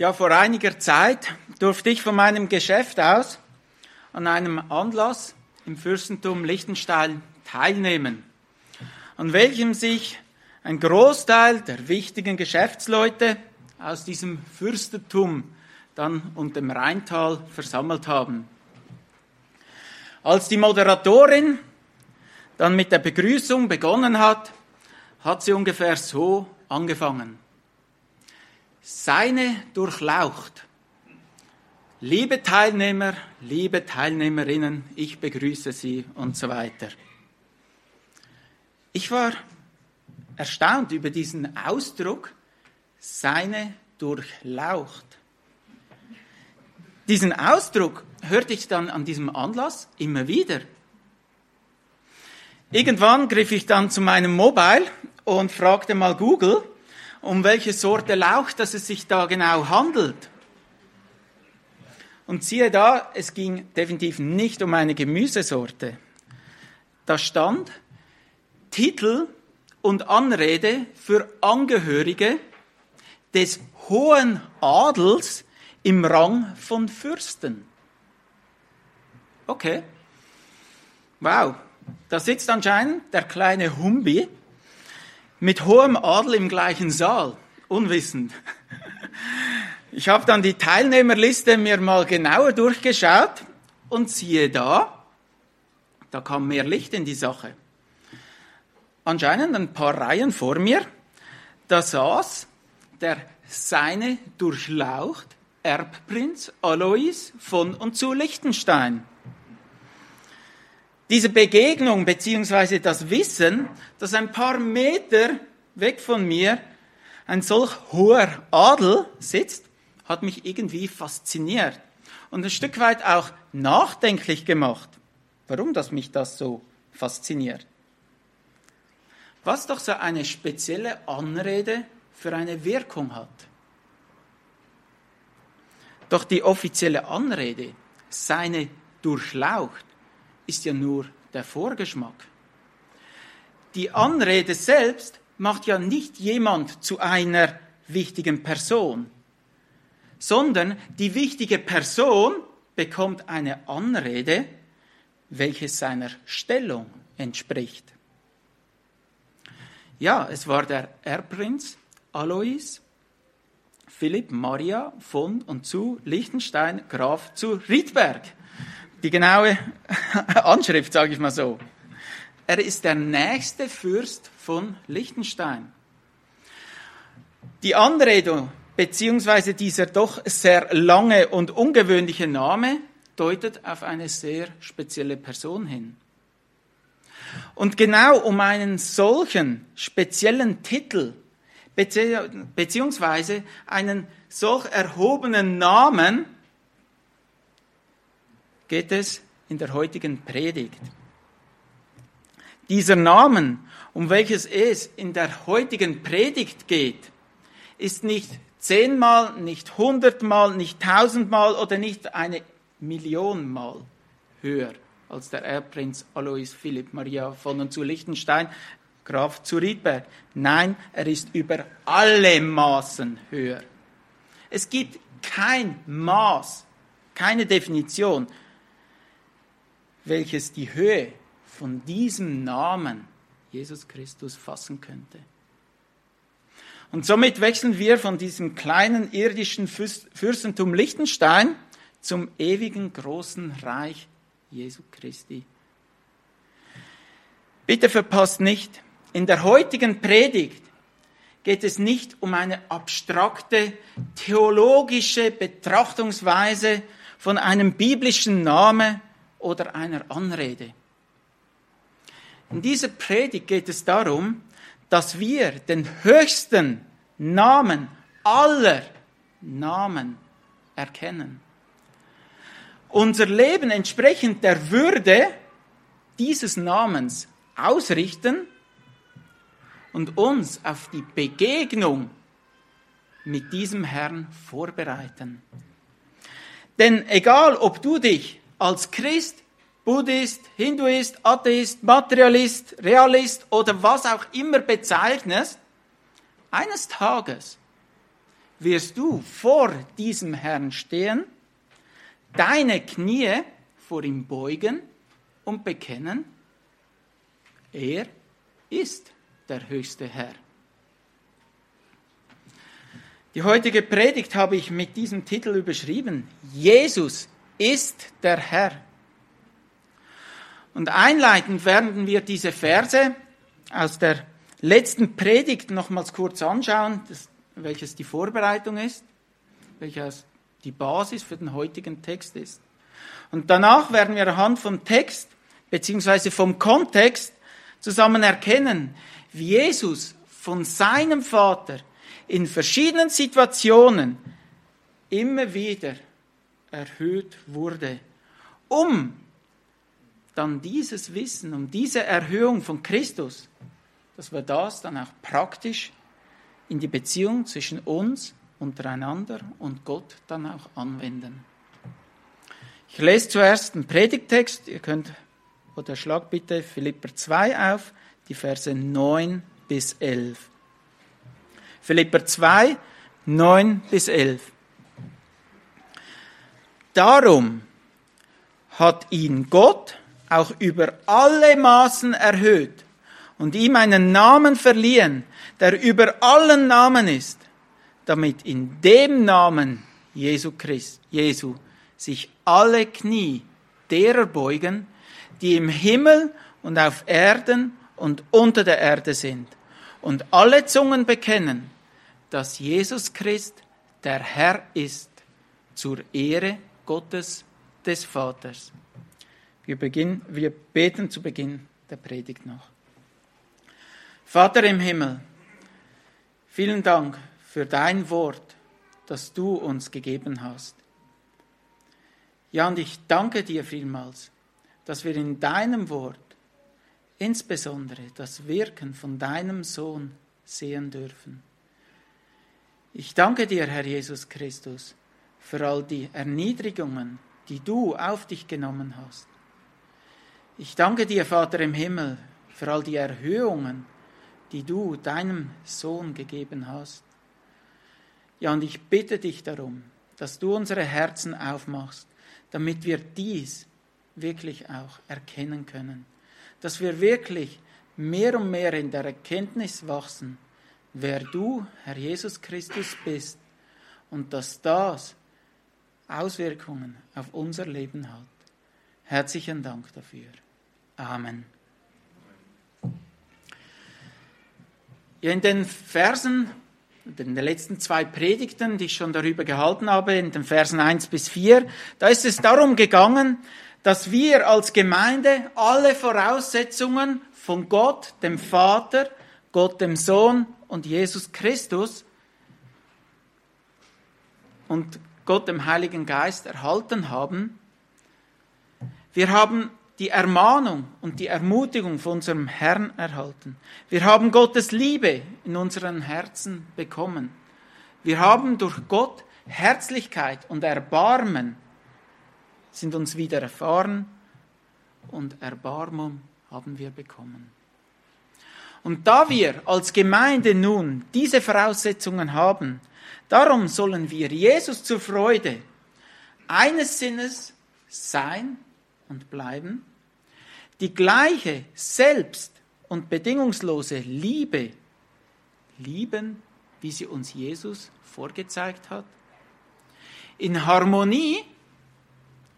Ja, 0.00 0.14
vor 0.14 0.30
einiger 0.30 0.78
Zeit 0.78 1.34
durfte 1.58 1.90
ich 1.90 2.00
von 2.00 2.16
meinem 2.16 2.48
Geschäft 2.48 2.98
aus 2.98 3.38
an 4.14 4.26
einem 4.26 4.58
Anlass 4.70 5.34
im 5.66 5.76
Fürstentum 5.76 6.42
Liechtenstein 6.42 7.22
teilnehmen, 7.44 8.24
an 9.18 9.34
welchem 9.34 9.74
sich 9.74 10.18
ein 10.64 10.80
Großteil 10.80 11.60
der 11.60 11.88
wichtigen 11.88 12.38
Geschäftsleute 12.38 13.36
aus 13.78 14.06
diesem 14.06 14.38
Fürstentum 14.58 15.44
dann 15.94 16.32
und 16.34 16.56
dem 16.56 16.70
Rheintal 16.70 17.38
versammelt 17.50 18.08
haben. 18.08 18.48
Als 20.22 20.48
die 20.48 20.56
Moderatorin 20.56 21.58
dann 22.56 22.74
mit 22.74 22.90
der 22.90 23.00
Begrüßung 23.00 23.68
begonnen 23.68 24.18
hat, 24.18 24.50
hat 25.22 25.42
sie 25.42 25.52
ungefähr 25.52 25.98
so 25.98 26.46
angefangen 26.70 27.38
seine 28.80 29.56
durchlaucht. 29.74 30.64
Liebe 32.00 32.42
Teilnehmer, 32.42 33.14
liebe 33.40 33.84
Teilnehmerinnen, 33.84 34.84
ich 34.96 35.18
begrüße 35.18 35.72
Sie 35.72 36.04
und 36.14 36.36
so 36.36 36.48
weiter. 36.48 36.88
Ich 38.92 39.10
war 39.10 39.32
erstaunt 40.36 40.92
über 40.92 41.10
diesen 41.10 41.56
Ausdruck, 41.56 42.32
seine 42.98 43.74
durchlaucht. 43.98 45.04
Diesen 47.06 47.32
Ausdruck 47.32 48.04
hörte 48.22 48.54
ich 48.54 48.66
dann 48.66 48.88
an 48.88 49.04
diesem 49.04 49.34
Anlass 49.34 49.88
immer 49.98 50.26
wieder. 50.26 50.60
Irgendwann 52.72 53.28
griff 53.28 53.52
ich 53.52 53.66
dann 53.66 53.90
zu 53.90 54.00
meinem 54.00 54.34
Mobile 54.34 54.86
und 55.24 55.52
fragte 55.52 55.94
mal 55.94 56.14
Google, 56.14 56.62
um 57.22 57.44
welche 57.44 57.72
Sorte 57.72 58.14
Lauch 58.14 58.52
dass 58.52 58.74
es 58.74 58.86
sich 58.86 59.06
da 59.06 59.26
genau 59.26 59.68
handelt. 59.68 60.30
Und 62.26 62.44
siehe 62.44 62.70
da, 62.70 63.10
es 63.14 63.34
ging 63.34 63.72
definitiv 63.74 64.20
nicht 64.20 64.62
um 64.62 64.72
eine 64.74 64.94
Gemüsesorte. 64.94 65.98
Da 67.04 67.18
stand 67.18 67.72
Titel 68.70 69.26
und 69.82 70.08
Anrede 70.08 70.86
für 70.94 71.28
Angehörige 71.40 72.38
des 73.34 73.60
hohen 73.88 74.40
Adels 74.60 75.44
im 75.82 76.04
Rang 76.04 76.54
von 76.56 76.88
Fürsten. 76.88 77.64
Okay. 79.46 79.82
Wow. 81.18 81.56
Da 82.08 82.20
sitzt 82.20 82.48
anscheinend 82.48 83.12
der 83.12 83.22
kleine 83.22 83.76
Humbi 83.76 84.28
mit 85.40 85.64
hohem 85.64 85.96
Adel 85.96 86.34
im 86.34 86.48
gleichen 86.48 86.90
Saal, 86.90 87.36
unwissend. 87.68 88.32
Ich 89.92 90.08
habe 90.08 90.24
dann 90.24 90.42
die 90.42 90.54
Teilnehmerliste 90.54 91.56
mir 91.56 91.80
mal 91.80 92.04
genauer 92.06 92.52
durchgeschaut 92.52 93.42
und 93.88 94.08
siehe 94.08 94.50
da, 94.50 95.04
da 96.10 96.20
kam 96.20 96.46
mehr 96.46 96.64
Licht 96.64 96.94
in 96.94 97.04
die 97.04 97.14
Sache. 97.14 97.54
Anscheinend 99.04 99.56
ein 99.56 99.72
paar 99.72 99.98
Reihen 99.98 100.30
vor 100.30 100.58
mir, 100.58 100.82
da 101.68 101.82
saß 101.82 102.46
der 103.00 103.16
seine 103.48 104.18
durchlaucht 104.38 105.26
Erbprinz 105.62 106.52
Alois 106.62 107.32
von 107.38 107.74
und 107.74 107.96
zu 107.96 108.12
Liechtenstein. 108.12 109.04
Diese 111.10 111.28
Begegnung 111.28 112.04
beziehungsweise 112.04 112.78
das 112.78 113.10
Wissen, 113.10 113.68
dass 113.98 114.14
ein 114.14 114.30
paar 114.30 114.58
Meter 114.58 115.30
weg 115.74 116.00
von 116.00 116.24
mir 116.24 116.60
ein 117.26 117.42
solch 117.42 117.72
hoher 117.90 118.42
Adel 118.52 119.06
sitzt, 119.18 119.64
hat 120.04 120.22
mich 120.22 120.44
irgendwie 120.44 120.86
fasziniert 120.86 121.80
und 122.30 122.44
ein 122.44 122.50
Stück 122.50 122.78
weit 122.78 123.04
auch 123.04 123.30
nachdenklich 123.52 124.44
gemacht. 124.44 124.88
Warum 125.48 125.74
das 125.74 125.90
mich 125.90 126.12
das 126.12 126.38
so 126.38 126.62
fasziniert? 126.92 127.66
Was 129.42 129.66
doch 129.66 129.80
so 129.80 129.92
eine 129.92 130.24
spezielle 130.24 131.08
Anrede 131.08 131.84
für 132.12 132.36
eine 132.36 132.64
Wirkung 132.64 133.14
hat. 133.16 133.28
Doch 136.08 136.24
die 136.24 136.42
offizielle 136.42 137.06
Anrede, 137.06 137.72
seine 138.10 138.68
durchlaucht, 139.02 139.86
ist 140.50 140.64
ja 140.64 140.72
nur 140.72 141.06
der 141.32 141.44
Vorgeschmack. 141.44 142.26
Die 143.76 143.92
Anrede 143.92 144.54
selbst 144.54 145.20
macht 145.38 145.66
ja 145.66 145.78
nicht 145.78 146.18
jemand 146.18 146.82
zu 146.82 146.98
einer 146.98 147.58
wichtigen 147.86 148.42
Person, 148.42 149.06
sondern 150.18 150.76
die 150.98 151.14
wichtige 151.14 151.58
Person 151.58 152.34
bekommt 152.74 153.28
eine 153.28 153.68
Anrede, 153.68 154.44
welche 155.28 155.68
seiner 155.68 156.10
Stellung 156.24 156.86
entspricht. 157.16 157.84
Ja, 160.00 160.28
es 160.28 160.48
war 160.48 160.66
der 160.66 160.88
Erbprinz 161.02 161.78
Alois 162.12 162.80
Philipp 163.86 164.32
Maria 164.32 164.92
von 164.98 165.42
und 165.42 165.64
zu 165.64 166.00
Liechtenstein 166.04 166.82
Graf 166.88 167.34
zu 167.34 167.60
Riedberg 167.68 168.22
die 169.02 169.10
genaue 169.10 169.58
Anschrift, 170.34 170.92
sage 170.92 171.12
ich 171.12 171.18
mal 171.18 171.30
so. 171.30 171.58
Er 172.46 172.58
ist 172.58 172.84
der 172.84 172.94
nächste 172.94 173.68
Fürst 173.68 174.30
von 174.36 174.76
Liechtenstein. 174.86 175.72
Die 177.62 177.74
Anredung 177.74 178.50
beziehungsweise 178.76 179.54
dieser 179.54 179.86
doch 179.86 180.22
sehr 180.24 180.68
lange 180.72 181.28
und 181.28 181.50
ungewöhnliche 181.50 182.26
Name 182.26 182.78
deutet 183.16 183.64
auf 183.64 183.82
eine 183.82 184.08
sehr 184.08 184.48
spezielle 184.60 185.16
Person 185.16 185.66
hin. 185.66 185.96
Und 187.54 187.76
genau 187.76 188.18
um 188.18 188.40
einen 188.40 188.78
solchen 188.78 189.66
speziellen 189.74 190.62
Titel 190.62 191.12
beziehungsweise 191.76 193.42
einen 193.66 194.06
solch 194.28 194.64
erhobenen 194.72 195.58
Namen 195.58 196.24
geht 198.70 198.92
es 198.92 199.20
in 199.48 199.58
der 199.58 199.74
heutigen 199.74 200.22
Predigt. 200.22 200.80
Dieser 202.68 202.94
Namen, 202.94 203.68
um 203.92 204.08
welches 204.10 204.46
es 204.46 204.88
in 204.96 205.12
der 205.12 205.48
heutigen 205.48 206.04
Predigt 206.04 206.68
geht, 206.68 207.10
ist 207.78 208.04
nicht 208.04 208.30
zehnmal, 208.60 209.32
nicht 209.40 209.76
hundertmal, 209.76 210.56
nicht 210.56 210.80
tausendmal 210.80 211.56
oder 211.56 211.78
nicht 211.78 212.14
eine 212.14 212.42
Million 212.78 213.50
Mal 213.50 213.80
höher 214.40 214.72
als 215.08 215.30
der 215.30 215.44
Erbprinz 215.44 216.06
Alois 216.14 216.52
Philipp 216.52 216.94
Maria 216.94 217.32
von 217.32 217.60
und 217.60 217.72
zu 217.72 217.82
Liechtenstein, 217.82 218.48
Graf 219.04 219.42
zu 219.42 219.56
Riedberg. 219.56 220.06
Nein, 220.34 220.76
er 220.92 221.08
ist 221.08 221.30
über 221.32 221.64
alle 221.84 222.40
Maßen 222.40 223.18
höher. 223.30 223.64
Es 224.48 224.70
gibt 224.70 225.00
kein 225.22 225.80
Maß, 225.86 226.64
keine 227.16 227.46
Definition 227.46 228.28
welches 230.04 230.52
die 230.52 230.72
Höhe 230.72 231.12
von 231.46 231.84
diesem 231.84 232.44
Namen 232.44 233.06
Jesus 233.52 233.88
Christus 233.88 234.36
fassen 234.36 234.80
könnte. 234.80 235.18
Und 236.92 237.06
somit 237.06 237.40
wechseln 237.40 237.78
wir 237.78 237.98
von 237.98 238.18
diesem 238.18 238.54
kleinen 238.54 239.12
irdischen 239.12 239.68
Fürstentum 239.68 240.74
Liechtenstein 240.74 241.54
zum 242.00 242.28
ewigen 242.38 242.92
großen 242.92 243.52
Reich 243.62 244.08
Jesu 244.50 244.82
Christi. 244.90 245.44
Bitte 247.66 247.88
verpasst 247.88 248.40
nicht, 248.40 248.82
in 249.12 249.26
der 249.26 249.44
heutigen 249.44 250.00
Predigt 250.00 250.62
geht 251.44 251.62
es 251.62 251.78
nicht 251.78 252.16
um 252.20 252.34
eine 252.34 252.60
abstrakte 252.70 253.72
theologische 254.16 255.30
Betrachtungsweise 255.30 256.82
von 257.18 257.38
einem 257.38 257.74
biblischen 257.74 258.42
Namen, 258.42 259.00
oder 259.40 259.74
einer 259.74 260.04
Anrede. 260.08 260.72
In 262.50 262.62
dieser 262.62 262.88
Predigt 262.88 263.46
geht 263.46 263.68
es 263.68 263.84
darum, 263.84 264.42
dass 264.88 265.18
wir 265.18 265.52
den 265.52 265.88
höchsten 266.02 266.84
Namen 267.18 267.88
aller 268.24 268.82
Namen 269.40 270.18
erkennen. 270.74 271.40
Unser 272.88 273.26
Leben 273.26 273.70
entsprechend 273.70 274.42
der 274.42 274.70
Würde 274.70 275.28
dieses 276.18 276.56
Namens 276.56 277.28
ausrichten 277.56 278.46
und 279.92 280.16
uns 280.18 280.60
auf 280.64 280.90
die 280.90 281.04
Begegnung 281.14 282.10
mit 283.24 283.52
diesem 283.52 283.84
Herrn 283.84 284.26
vorbereiten. 284.48 285.42
Denn 286.78 287.08
egal, 287.08 287.56
ob 287.56 287.80
du 287.82 287.98
dich 287.98 288.39
als 288.60 288.90
Christ, 288.90 289.42
Buddhist, 289.84 290.42
Hinduist, 290.56 291.18
Atheist, 291.24 291.82
Materialist, 291.82 292.76
Realist 292.82 293.46
oder 293.50 293.82
was 293.82 294.06
auch 294.06 294.26
immer 294.32 294.60
bezeichnest, 294.60 295.58
eines 296.50 296.86
Tages 296.88 297.58
wirst 298.58 298.96
du 298.98 299.22
vor 299.22 299.72
diesem 299.96 300.34
Herrn 300.34 300.70
stehen, 300.70 301.24
deine 302.34 302.80
Knie 302.80 303.42
vor 303.88 304.04
ihm 304.04 304.26
beugen 304.26 304.82
und 305.44 305.64
bekennen, 305.64 306.24
er 307.72 308.06
ist 308.68 309.10
der 309.48 309.68
höchste 309.68 310.06
Herr. 310.06 310.34
Die 313.34 313.42
heutige 313.42 313.80
Predigt 313.80 314.34
habe 314.34 314.56
ich 314.56 314.70
mit 314.70 314.96
diesem 314.96 315.24
Titel 315.24 315.50
überschrieben. 315.50 316.26
Jesus 316.52 317.28
ist 317.60 318.06
der 318.22 318.38
Herr. 318.38 318.72
Und 320.72 320.88
einleitend 320.88 321.64
werden 321.66 322.06
wir 322.06 322.22
diese 322.22 322.52
Verse 322.52 323.14
aus 323.70 323.98
der 323.98 324.24
letzten 324.60 325.14
Predigt 325.14 325.70
nochmals 325.70 326.14
kurz 326.14 326.40
anschauen, 326.40 327.02
das, 327.08 327.28
welches 327.56 327.94
die 327.94 328.04
Vorbereitung 328.04 328.78
ist, 328.78 329.04
welches 329.78 330.24
die 330.64 330.72
Basis 330.72 331.22
für 331.22 331.36
den 331.36 331.52
heutigen 331.52 332.00
Text 332.00 332.34
ist. 332.36 332.62
Und 333.30 333.50
danach 333.50 333.92
werden 333.92 334.16
wir 334.16 334.26
anhand 334.26 334.58
vom 334.58 334.82
Text 334.84 335.28
beziehungsweise 335.68 336.30
vom 336.30 336.58
Kontext 336.58 337.34
zusammen 337.78 338.22
erkennen, 338.22 338.94
wie 339.32 339.48
Jesus 339.48 340.14
von 340.26 340.64
seinem 340.64 341.22
Vater 341.22 341.80
in 342.26 342.46
verschiedenen 342.46 343.10
Situationen 343.10 344.16
immer 345.10 345.52
wieder 345.52 345.94
erhöht 346.70 347.36
wurde, 347.46 348.00
um 348.68 349.14
dann 350.34 350.60
dieses 350.60 351.14
Wissen, 351.14 351.52
um 351.54 351.70
diese 351.70 352.04
Erhöhung 352.04 352.62
von 352.62 352.82
Christus, 352.82 353.48
dass 354.16 354.32
wir 354.32 354.42
das 354.42 354.82
dann 354.82 354.96
auch 354.96 355.10
praktisch 355.22 355.92
in 356.68 356.78
die 356.78 356.88
Beziehung 356.88 357.46
zwischen 357.46 357.80
uns 357.80 358.34
untereinander 358.58 359.40
und 359.58 359.84
Gott 359.84 360.16
dann 360.26 360.46
auch 360.46 360.70
anwenden. 360.76 361.44
Ich 362.88 362.98
lese 362.98 363.28
zuerst 363.28 363.74
den 363.74 363.86
Predigtext, 363.86 364.68
ihr 364.68 364.80
könnt, 364.80 365.12
oder 365.76 365.96
schlag 365.96 366.30
bitte 366.30 366.62
Philipper 366.62 367.14
2 367.14 367.72
auf, 367.74 367.92
die 368.28 368.34
Verse 368.34 368.72
9 368.74 369.42
bis 369.68 369.94
11. 369.94 370.50
Philipper 371.80 372.24
2, 372.24 372.76
9 373.26 373.80
bis 373.90 374.08
11. 374.08 374.52
Darum 376.94 377.62
hat 378.70 379.06
ihn 379.10 379.48
Gott 379.48 379.96
auch 380.28 380.52
über 380.58 380.94
alle 381.06 381.56
Maßen 381.56 382.14
erhöht 382.14 382.84
und 383.38 383.54
ihm 383.54 383.76
einen 383.76 384.12
Namen 384.12 384.56
verliehen, 384.56 385.24
der 385.58 385.80
über 385.82 386.14
allen 386.20 386.66
Namen 386.66 387.08
ist, 387.08 387.38
damit 388.06 388.42
in 388.42 388.80
dem 388.80 389.24
Namen 389.24 389.82
Jesu 390.14 390.52
Christ, 390.56 391.00
Jesu 391.10 391.54
sich 391.96 392.30
alle 392.44 392.86
Knie 392.86 393.42
derer 393.90 394.26
beugen, 394.26 394.86
die 395.40 395.56
im 395.56 395.68
Himmel 395.68 396.32
und 396.62 396.78
auf 396.78 397.04
Erden 397.06 397.76
und 397.96 398.22
unter 398.30 398.64
der 398.64 398.78
Erde 398.78 399.14
sind, 399.14 399.48
und 400.02 400.24
alle 400.30 400.64
Zungen 400.64 401.04
bekennen, 401.04 401.70
dass 402.30 402.58
Jesus 402.58 403.12
Christ 403.12 403.54
der 404.02 404.20
Herr 404.20 404.62
ist, 404.74 405.10
zur 405.74 405.98
Ehre 406.12 406.58
Gottes 406.90 407.44
des 407.86 408.04
Vaters. 408.04 408.72
Wir, 409.64 409.76
beginnen, 409.76 410.22
wir 410.28 410.50
beten 410.50 411.08
zu 411.08 411.22
Beginn 411.22 411.68
der 411.88 411.94
Predigt 411.94 412.44
noch. 412.46 412.68
Vater 414.24 414.64
im 414.64 414.80
Himmel, 414.80 415.20
vielen 416.48 416.82
Dank 416.82 417.16
für 417.46 417.64
dein 417.64 418.10
Wort, 418.10 418.56
das 419.06 419.32
du 419.32 419.54
uns 419.54 419.92
gegeben 419.92 420.42
hast. 420.42 420.74
Ja, 422.50 422.66
und 422.66 422.80
ich 422.80 422.98
danke 423.06 423.44
dir 423.44 423.62
vielmals, 423.62 424.32
dass 424.84 425.04
wir 425.04 425.14
in 425.14 425.38
deinem 425.38 425.90
Wort 425.90 426.18
insbesondere 427.18 428.02
das 428.16 428.48
Wirken 428.48 428.94
von 428.94 429.16
deinem 429.16 429.62
Sohn 429.62 430.10
sehen 430.44 430.90
dürfen. 430.90 431.40
Ich 432.92 433.14
danke 433.14 433.46
dir, 433.46 433.68
Herr 433.68 433.86
Jesus 433.86 434.28
Christus, 434.28 434.96
für 435.40 435.66
all 435.66 435.82
die 435.82 436.08
Erniedrigungen, 436.12 437.18
die 437.48 437.60
du 437.60 437.96
auf 437.96 438.26
dich 438.26 438.46
genommen 438.46 438.94
hast. 438.96 439.26
Ich 440.58 440.74
danke 440.76 441.06
dir, 441.06 441.24
Vater 441.24 441.60
im 441.60 441.74
Himmel, 441.74 442.18
für 442.48 442.70
all 442.70 442.82
die 442.82 442.96
Erhöhungen, 442.96 443.86
die 444.52 444.62
du 444.62 444.96
deinem 444.96 445.50
Sohn 445.64 446.14
gegeben 446.14 446.66
hast. 446.68 447.02
Ja, 448.40 448.52
und 448.52 448.62
ich 448.62 448.80
bitte 448.80 449.18
dich 449.18 449.42
darum, 449.42 449.82
dass 450.16 450.38
du 450.38 450.54
unsere 450.54 450.84
Herzen 450.84 451.34
aufmachst, 451.34 452.06
damit 452.50 452.84
wir 452.84 452.98
dies 452.98 453.66
wirklich 454.16 454.68
auch 454.68 454.98
erkennen 455.08 455.66
können, 455.66 456.04
dass 456.60 456.80
wir 456.80 457.00
wirklich 457.00 457.58
mehr 457.96 458.38
und 458.38 458.50
mehr 458.50 458.74
in 458.74 458.90
der 458.90 459.04
Erkenntnis 459.04 459.86
wachsen, 459.86 460.38
wer 460.92 461.20
du, 461.20 461.66
Herr 461.84 461.96
Jesus 461.96 462.40
Christus, 462.40 462.96
bist 463.04 463.38
und 464.10 464.32
dass 464.32 464.60
das 464.60 465.14
Auswirkungen 466.10 466.96
auf 467.14 467.26
unser 467.32 467.66
Leben 467.66 468.12
hat. 468.12 468.24
Herzlichen 469.04 469.62
Dank 469.62 469.92
dafür. 469.94 470.28
Amen. 470.96 471.44
In 475.20 475.40
den 475.40 475.64
Versen, 475.64 476.50
in 477.04 477.16
den 477.16 477.34
letzten 477.34 477.78
zwei 477.80 478.04
Predigten, 478.04 478.78
die 478.78 478.86
ich 478.86 478.94
schon 478.94 479.12
darüber 479.12 479.44
gehalten 479.44 479.90
habe, 479.90 480.14
in 480.14 480.30
den 480.30 480.44
Versen 480.44 480.80
1 480.80 481.08
bis 481.08 481.28
4, 481.28 481.66
da 481.98 482.08
ist 482.08 482.24
es 482.24 482.36
darum 482.36 482.76
gegangen, 482.76 483.38
dass 483.82 484.10
wir 484.10 484.48
als 484.48 484.72
Gemeinde 484.72 485.50
alle 485.54 485.94
Voraussetzungen 485.94 487.20
von 487.32 487.68
Gott, 487.68 488.14
dem 488.22 488.38
Vater, 488.38 489.10
Gott, 489.52 489.80
dem 489.80 489.96
Sohn 489.96 490.46
und 490.68 490.86
Jesus 490.86 491.32
Christus 491.32 492.04
und 494.68 495.00
Gott, 495.24 495.48
dem 495.48 495.66
Heiligen 495.66 496.06
Geist 496.06 496.46
erhalten 496.46 497.08
haben. 497.08 497.58
Wir 499.12 499.30
haben 499.30 499.70
die 499.98 500.08
Ermahnung 500.08 500.86
und 501.02 501.20
die 501.20 501.26
Ermutigung 501.26 501.98
von 501.98 502.14
unserem 502.14 502.48
Herrn 502.48 502.92
erhalten. 502.96 503.56
Wir 503.90 504.04
haben 504.04 504.30
Gottes 504.30 504.72
Liebe 504.72 505.22
in 505.44 505.56
unseren 505.56 506.00
Herzen 506.00 506.66
bekommen. 506.74 507.30
Wir 508.02 508.18
haben 508.18 508.56
durch 508.56 508.80
Gott 508.88 509.24
Herzlichkeit 509.46 510.48
und 510.48 510.64
Erbarmen 510.64 511.56
sind 512.70 512.94
uns 512.94 513.16
wieder 513.16 513.42
erfahren 513.42 514.06
und 515.08 515.40
Erbarmung 515.42 516.22
haben 516.50 516.78
wir 516.78 516.90
bekommen. 516.90 517.50
Und 518.82 519.06
da 519.06 519.28
wir 519.28 519.60
als 519.66 519.92
Gemeinde 519.92 520.54
nun 520.54 521.04
diese 521.12 521.40
Voraussetzungen 521.40 522.32
haben, 522.32 522.80
darum 523.30 523.66
sollen 523.66 524.10
wir 524.10 524.28
Jesus 524.28 524.84
zur 524.84 525.00
Freude 525.00 525.62
eines 526.46 526.98
Sinnes 526.98 527.54
sein 527.88 528.58
und 529.08 529.30
bleiben 529.30 529.86
die 530.80 530.94
gleiche 530.94 531.64
selbst- 531.74 532.52
und 532.88 533.08
bedingungslose 533.08 533.98
Liebe 533.98 534.72
lieben, 535.78 536.42
wie 536.80 536.90
sie 536.90 537.06
uns 537.06 537.34
Jesus 537.34 537.90
vorgezeigt 538.02 538.90
hat, 538.90 539.04
in 540.38 540.66
Harmonie 540.66 541.44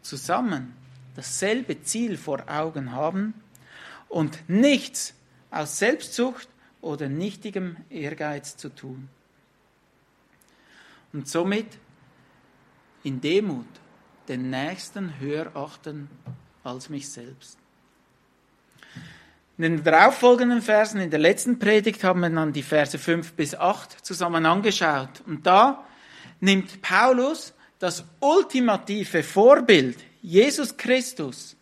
zusammen 0.03 0.75
dasselbe 1.17 1.83
Ziel 1.83 2.17
vor 2.17 2.45
Augen 2.49 2.93
haben 2.93 3.35
und 4.09 4.49
nichts 4.49 5.15
aus 5.51 5.79
Selbstsucht 5.79 6.49
oder 6.81 7.09
nichtigem 7.09 7.77
Ehrgeiz 7.91 8.57
zu 8.57 8.69
tun. 8.69 9.09
Und 11.13 11.29
somit 11.29 11.67
in 13.03 13.21
Demut 13.21 13.67
den 14.29 14.51
Nächsten 14.51 15.19
höher 15.19 15.55
achten 15.55 16.09
als 16.65 16.89
mich 16.89 17.09
selbst. 17.09 17.59
In 19.59 19.63
den 19.63 19.85
darauffolgenden 19.85 20.63
Versen, 20.63 21.01
in 21.01 21.11
der 21.11 21.19
letzten 21.19 21.59
Predigt, 21.59 22.03
haben 22.05 22.21
wir 22.21 22.31
dann 22.31 22.53
die 22.53 22.63
Verse 22.63 22.99
5 22.99 23.35
bis 23.35 23.55
8 23.55 24.05
zusammen 24.05 24.47
angeschaut. 24.47 25.23
Und 25.27 25.47
da 25.47 25.85
nimmt 26.41 26.81
Paulus 26.81 27.53
das 27.79 28.05
ultimative 28.21 29.23
Vorbild, 29.23 29.99
Jesus 30.23 30.77
Christus, 30.77 31.57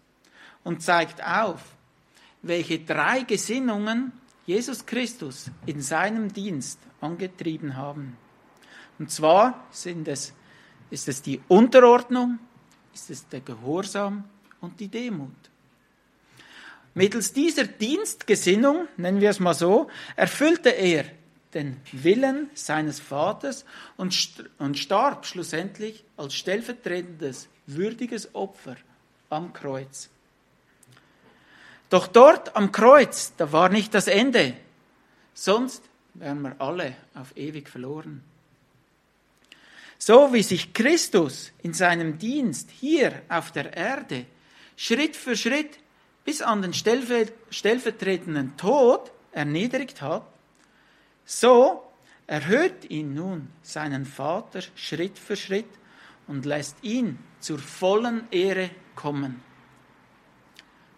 und 0.63 0.83
zeigt 0.83 1.25
auf, 1.25 1.61
welche 2.43 2.79
drei 2.79 3.23
Gesinnungen 3.23 4.13
Jesus 4.47 4.87
Christus 4.87 5.51
in 5.67 5.81
seinem 5.81 6.33
Dienst 6.33 6.79
angetrieben 7.01 7.77
haben. 7.77 8.17
Und 9.01 9.11
zwar 9.11 9.67
sind 9.71 10.09
es, 10.09 10.35
ist 10.91 11.09
es 11.09 11.23
die 11.23 11.41
Unterordnung, 11.49 12.39
ist 12.93 13.09
es 13.09 13.27
der 13.29 13.41
Gehorsam 13.41 14.25
und 14.61 14.79
die 14.79 14.89
Demut. 14.89 15.31
Mittels 16.93 17.33
dieser 17.33 17.65
Dienstgesinnung, 17.65 18.89
nennen 18.99 19.23
wir 19.23 19.31
es 19.31 19.41
mal 19.41 19.55
so, 19.55 19.89
erfüllte 20.17 20.69
er 20.69 21.07
den 21.55 21.81
Willen 21.93 22.51
seines 22.53 23.01
Vaters 23.01 23.65
und, 23.97 24.45
und 24.59 24.79
starb 24.79 25.25
schlussendlich 25.25 26.05
als 26.19 26.35
stellvertretendes, 26.35 27.49
würdiges 27.67 28.35
Opfer 28.35 28.77
am 29.31 29.55
Kreuz. 29.55 30.11
Doch 31.89 32.07
dort 32.07 32.55
am 32.55 32.71
Kreuz, 32.71 33.33
da 33.39 33.51
war 33.51 33.71
nicht 33.71 33.95
das 33.95 34.09
Ende, 34.09 34.55
sonst 35.33 35.83
wären 36.13 36.43
wir 36.43 36.61
alle 36.61 36.95
auf 37.15 37.35
ewig 37.35 37.71
verloren. 37.71 38.23
So 40.03 40.33
wie 40.33 40.43
sich 40.43 40.73
Christus 40.73 41.53
in 41.63 41.75
seinem 41.75 42.17
Dienst 42.17 42.71
hier 42.71 43.21
auf 43.29 43.53
der 43.53 43.77
Erde 43.77 44.25
Schritt 44.75 45.15
für 45.15 45.37
Schritt 45.37 45.79
bis 46.25 46.41
an 46.41 46.63
den 46.63 46.73
stellvertretenden 46.73 48.57
Tod 48.57 49.13
erniedrigt 49.31 50.01
hat, 50.01 50.27
so 51.27 51.85
erhöht 52.27 52.89
ihn 52.89 53.13
nun 53.13 53.49
seinen 53.63 54.07
Vater 54.07 54.63
Schritt 54.75 55.19
für 55.19 55.37
Schritt 55.37 55.69
und 56.27 56.47
lässt 56.47 56.83
ihn 56.83 57.19
zur 57.39 57.59
vollen 57.59 58.27
Ehre 58.31 58.71
kommen. 58.95 59.43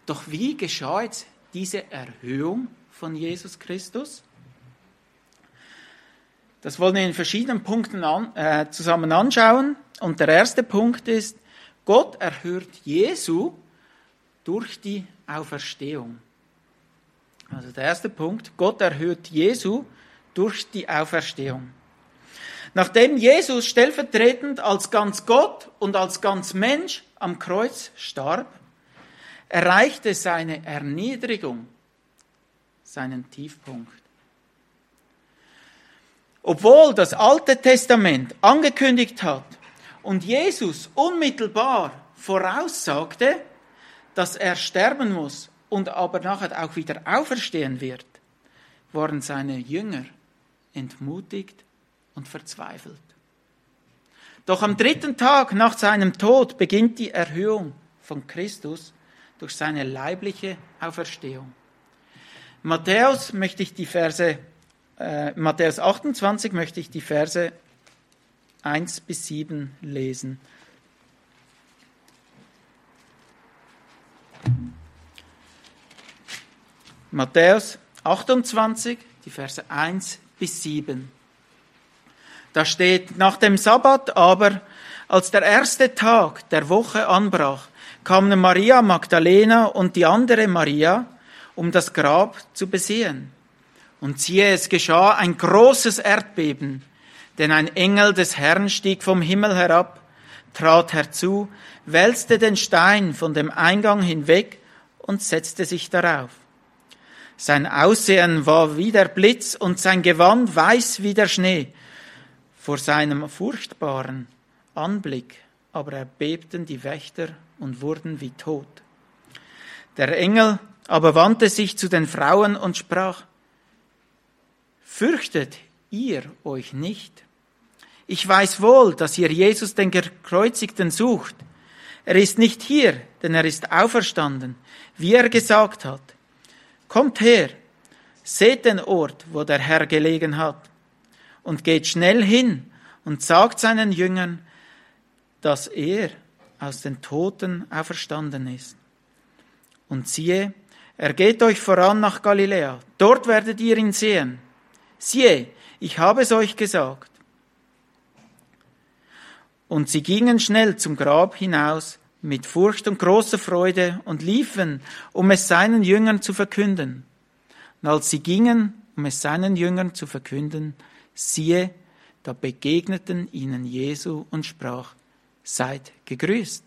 Doch 0.05 0.23
wie 0.27 0.55
geschah 0.55 1.01
jetzt 1.01 1.27
diese 1.53 1.91
Erhöhung 1.91 2.69
von 2.89 3.17
Jesus 3.17 3.59
Christus? 3.59 4.23
Das 6.63 6.79
wollen 6.79 6.95
wir 6.95 7.05
in 7.05 7.13
verschiedenen 7.13 7.61
Punkten 7.61 8.05
an, 8.05 8.33
äh, 8.35 8.69
zusammen 8.71 9.11
anschauen. 9.11 9.75
Und 9.99 10.21
der 10.21 10.29
erste 10.29 10.63
Punkt 10.63 11.09
ist, 11.09 11.37
Gott 11.83 12.19
erhört 12.21 12.69
Jesu 12.85 13.51
durch 14.45 14.79
die 14.79 15.05
Auferstehung. 15.27 16.19
Also 17.51 17.71
der 17.71 17.83
erste 17.83 18.07
Punkt, 18.09 18.53
Gott 18.55 18.79
erhört 18.79 19.27
Jesu 19.27 19.83
durch 20.33 20.69
die 20.71 20.87
Auferstehung. 20.87 21.69
Nachdem 22.73 23.17
Jesus 23.17 23.67
stellvertretend 23.67 24.61
als 24.61 24.89
ganz 24.89 25.25
Gott 25.25 25.69
und 25.79 25.97
als 25.97 26.21
ganz 26.21 26.53
Mensch 26.53 27.03
am 27.19 27.39
Kreuz 27.39 27.91
starb, 27.95 28.47
erreichte 29.49 30.15
seine 30.15 30.65
Erniedrigung 30.65 31.67
seinen 32.83 33.29
Tiefpunkt. 33.29 34.02
Obwohl 36.43 36.93
das 36.93 37.13
Alte 37.13 37.59
Testament 37.59 38.35
angekündigt 38.41 39.23
hat 39.23 39.45
und 40.03 40.25
Jesus 40.25 40.89
unmittelbar 40.93 41.91
voraussagte, 42.15 43.41
dass 44.13 44.35
er 44.35 44.57
sterben 44.57 45.13
muss 45.13 45.49
und 45.69 45.87
aber 45.87 46.19
nachher 46.19 46.63
auch 46.63 46.75
wieder 46.75 47.01
auferstehen 47.05 47.79
wird, 47.79 48.05
waren 48.91 49.21
seine 49.21 49.57
Jünger 49.57 50.05
entmutigt 50.73 51.63
und 52.13 52.27
verzweifelt. 52.27 52.99
Doch 54.45 54.61
am 54.61 54.75
dritten 54.75 55.15
Tag 55.15 55.53
nach 55.53 55.77
seinem 55.77 56.11
Tod 56.13 56.57
beginnt 56.57 56.99
die 56.99 57.11
Erhöhung 57.11 57.71
von 58.01 58.27
Christus 58.27 58.93
durch 59.39 59.55
seine 59.55 59.83
leibliche 59.83 60.57
Auferstehung. 60.81 61.53
Matthäus 62.61 63.31
möchte 63.31 63.63
ich 63.63 63.73
die 63.73 63.85
Verse 63.85 64.37
äh, 64.99 65.31
Matthäus 65.35 65.79
28 65.79 66.53
möchte 66.53 66.79
ich 66.79 66.89
die 66.89 67.01
Verse 67.01 67.51
1 68.63 69.01
bis 69.01 69.25
7 69.27 69.75
lesen. 69.81 70.39
Matthäus 77.11 77.77
28, 78.03 78.97
die 79.25 79.29
Verse 79.29 79.63
1 79.69 80.19
bis 80.39 80.63
7. 80.63 81.11
Da 82.53 82.65
steht, 82.65 83.17
nach 83.17 83.37
dem 83.37 83.57
Sabbat 83.57 84.17
aber, 84.17 84.61
als 85.07 85.31
der 85.31 85.43
erste 85.43 85.93
Tag 85.95 86.49
der 86.49 86.69
Woche 86.69 87.07
anbrach, 87.07 87.67
kamen 88.03 88.39
Maria 88.39 88.81
Magdalena 88.81 89.65
und 89.65 89.95
die 89.95 90.05
andere 90.05 90.47
Maria, 90.47 91.05
um 91.55 91.71
das 91.71 91.93
Grab 91.93 92.37
zu 92.53 92.67
besehen. 92.67 93.31
Und 94.03 94.19
siehe, 94.19 94.51
es 94.51 94.67
geschah 94.67 95.11
ein 95.11 95.37
großes 95.37 95.97
Erdbeben, 95.97 96.83
denn 97.37 97.53
ein 97.53 97.73
Engel 97.73 98.13
des 98.13 98.37
Herrn 98.37 98.67
stieg 98.67 99.01
vom 99.01 99.21
Himmel 99.21 99.55
herab, 99.55 100.01
trat 100.53 100.91
herzu, 100.91 101.47
wälzte 101.85 102.37
den 102.37 102.57
Stein 102.57 103.13
von 103.13 103.33
dem 103.33 103.49
Eingang 103.49 104.01
hinweg 104.01 104.59
und 104.97 105.21
setzte 105.21 105.63
sich 105.63 105.89
darauf. 105.89 106.31
Sein 107.37 107.65
Aussehen 107.65 108.45
war 108.45 108.75
wie 108.75 108.91
der 108.91 109.05
Blitz 109.05 109.55
und 109.55 109.79
sein 109.79 110.01
Gewand 110.01 110.53
weiß 110.53 111.01
wie 111.01 111.13
der 111.13 111.29
Schnee. 111.29 111.71
Vor 112.59 112.79
seinem 112.79 113.29
furchtbaren 113.29 114.27
Anblick 114.75 115.35
aber 115.71 115.93
erbebten 115.93 116.65
die 116.65 116.83
Wächter 116.83 117.29
und 117.57 117.79
wurden 117.79 118.19
wie 118.19 118.31
tot. 118.31 118.67
Der 119.95 120.17
Engel 120.17 120.59
aber 120.89 121.15
wandte 121.15 121.47
sich 121.47 121.77
zu 121.77 121.87
den 121.87 122.05
Frauen 122.05 122.57
und 122.57 122.75
sprach, 122.75 123.23
Fürchtet 124.95 125.57
ihr 125.89 126.21
euch 126.43 126.71
nicht? 126.71 127.23
Ich 128.05 128.27
weiß 128.27 128.61
wohl, 128.61 128.93
dass 128.95 129.17
ihr 129.17 129.31
Jesus 129.31 129.73
den 129.73 129.89
Gekreuzigten 129.89 130.91
sucht. 130.91 131.35
Er 132.05 132.15
ist 132.15 132.37
nicht 132.37 132.61
hier, 132.61 133.01
denn 133.23 133.33
er 133.33 133.43
ist 133.43 133.71
auferstanden, 133.71 134.53
wie 134.95 135.15
er 135.15 135.29
gesagt 135.29 135.83
hat. 135.83 136.03
Kommt 136.87 137.21
her, 137.21 137.49
seht 138.23 138.65
den 138.65 138.79
Ort, 138.79 139.25
wo 139.31 139.43
der 139.43 139.57
Herr 139.57 139.87
gelegen 139.87 140.37
hat, 140.37 140.69
und 141.41 141.63
geht 141.63 141.87
schnell 141.87 142.23
hin 142.23 142.71
und 143.03 143.23
sagt 143.23 143.59
seinen 143.59 143.91
Jüngern, 143.91 144.45
dass 145.41 145.65
er 145.65 146.11
aus 146.59 146.81
den 146.81 147.01
Toten 147.01 147.65
auferstanden 147.71 148.45
ist. 148.45 148.77
Und 149.89 150.07
siehe, 150.07 150.53
er 150.97 151.13
geht 151.13 151.41
euch 151.41 151.59
voran 151.59 151.99
nach 151.99 152.21
Galiläa, 152.21 152.79
dort 152.99 153.25
werdet 153.25 153.59
ihr 153.59 153.77
ihn 153.77 153.91
sehen. 153.91 154.42
Siehe, 155.03 155.47
ich 155.81 155.99
habe 155.99 156.21
es 156.21 156.31
euch 156.31 156.55
gesagt. 156.55 157.11
Und 159.67 159.89
sie 159.89 160.01
gingen 160.01 160.39
schnell 160.39 160.77
zum 160.77 160.95
Grab 160.95 161.35
hinaus 161.35 161.99
mit 162.21 162.45
Furcht 162.45 162.87
und 162.87 162.99
großer 162.99 163.37
Freude 163.37 163.99
und 164.05 164.21
liefen, 164.21 164.79
um 165.11 165.29
es 165.31 165.49
seinen 165.49 165.83
Jüngern 165.83 166.21
zu 166.21 166.33
verkünden. 166.33 167.03
Und 167.81 167.89
als 167.89 168.11
sie 168.11 168.19
gingen, 168.19 168.81
um 168.95 169.03
es 169.05 169.21
seinen 169.21 169.57
Jüngern 169.57 169.93
zu 169.93 170.07
verkünden, 170.07 170.73
siehe, 171.13 171.71
da 172.23 172.31
begegneten 172.31 173.27
ihnen 173.33 173.65
Jesu 173.65 174.25
und 174.29 174.45
sprach, 174.45 174.95
seid 175.43 175.91
gegrüßt. 176.05 176.63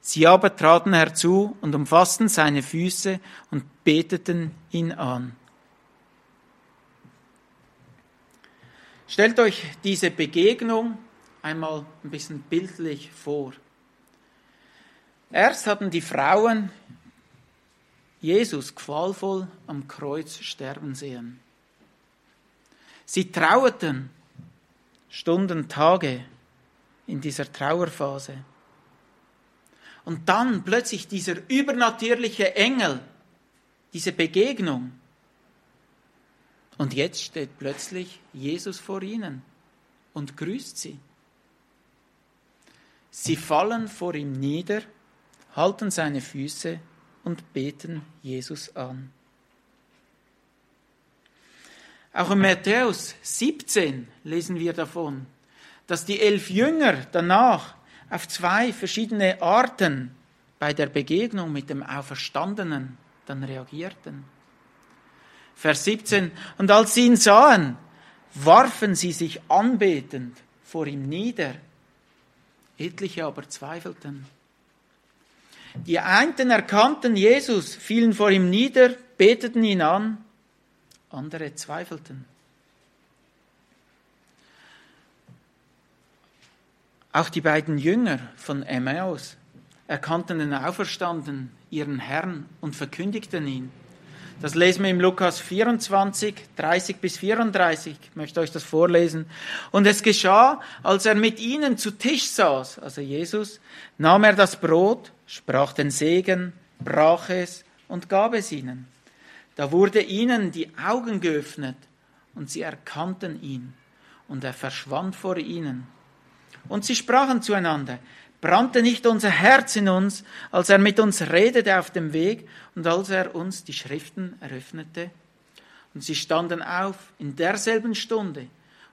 Sie 0.00 0.26
aber 0.26 0.56
traten 0.56 0.92
herzu 0.92 1.56
und 1.60 1.72
umfassten 1.72 2.26
seine 2.28 2.64
Füße 2.64 3.20
und 3.52 3.62
beteten 3.84 4.50
ihn 4.72 4.90
an. 4.90 5.36
Stellt 9.08 9.40
euch 9.40 9.64
diese 9.82 10.10
Begegnung 10.10 10.98
einmal 11.40 11.86
ein 12.04 12.10
bisschen 12.10 12.42
bildlich 12.42 13.10
vor. 13.10 13.54
Erst 15.30 15.66
hatten 15.66 15.90
die 15.90 16.02
Frauen 16.02 16.70
Jesus 18.20 18.74
qualvoll 18.74 19.48
am 19.66 19.88
Kreuz 19.88 20.38
sterben 20.40 20.94
sehen. 20.94 21.40
Sie 23.06 23.32
trauerten 23.32 24.10
Stunden, 25.08 25.68
Tage 25.68 26.24
in 27.06 27.22
dieser 27.22 27.50
Trauerphase. 27.50 28.44
Und 30.04 30.28
dann 30.28 30.64
plötzlich 30.64 31.08
dieser 31.08 31.36
übernatürliche 31.48 32.54
Engel, 32.56 33.00
diese 33.94 34.12
Begegnung. 34.12 34.92
Und 36.78 36.94
jetzt 36.94 37.22
steht 37.22 37.58
plötzlich 37.58 38.20
Jesus 38.32 38.78
vor 38.78 39.02
ihnen 39.02 39.42
und 40.14 40.36
grüßt 40.36 40.78
sie. 40.78 40.98
Sie 43.10 43.36
fallen 43.36 43.88
vor 43.88 44.14
ihm 44.14 44.32
nieder, 44.32 44.82
halten 45.56 45.90
seine 45.90 46.20
Füße 46.20 46.78
und 47.24 47.52
beten 47.52 48.02
Jesus 48.22 48.74
an. 48.76 49.12
Auch 52.12 52.30
in 52.30 52.38
Matthäus 52.38 53.14
17 53.22 54.08
lesen 54.24 54.58
wir 54.58 54.72
davon, 54.72 55.26
dass 55.86 56.04
die 56.04 56.20
elf 56.20 56.48
Jünger 56.50 57.06
danach 57.12 57.74
auf 58.10 58.28
zwei 58.28 58.72
verschiedene 58.72 59.42
Arten 59.42 60.14
bei 60.58 60.72
der 60.72 60.86
Begegnung 60.86 61.52
mit 61.52 61.70
dem 61.70 61.82
Auferstandenen 61.82 62.96
dann 63.26 63.44
reagierten. 63.44 64.24
Vers 65.58 65.82
17. 65.84 66.30
Und 66.56 66.70
als 66.70 66.94
sie 66.94 67.06
ihn 67.06 67.16
sahen, 67.16 67.76
warfen 68.32 68.94
sie 68.94 69.10
sich 69.10 69.40
anbetend 69.48 70.36
vor 70.62 70.86
ihm 70.86 71.08
nieder. 71.08 71.54
Etliche 72.78 73.24
aber 73.24 73.48
zweifelten. 73.48 74.24
Die 75.74 75.98
einen 75.98 76.50
erkannten 76.50 77.16
Jesus, 77.16 77.74
fielen 77.74 78.12
vor 78.12 78.30
ihm 78.30 78.50
nieder, 78.50 78.90
beteten 79.16 79.64
ihn 79.64 79.82
an, 79.82 80.24
andere 81.10 81.52
zweifelten. 81.56 82.24
Auch 87.12 87.30
die 87.30 87.40
beiden 87.40 87.78
Jünger 87.78 88.20
von 88.36 88.62
Emmaus 88.62 89.36
erkannten 89.88 90.38
den 90.38 90.54
Auferstanden, 90.54 91.50
ihren 91.68 91.98
Herrn, 91.98 92.46
und 92.60 92.76
verkündigten 92.76 93.46
ihn. 93.48 93.72
Das 94.40 94.54
lesen 94.54 94.84
wir 94.84 94.90
im 94.90 95.00
Lukas 95.00 95.40
24, 95.40 96.34
30 96.54 96.98
bis 96.98 97.18
34. 97.18 97.96
Ich 98.00 98.14
möchte 98.14 98.38
euch 98.38 98.52
das 98.52 98.62
vorlesen. 98.62 99.26
Und 99.72 99.84
es 99.84 100.00
geschah, 100.00 100.60
als 100.84 101.06
er 101.06 101.16
mit 101.16 101.40
ihnen 101.40 101.76
zu 101.76 101.90
Tisch 101.90 102.28
saß, 102.30 102.78
also 102.78 103.00
Jesus, 103.00 103.58
nahm 103.98 104.22
er 104.22 104.34
das 104.34 104.60
Brot, 104.60 105.10
sprach 105.26 105.72
den 105.72 105.90
Segen, 105.90 106.52
brach 106.78 107.30
es 107.30 107.64
und 107.88 108.08
gab 108.08 108.32
es 108.32 108.52
ihnen. 108.52 108.86
Da 109.56 109.72
wurde 109.72 110.02
ihnen 110.02 110.52
die 110.52 110.70
Augen 110.78 111.20
geöffnet 111.20 111.76
und 112.36 112.48
sie 112.48 112.62
erkannten 112.62 113.42
ihn 113.42 113.74
und 114.28 114.44
er 114.44 114.52
verschwand 114.52 115.16
vor 115.16 115.36
ihnen. 115.36 115.88
Und 116.68 116.84
sie 116.84 116.94
sprachen 116.94 117.42
zueinander, 117.42 117.98
brannte 118.40 118.82
nicht 118.82 119.06
unser 119.06 119.30
Herz 119.30 119.76
in 119.76 119.88
uns, 119.88 120.24
als 120.50 120.68
er 120.68 120.78
mit 120.78 121.00
uns 121.00 121.22
redete 121.22 121.78
auf 121.78 121.90
dem 121.90 122.12
Weg 122.12 122.48
und 122.74 122.86
als 122.86 123.10
er 123.10 123.34
uns 123.34 123.64
die 123.64 123.72
Schriften 123.72 124.36
eröffnete? 124.40 125.10
Und 125.94 126.02
sie 126.02 126.14
standen 126.14 126.62
auf 126.62 127.12
in 127.18 127.34
derselben 127.34 127.94
Stunde 127.94 128.46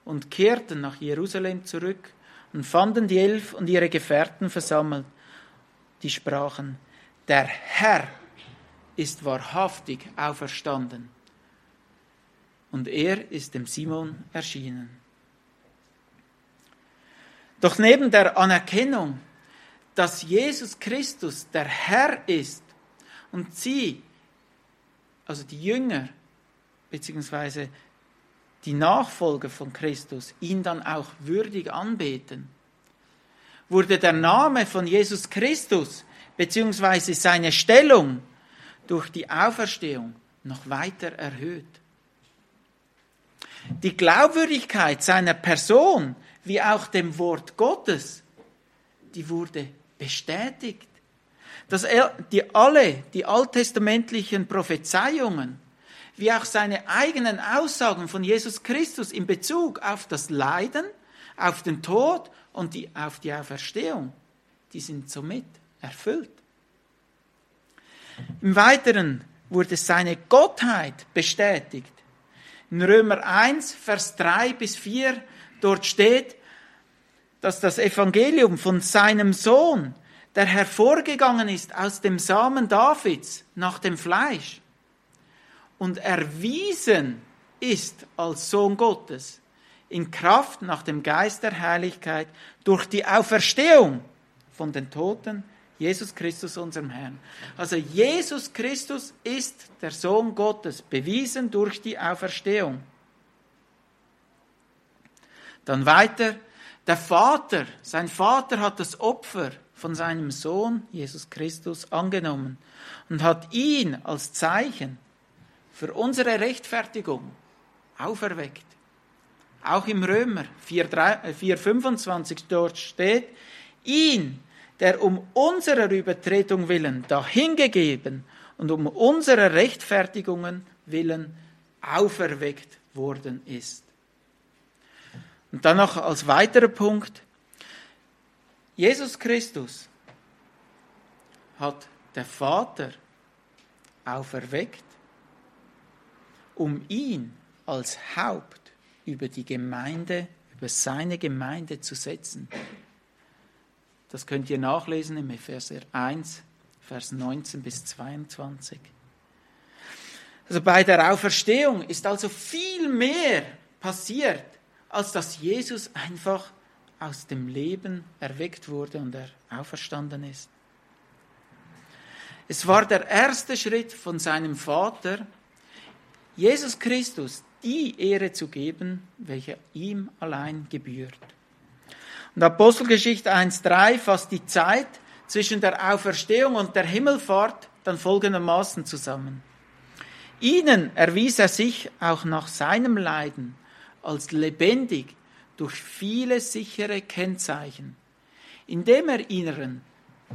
und 0.04 0.30
kehrten 0.30 0.80
nach 0.80 0.96
Jerusalem 0.96 1.64
zurück 1.64 2.12
und 2.52 2.64
fanden 2.64 3.06
die 3.06 3.18
Elf 3.18 3.52
und 3.54 3.68
ihre 3.68 3.88
Gefährten 3.88 4.50
versammelt, 4.50 5.04
die 6.02 6.10
sprachen, 6.10 6.78
der 7.28 7.44
Herr 7.44 8.08
ist 8.96 9.24
wahrhaftig 9.24 10.08
auferstanden 10.16 11.08
und 12.70 12.88
er 12.88 13.30
ist 13.30 13.54
dem 13.54 13.66
Simon 13.66 14.24
erschienen. 14.32 14.90
Doch 17.60 17.78
neben 17.78 18.10
der 18.10 18.36
Anerkennung, 18.36 19.18
dass 19.96 20.22
Jesus 20.22 20.78
Christus 20.78 21.48
der 21.50 21.64
Herr 21.64 22.28
ist 22.28 22.62
und 23.32 23.56
sie, 23.56 24.02
also 25.26 25.42
die 25.42 25.60
Jünger, 25.60 26.10
beziehungsweise 26.90 27.70
die 28.66 28.74
Nachfolger 28.74 29.48
von 29.48 29.72
Christus, 29.72 30.34
ihn 30.40 30.62
dann 30.62 30.82
auch 30.82 31.06
würdig 31.20 31.72
anbeten, 31.72 32.48
wurde 33.70 33.98
der 33.98 34.12
Name 34.12 34.66
von 34.66 34.86
Jesus 34.86 35.30
Christus, 35.30 36.04
beziehungsweise 36.36 37.14
seine 37.14 37.50
Stellung 37.50 38.22
durch 38.86 39.08
die 39.08 39.28
Auferstehung 39.30 40.14
noch 40.44 40.68
weiter 40.68 41.12
erhöht. 41.12 41.64
Die 43.82 43.96
Glaubwürdigkeit 43.96 45.02
seiner 45.02 45.34
Person 45.34 46.14
wie 46.44 46.60
auch 46.60 46.86
dem 46.86 47.16
Wort 47.18 47.56
Gottes, 47.56 48.22
die 49.14 49.28
wurde 49.28 49.68
bestätigt. 49.98 50.88
Dass 51.68 51.84
er, 51.84 52.14
die 52.30 52.54
alle, 52.54 53.02
die 53.12 53.24
alttestamentlichen 53.24 54.46
Prophezeiungen, 54.46 55.58
wie 56.16 56.32
auch 56.32 56.44
seine 56.44 56.88
eigenen 56.88 57.40
Aussagen 57.40 58.08
von 58.08 58.24
Jesus 58.24 58.62
Christus 58.62 59.12
in 59.12 59.26
Bezug 59.26 59.80
auf 59.80 60.06
das 60.06 60.30
Leiden, 60.30 60.84
auf 61.36 61.62
den 61.62 61.82
Tod 61.82 62.30
und 62.52 62.74
die, 62.74 62.88
auf 62.94 63.20
die 63.20 63.32
Auferstehung, 63.32 64.12
die 64.72 64.80
sind 64.80 65.10
somit 65.10 65.44
erfüllt. 65.80 66.30
Im 68.40 68.56
Weiteren 68.56 69.24
wurde 69.50 69.76
seine 69.76 70.16
Gottheit 70.16 71.06
bestätigt. 71.12 71.92
In 72.70 72.82
Römer 72.82 73.24
1, 73.24 73.72
Vers 73.72 74.16
3 74.16 74.54
bis 74.54 74.76
4, 74.76 75.22
dort 75.60 75.86
steht, 75.86 76.36
dass 77.46 77.60
das 77.60 77.78
Evangelium 77.78 78.58
von 78.58 78.80
seinem 78.80 79.32
Sohn, 79.32 79.94
der 80.34 80.46
hervorgegangen 80.46 81.48
ist 81.48 81.72
aus 81.76 82.00
dem 82.00 82.18
Samen 82.18 82.68
Davids 82.68 83.44
nach 83.54 83.78
dem 83.78 83.96
Fleisch 83.96 84.60
und 85.78 85.98
erwiesen 85.98 87.22
ist 87.60 88.04
als 88.16 88.50
Sohn 88.50 88.76
Gottes 88.76 89.40
in 89.88 90.10
Kraft 90.10 90.62
nach 90.62 90.82
dem 90.82 91.04
Geist 91.04 91.44
der 91.44 91.52
Herrlichkeit 91.52 92.26
durch 92.64 92.84
die 92.86 93.06
Auferstehung 93.06 94.00
von 94.50 94.72
den 94.72 94.90
Toten 94.90 95.44
Jesus 95.78 96.16
Christus, 96.16 96.56
unserem 96.56 96.90
Herrn. 96.90 97.16
Also 97.56 97.76
Jesus 97.76 98.52
Christus 98.52 99.14
ist 99.22 99.68
der 99.80 99.92
Sohn 99.92 100.34
Gottes, 100.34 100.82
bewiesen 100.82 101.48
durch 101.52 101.80
die 101.80 101.96
Auferstehung. 101.96 102.82
Dann 105.64 105.86
weiter, 105.86 106.34
der 106.86 106.96
Vater, 106.96 107.66
sein 107.82 108.08
Vater 108.08 108.60
hat 108.60 108.78
das 108.78 109.00
Opfer 109.00 109.50
von 109.74 109.94
seinem 109.94 110.30
Sohn 110.30 110.82
Jesus 110.92 111.28
Christus 111.30 111.90
angenommen 111.92 112.58
und 113.10 113.22
hat 113.22 113.52
ihn 113.52 113.98
als 114.04 114.32
Zeichen 114.32 114.98
für 115.72 115.92
unsere 115.92 116.40
Rechtfertigung 116.40 117.30
auferweckt. 117.98 118.64
Auch 119.62 119.86
im 119.86 120.04
Römer 120.04 120.44
4,25 120.68 122.44
dort 122.48 122.78
steht, 122.78 123.28
ihn, 123.84 124.38
der 124.80 125.02
um 125.02 125.26
unserer 125.34 125.90
Übertretung 125.90 126.68
willen 126.68 127.04
dahingegeben 127.08 128.24
und 128.58 128.70
um 128.70 128.86
unserer 128.86 129.52
Rechtfertigungen 129.52 130.64
willen 130.86 131.34
auferweckt 131.82 132.78
worden 132.94 133.42
ist. 133.44 133.85
Und 135.56 135.64
dann 135.64 135.78
noch 135.78 135.96
als 135.96 136.26
weiterer 136.26 136.68
Punkt, 136.68 137.22
Jesus 138.76 139.18
Christus 139.18 139.88
hat 141.58 141.88
der 142.14 142.26
Vater 142.26 142.90
auferweckt, 144.04 144.84
um 146.56 146.84
ihn 146.88 147.34
als 147.64 147.96
Haupt 148.14 148.60
über 149.06 149.28
die 149.28 149.46
Gemeinde, 149.46 150.28
über 150.54 150.68
seine 150.68 151.16
Gemeinde 151.16 151.80
zu 151.80 151.94
setzen. 151.94 152.48
Das 154.10 154.26
könnt 154.26 154.50
ihr 154.50 154.58
nachlesen 154.58 155.16
im 155.16 155.30
Epheser 155.30 155.80
1, 155.92 156.42
Vers 156.82 157.12
19 157.12 157.62
bis 157.62 157.82
22. 157.82 158.78
Also 160.50 160.60
bei 160.60 160.84
der 160.84 161.14
Auferstehung 161.14 161.80
ist 161.80 162.04
also 162.04 162.28
viel 162.28 162.90
mehr 162.90 163.46
passiert, 163.80 164.55
als 164.88 165.12
dass 165.12 165.40
Jesus 165.40 165.90
einfach 165.94 166.44
aus 166.98 167.26
dem 167.26 167.48
Leben 167.48 168.04
erweckt 168.20 168.68
wurde 168.68 168.98
und 168.98 169.14
er 169.14 169.28
auferstanden 169.50 170.24
ist. 170.24 170.48
Es 172.48 172.66
war 172.66 172.86
der 172.86 173.06
erste 173.08 173.56
Schritt 173.56 173.92
von 173.92 174.18
seinem 174.18 174.54
Vater, 174.54 175.26
Jesus 176.36 176.78
Christus 176.78 177.42
die 177.62 177.98
Ehre 177.98 178.32
zu 178.32 178.48
geben, 178.48 179.02
welche 179.18 179.58
ihm 179.72 180.10
allein 180.20 180.66
gebührt. 180.70 181.18
Und 182.34 182.42
Apostelgeschichte 182.42 183.34
1.3 183.34 183.98
fasst 183.98 184.30
die 184.30 184.44
Zeit 184.46 184.86
zwischen 185.26 185.60
der 185.60 185.92
Auferstehung 185.92 186.54
und 186.54 186.76
der 186.76 186.84
Himmelfahrt 186.84 187.68
dann 187.82 187.98
folgendermaßen 187.98 188.84
zusammen. 188.84 189.42
Ihnen 190.38 190.94
erwies 190.94 191.38
er 191.38 191.48
sich 191.48 191.90
auch 191.98 192.24
nach 192.24 192.46
seinem 192.46 192.96
Leiden 192.96 193.54
als 194.06 194.32
lebendig 194.32 195.14
durch 195.56 195.74
viele 195.74 196.40
sichere 196.40 197.00
Kennzeichen, 197.00 197.96
indem 198.66 199.08
er 199.08 199.30
ihnen, 199.30 199.82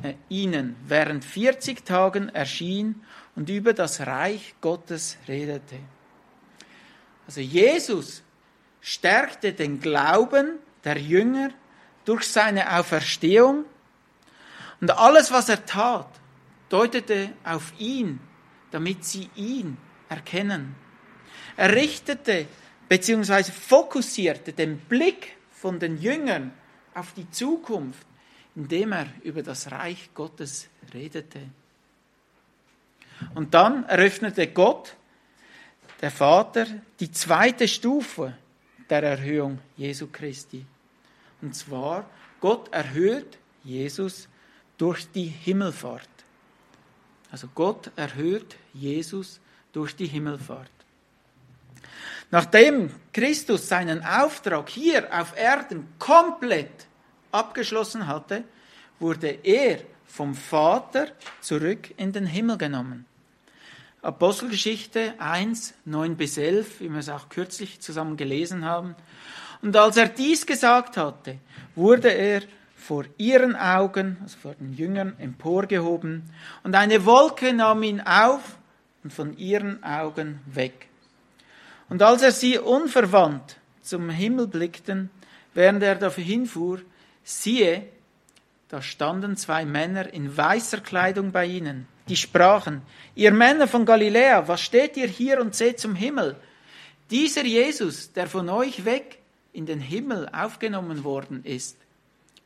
äh, 0.04 0.14
ihnen 0.30 0.76
während 0.88 1.24
40 1.24 1.86
Tagen 1.86 2.30
erschien 2.30 3.02
und 3.36 3.50
über 3.50 3.74
das 3.74 4.02
Reich 4.02 4.56
Gottes 4.62 5.18
redete. 5.28 5.78
Also 7.28 7.42
Jesus 7.42 8.24
stärkte 8.82 9.54
den 9.54 9.80
Glauben 9.80 10.60
der 10.84 10.98
Jünger 10.98 11.52
durch 12.04 12.28
seine 12.28 12.78
Auferstehung. 12.78 13.66
Und 14.82 14.92
alles, 14.92 15.32
was 15.32 15.48
er 15.48 15.66
tat, 15.66 16.10
deutete 16.70 17.32
auf 17.44 17.74
ihn, 17.78 18.20
damit 18.72 19.06
sie 19.06 19.30
ihn 19.36 19.78
erkennen. 20.10 20.76
Er 21.56 21.76
richtete 21.76 22.48
bzw. 22.92 23.54
fokussierte 23.54 24.52
den 24.52 24.78
Blick 24.78 25.38
von 25.50 25.80
den 25.80 26.02
Jüngern 26.02 26.52
auf 26.94 27.14
die 27.14 27.32
Zukunft, 27.32 28.06
indem 28.54 28.92
er 28.92 29.08
über 29.24 29.42
das 29.44 29.72
Reich 29.72 30.10
Gottes 30.14 30.68
redete. 30.94 31.40
Und 33.34 33.54
dann 33.54 33.86
eröffnete 33.86 34.48
Gott, 34.48 34.98
der 36.02 36.12
Vater, 36.12 36.66
die 37.00 37.10
zweite 37.14 37.70
Stufe 37.70 38.36
der 38.90 39.04
Erhöhung 39.04 39.60
Jesu 39.78 40.08
Christi. 40.12 40.66
Und 41.42 41.56
zwar, 41.56 42.10
Gott 42.42 42.74
erhöht 42.74 43.38
Jesus 43.64 44.28
durch 44.78 45.10
die 45.10 45.28
Himmelfahrt. 45.28 46.10
Also 47.32 47.48
Gott 47.56 47.90
erhöht 47.96 48.58
Jesus 48.74 49.40
durch 49.72 49.96
die 49.96 50.08
Himmelfahrt. 50.08 50.81
Nachdem 52.32 52.90
Christus 53.12 53.68
seinen 53.68 54.04
Auftrag 54.06 54.70
hier 54.70 55.08
auf 55.12 55.38
Erden 55.38 55.88
komplett 56.00 56.88
abgeschlossen 57.32 58.08
hatte, 58.08 58.46
wurde 59.00 59.40
er 59.44 59.80
vom 60.06 60.34
Vater 60.34 61.08
zurück 61.42 61.94
in 61.98 62.14
den 62.14 62.26
Himmel 62.26 62.58
genommen. 62.58 63.06
Apostelgeschichte 64.02 65.14
1, 65.20 65.74
9 65.86 66.16
bis 66.16 66.38
11, 66.38 66.80
wie 66.80 66.90
wir 66.90 67.00
es 67.00 67.10
auch 67.10 67.30
kürzlich 67.30 67.82
zusammen 67.82 68.18
gelesen 68.18 68.66
haben. 68.66 68.96
Und 69.62 69.76
als 69.76 69.98
er 69.98 70.08
dies 70.08 70.46
gesagt 70.46 70.98
hatte, 70.98 71.38
wurde 71.76 72.10
er 72.10 72.42
vor 72.76 73.06
ihren 73.18 73.56
Augen, 73.56 74.18
also 74.24 74.38
vor 74.40 74.56
den 74.56 74.74
Jüngern, 74.74 75.16
emporgehoben, 75.20 76.24
und 76.64 76.76
eine 76.76 77.06
Wolke 77.06 77.54
nahm 77.54 77.84
ihn 77.84 78.02
auf 78.02 78.58
und 79.04 79.14
von 79.14 79.38
ihren 79.38 79.84
Augen 79.84 80.40
weg. 80.48 80.88
Und 81.92 82.02
als 82.02 82.22
er 82.22 82.32
sie 82.32 82.58
unverwandt 82.58 83.58
zum 83.82 84.10
Himmel 84.10 84.48
blickten, 84.48 85.10
während 85.54 85.84
er 85.84 85.96
dafür 85.96 86.24
hinfuhr, 86.24 86.80
siehe, 87.22 87.84
da 88.70 88.82
standen 88.82 89.36
zwei 89.36 89.66
Männer 89.66 90.14
in 90.14 90.38
weißer 90.38 90.80
Kleidung 90.80 91.34
bei 91.34 91.46
ihnen, 91.46 91.90
die 92.08 92.16
sprachen, 92.16 92.82
ihr 93.14 93.34
Männer 93.34 93.68
von 93.68 93.86
Galiläa, 93.86 94.48
was 94.48 94.62
steht 94.62 94.96
ihr 94.96 95.08
hier 95.08 95.42
und 95.42 95.54
seht 95.54 95.82
zum 95.82 95.96
Himmel? 95.96 96.38
Dieser 97.10 97.44
Jesus, 97.44 98.14
der 98.14 98.28
von 98.28 98.48
euch 98.48 98.86
weg 98.86 99.20
in 99.52 99.66
den 99.66 99.82
Himmel 99.82 100.30
aufgenommen 100.32 101.04
worden 101.04 101.44
ist, 101.44 101.76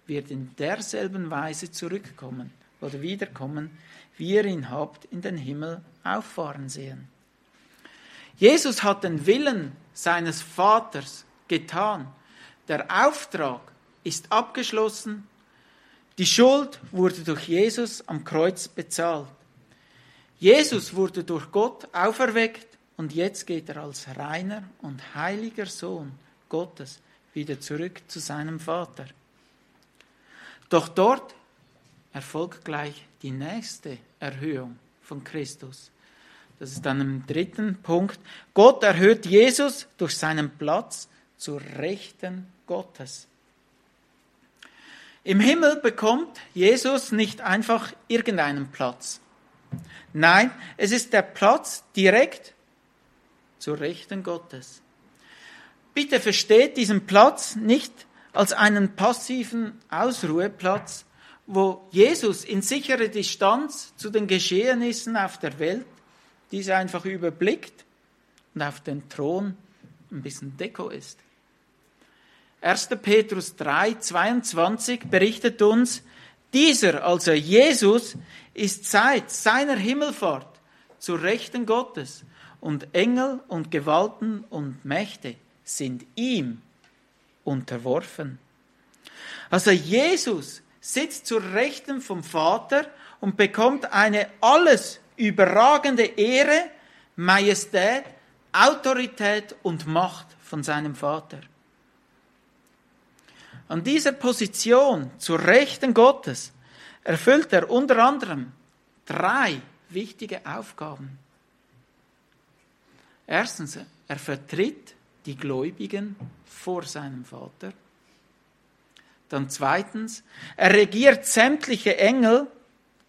wird 0.08 0.32
in 0.32 0.56
derselben 0.58 1.30
Weise 1.30 1.70
zurückkommen 1.70 2.52
oder 2.82 3.00
wiederkommen, 3.00 3.78
wie 4.18 4.34
ihr 4.34 4.46
ihn 4.46 4.72
habt 4.72 5.06
in 5.06 5.22
den 5.22 5.38
Himmel 5.38 5.82
auffahren 6.04 6.68
sehen. 6.68 7.10
Jesus 8.38 8.84
hat 8.84 9.04
den 9.04 9.26
Willen 9.26 9.76
seines 9.93 10.41
Vaters 10.41 11.26
getan. 11.48 12.08
Der 12.67 12.86
Auftrag 12.89 13.62
ist 14.04 14.32
abgeschlossen. 14.32 15.28
Die 16.17 16.26
Schuld 16.26 16.80
wurde 16.91 17.21
durch 17.21 17.48
Jesus 17.48 18.08
am 18.08 18.24
Kreuz 18.24 18.67
bezahlt. 18.67 19.28
Jesus 20.39 20.93
wurde 20.95 21.24
durch 21.24 21.52
Gott 21.52 21.88
auferweckt 21.93 22.67
und 22.98 23.13
jetzt 23.13 23.48
geht 23.48 23.69
er 23.69 23.78
als 23.84 24.08
reiner 24.15 24.63
und 24.82 25.15
heiliger 25.15 25.65
Sohn 25.65 26.12
Gottes 26.50 27.00
wieder 27.34 27.60
zurück 27.60 28.02
zu 28.08 28.19
seinem 28.19 28.60
Vater. 28.60 29.06
Doch 30.69 30.88
dort 30.88 31.36
erfolgt 32.13 32.65
gleich 32.65 33.06
die 33.21 33.32
nächste 33.32 33.98
Erhöhung 34.19 34.78
von 35.02 35.24
Christus. 35.24 35.91
Das 36.60 36.72
ist 36.72 36.86
dann 36.86 37.02
im 37.02 37.28
dritten 37.28 37.78
Punkt. 37.84 38.20
Gott 38.54 38.84
erhöht 38.84 39.26
Jesus 39.26 39.88
durch 39.98 40.18
seinen 40.18 40.50
Platz 40.50 41.10
zur 41.38 41.62
Rechten 41.78 42.48
Gottes. 42.65 43.28
Im 45.24 45.39
Himmel 45.39 45.78
bekommt 45.78 46.39
Jesus 46.54 47.12
nicht 47.12 47.41
einfach 47.41 47.91
irgendeinen 48.08 48.72
Platz. 48.72 49.20
Nein, 50.13 50.52
es 50.78 50.91
ist 50.91 51.13
der 51.13 51.24
Platz 51.24 51.84
direkt 51.96 52.54
zur 53.60 53.80
Rechten 53.80 54.24
Gottes. 54.24 54.82
Bitte 55.94 56.20
versteht 56.20 56.78
diesen 56.78 57.06
Platz 57.06 57.56
nicht 57.56 57.91
als 58.34 58.54
einen 58.54 58.96
passiven 58.96 59.80
Ausruheplatz, 59.89 61.06
wo 61.48 61.88
Jesus 61.91 62.44
in 62.44 62.62
sicherer 62.62 63.08
Distanz 63.08 63.96
zu 63.98 64.10
den 64.10 64.28
Geschehnissen 64.28 65.18
auf 65.18 65.39
der 65.39 65.58
Welt 65.60 65.86
diese 66.56 66.74
einfach 66.74 67.04
überblickt 67.04 67.84
und 68.54 68.62
auf 68.62 68.80
den 68.80 69.10
Thron 69.10 69.58
ein 70.10 70.22
bisschen 70.22 70.56
Deko 70.56 70.88
ist. 70.88 71.20
1. 72.62 72.88
Petrus 73.02 73.58
3, 73.58 73.96
22 73.96 75.02
berichtet 75.02 75.62
uns, 75.62 76.02
dieser, 76.54 77.04
also 77.04 77.34
Jesus, 77.34 78.15
ist 78.54 78.86
seit 78.86 79.32
seiner 79.32 79.76
Himmelfahrt 79.76 80.48
zur 80.98 81.22
Rechten 81.22 81.65
Gottes 81.65 82.24
und 82.62 82.88
Engel 82.94 83.41
und 83.50 83.70
Gewalten 83.70 84.46
und 84.50 84.86
Mächte 84.86 85.36
sind 85.65 86.06
ihm 86.15 86.62
unterworfen. 87.44 88.39
Also 89.50 89.72
Jesus 89.72 90.62
sitzt 90.80 91.28
zur 91.28 91.44
Rechten 91.52 92.00
vom 92.00 92.24
Vater 92.24 92.89
und 93.20 93.36
bekommt 93.36 93.91
eine 93.91 94.30
alles 94.39 95.02
überragende 95.17 96.04
Ehre, 96.04 96.69
Majestät, 97.15 98.04
Autorität 98.51 99.56
und 99.63 99.86
Macht 99.88 100.28
von 100.41 100.63
seinem 100.63 100.95
Vater. 100.95 101.41
An 103.67 103.84
dieser 103.84 104.12
Position 104.12 105.12
zur 105.17 105.43
Rechten 105.43 105.93
Gottes 105.93 106.51
erfüllt 107.04 107.51
er 107.51 107.69
unter 107.69 107.97
anderem 108.04 108.51
drei 109.06 109.62
wichtige 109.89 110.45
Aufgaben. 110.45 111.17
Erstens, 113.28 113.80
er 114.08 114.19
vertritt 114.19 114.93
die 115.25 115.36
Gläubigen 115.36 116.15
vor 116.45 116.84
seinem 116.84 117.25
Vater. 117.25 117.73
Dann 119.30 119.49
zweitens, 119.49 120.23
er 120.56 120.73
regiert 120.73 121.25
sämtliche 121.25 121.97
Engel, 121.97 122.47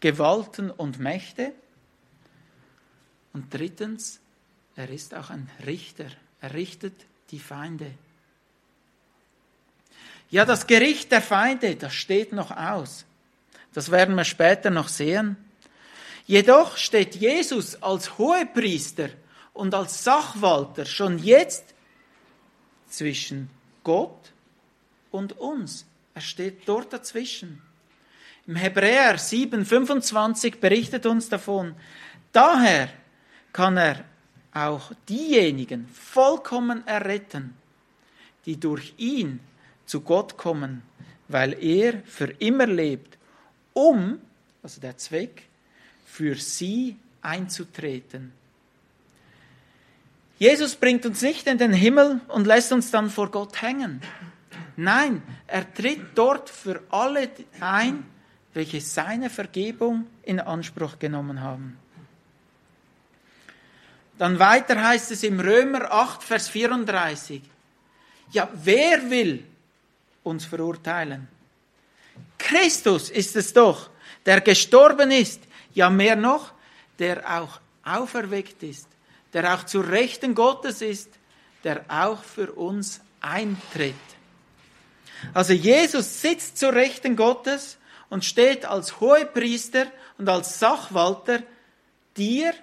Gewalten 0.01 0.71
und 0.71 0.99
Mächte. 0.99 1.53
Und 3.37 3.53
drittens, 3.53 4.19
er 4.77 4.89
ist 4.89 5.15
auch 5.15 5.29
ein 5.29 5.51
Richter. 5.67 6.07
Er 6.41 6.55
richtet 6.55 6.95
die 7.31 7.39
Feinde. 7.39 7.91
Ja, 10.31 10.47
das 10.47 10.67
Gericht 10.67 11.13
der 11.13 11.21
Feinde, 11.21 11.77
das 11.77 11.93
steht 11.93 12.33
noch 12.33 12.51
aus. 12.51 13.05
Das 13.75 13.91
werden 13.91 14.15
wir 14.15 14.25
später 14.25 14.71
noch 14.71 14.89
sehen. 14.89 15.37
Jedoch 16.27 16.79
steht 16.79 17.15
Jesus 17.15 17.83
als 17.83 18.17
Hohepriester 18.17 19.11
und 19.53 19.75
als 19.75 20.03
Sachwalter 20.03 20.87
schon 20.87 21.19
jetzt 21.19 21.75
zwischen 22.89 23.51
Gott 23.85 24.33
und 25.11 25.37
uns. 25.39 25.85
Er 26.15 26.23
steht 26.23 26.67
dort 26.67 26.91
dazwischen. 26.91 27.61
Im 28.47 28.57
Hebräer 28.57 29.19
7,25 29.19 30.59
berichtet 30.59 31.05
uns 31.05 31.29
davon, 31.29 31.75
daher 32.33 32.89
kann 33.57 33.77
er 33.77 34.05
auch 34.53 34.93
diejenigen 35.09 35.89
vollkommen 35.89 36.87
erretten, 36.87 37.55
die 38.45 38.61
durch 38.61 38.95
ihn 38.99 39.41
zu 39.87 40.03
Gott 40.03 40.37
kommen, 40.37 40.83
weil 41.29 41.53
er 41.63 42.03
für 42.05 42.31
immer 42.39 42.67
lebt, 42.67 43.19
um, 43.73 44.19
also 44.63 44.81
der 44.81 44.97
Zweck, 44.97 45.45
für 46.05 46.35
sie 46.37 46.97
einzutreten 47.23 48.33
Jesus 50.39 50.75
bringt 50.75 51.07
uns 51.07 51.23
nicht 51.23 51.47
in 51.47 51.57
den 51.57 51.73
Himmel 51.73 52.21
und 52.29 52.47
lässt 52.47 52.71
uns 52.71 52.91
dann 52.91 53.09
vor 53.09 53.31
Gott 53.31 53.63
hängen. 53.63 54.03
Nein, 54.77 55.23
er 55.47 55.73
tritt 55.73 56.01
dort 56.15 56.51
für 56.51 56.83
alle 56.91 57.31
ein, 57.61 58.05
welche 58.53 58.83
seine 58.83 59.31
Vergebung 59.31 60.07
in 60.25 60.39
Anspruch 60.39 60.99
genommen 60.99 61.41
haben. 61.41 61.79
Dann 64.19 64.39
weiter 64.39 64.83
heißt 64.83 65.11
es 65.11 65.23
im 65.23 65.41
Römer 65.41 65.91
8, 65.91 66.23
Vers 66.23 66.49
34. 66.49 67.43
Ja, 68.33 68.49
wer 68.53 69.11
will 69.11 69.45
uns 70.23 70.45
verurteilen? 70.45 71.29
Christus 72.39 73.11
ist 73.11 73.37
es 73.37 73.53
doch, 73.53 73.91
der 74.25 74.41
gestorben 74.41 75.11
ist, 75.11 75.43
ja 75.75 75.91
mehr 75.91 76.17
noch, 76.17 76.53
der 76.99 77.39
auch 77.39 77.61
auferweckt 77.85 78.63
ist 78.63 78.89
der 79.37 79.53
auch 79.53 79.65
zu 79.65 79.81
Rechten 79.81 80.35
Gottes 80.35 80.81
ist, 80.81 81.11
der 81.63 81.85
auch 81.89 82.23
für 82.23 82.53
uns 82.53 83.01
eintritt. 83.21 83.95
Also 85.35 85.53
Jesus 85.53 86.23
sitzt 86.23 86.57
zu 86.57 86.73
Rechten 86.73 87.17
Gottes 87.17 87.77
und 88.09 88.25
steht 88.25 88.65
als 88.65 88.99
Hohepriester 88.99 89.89
und 90.17 90.27
als 90.31 90.59
Sachwalter 90.59 91.43
dir 92.17 92.55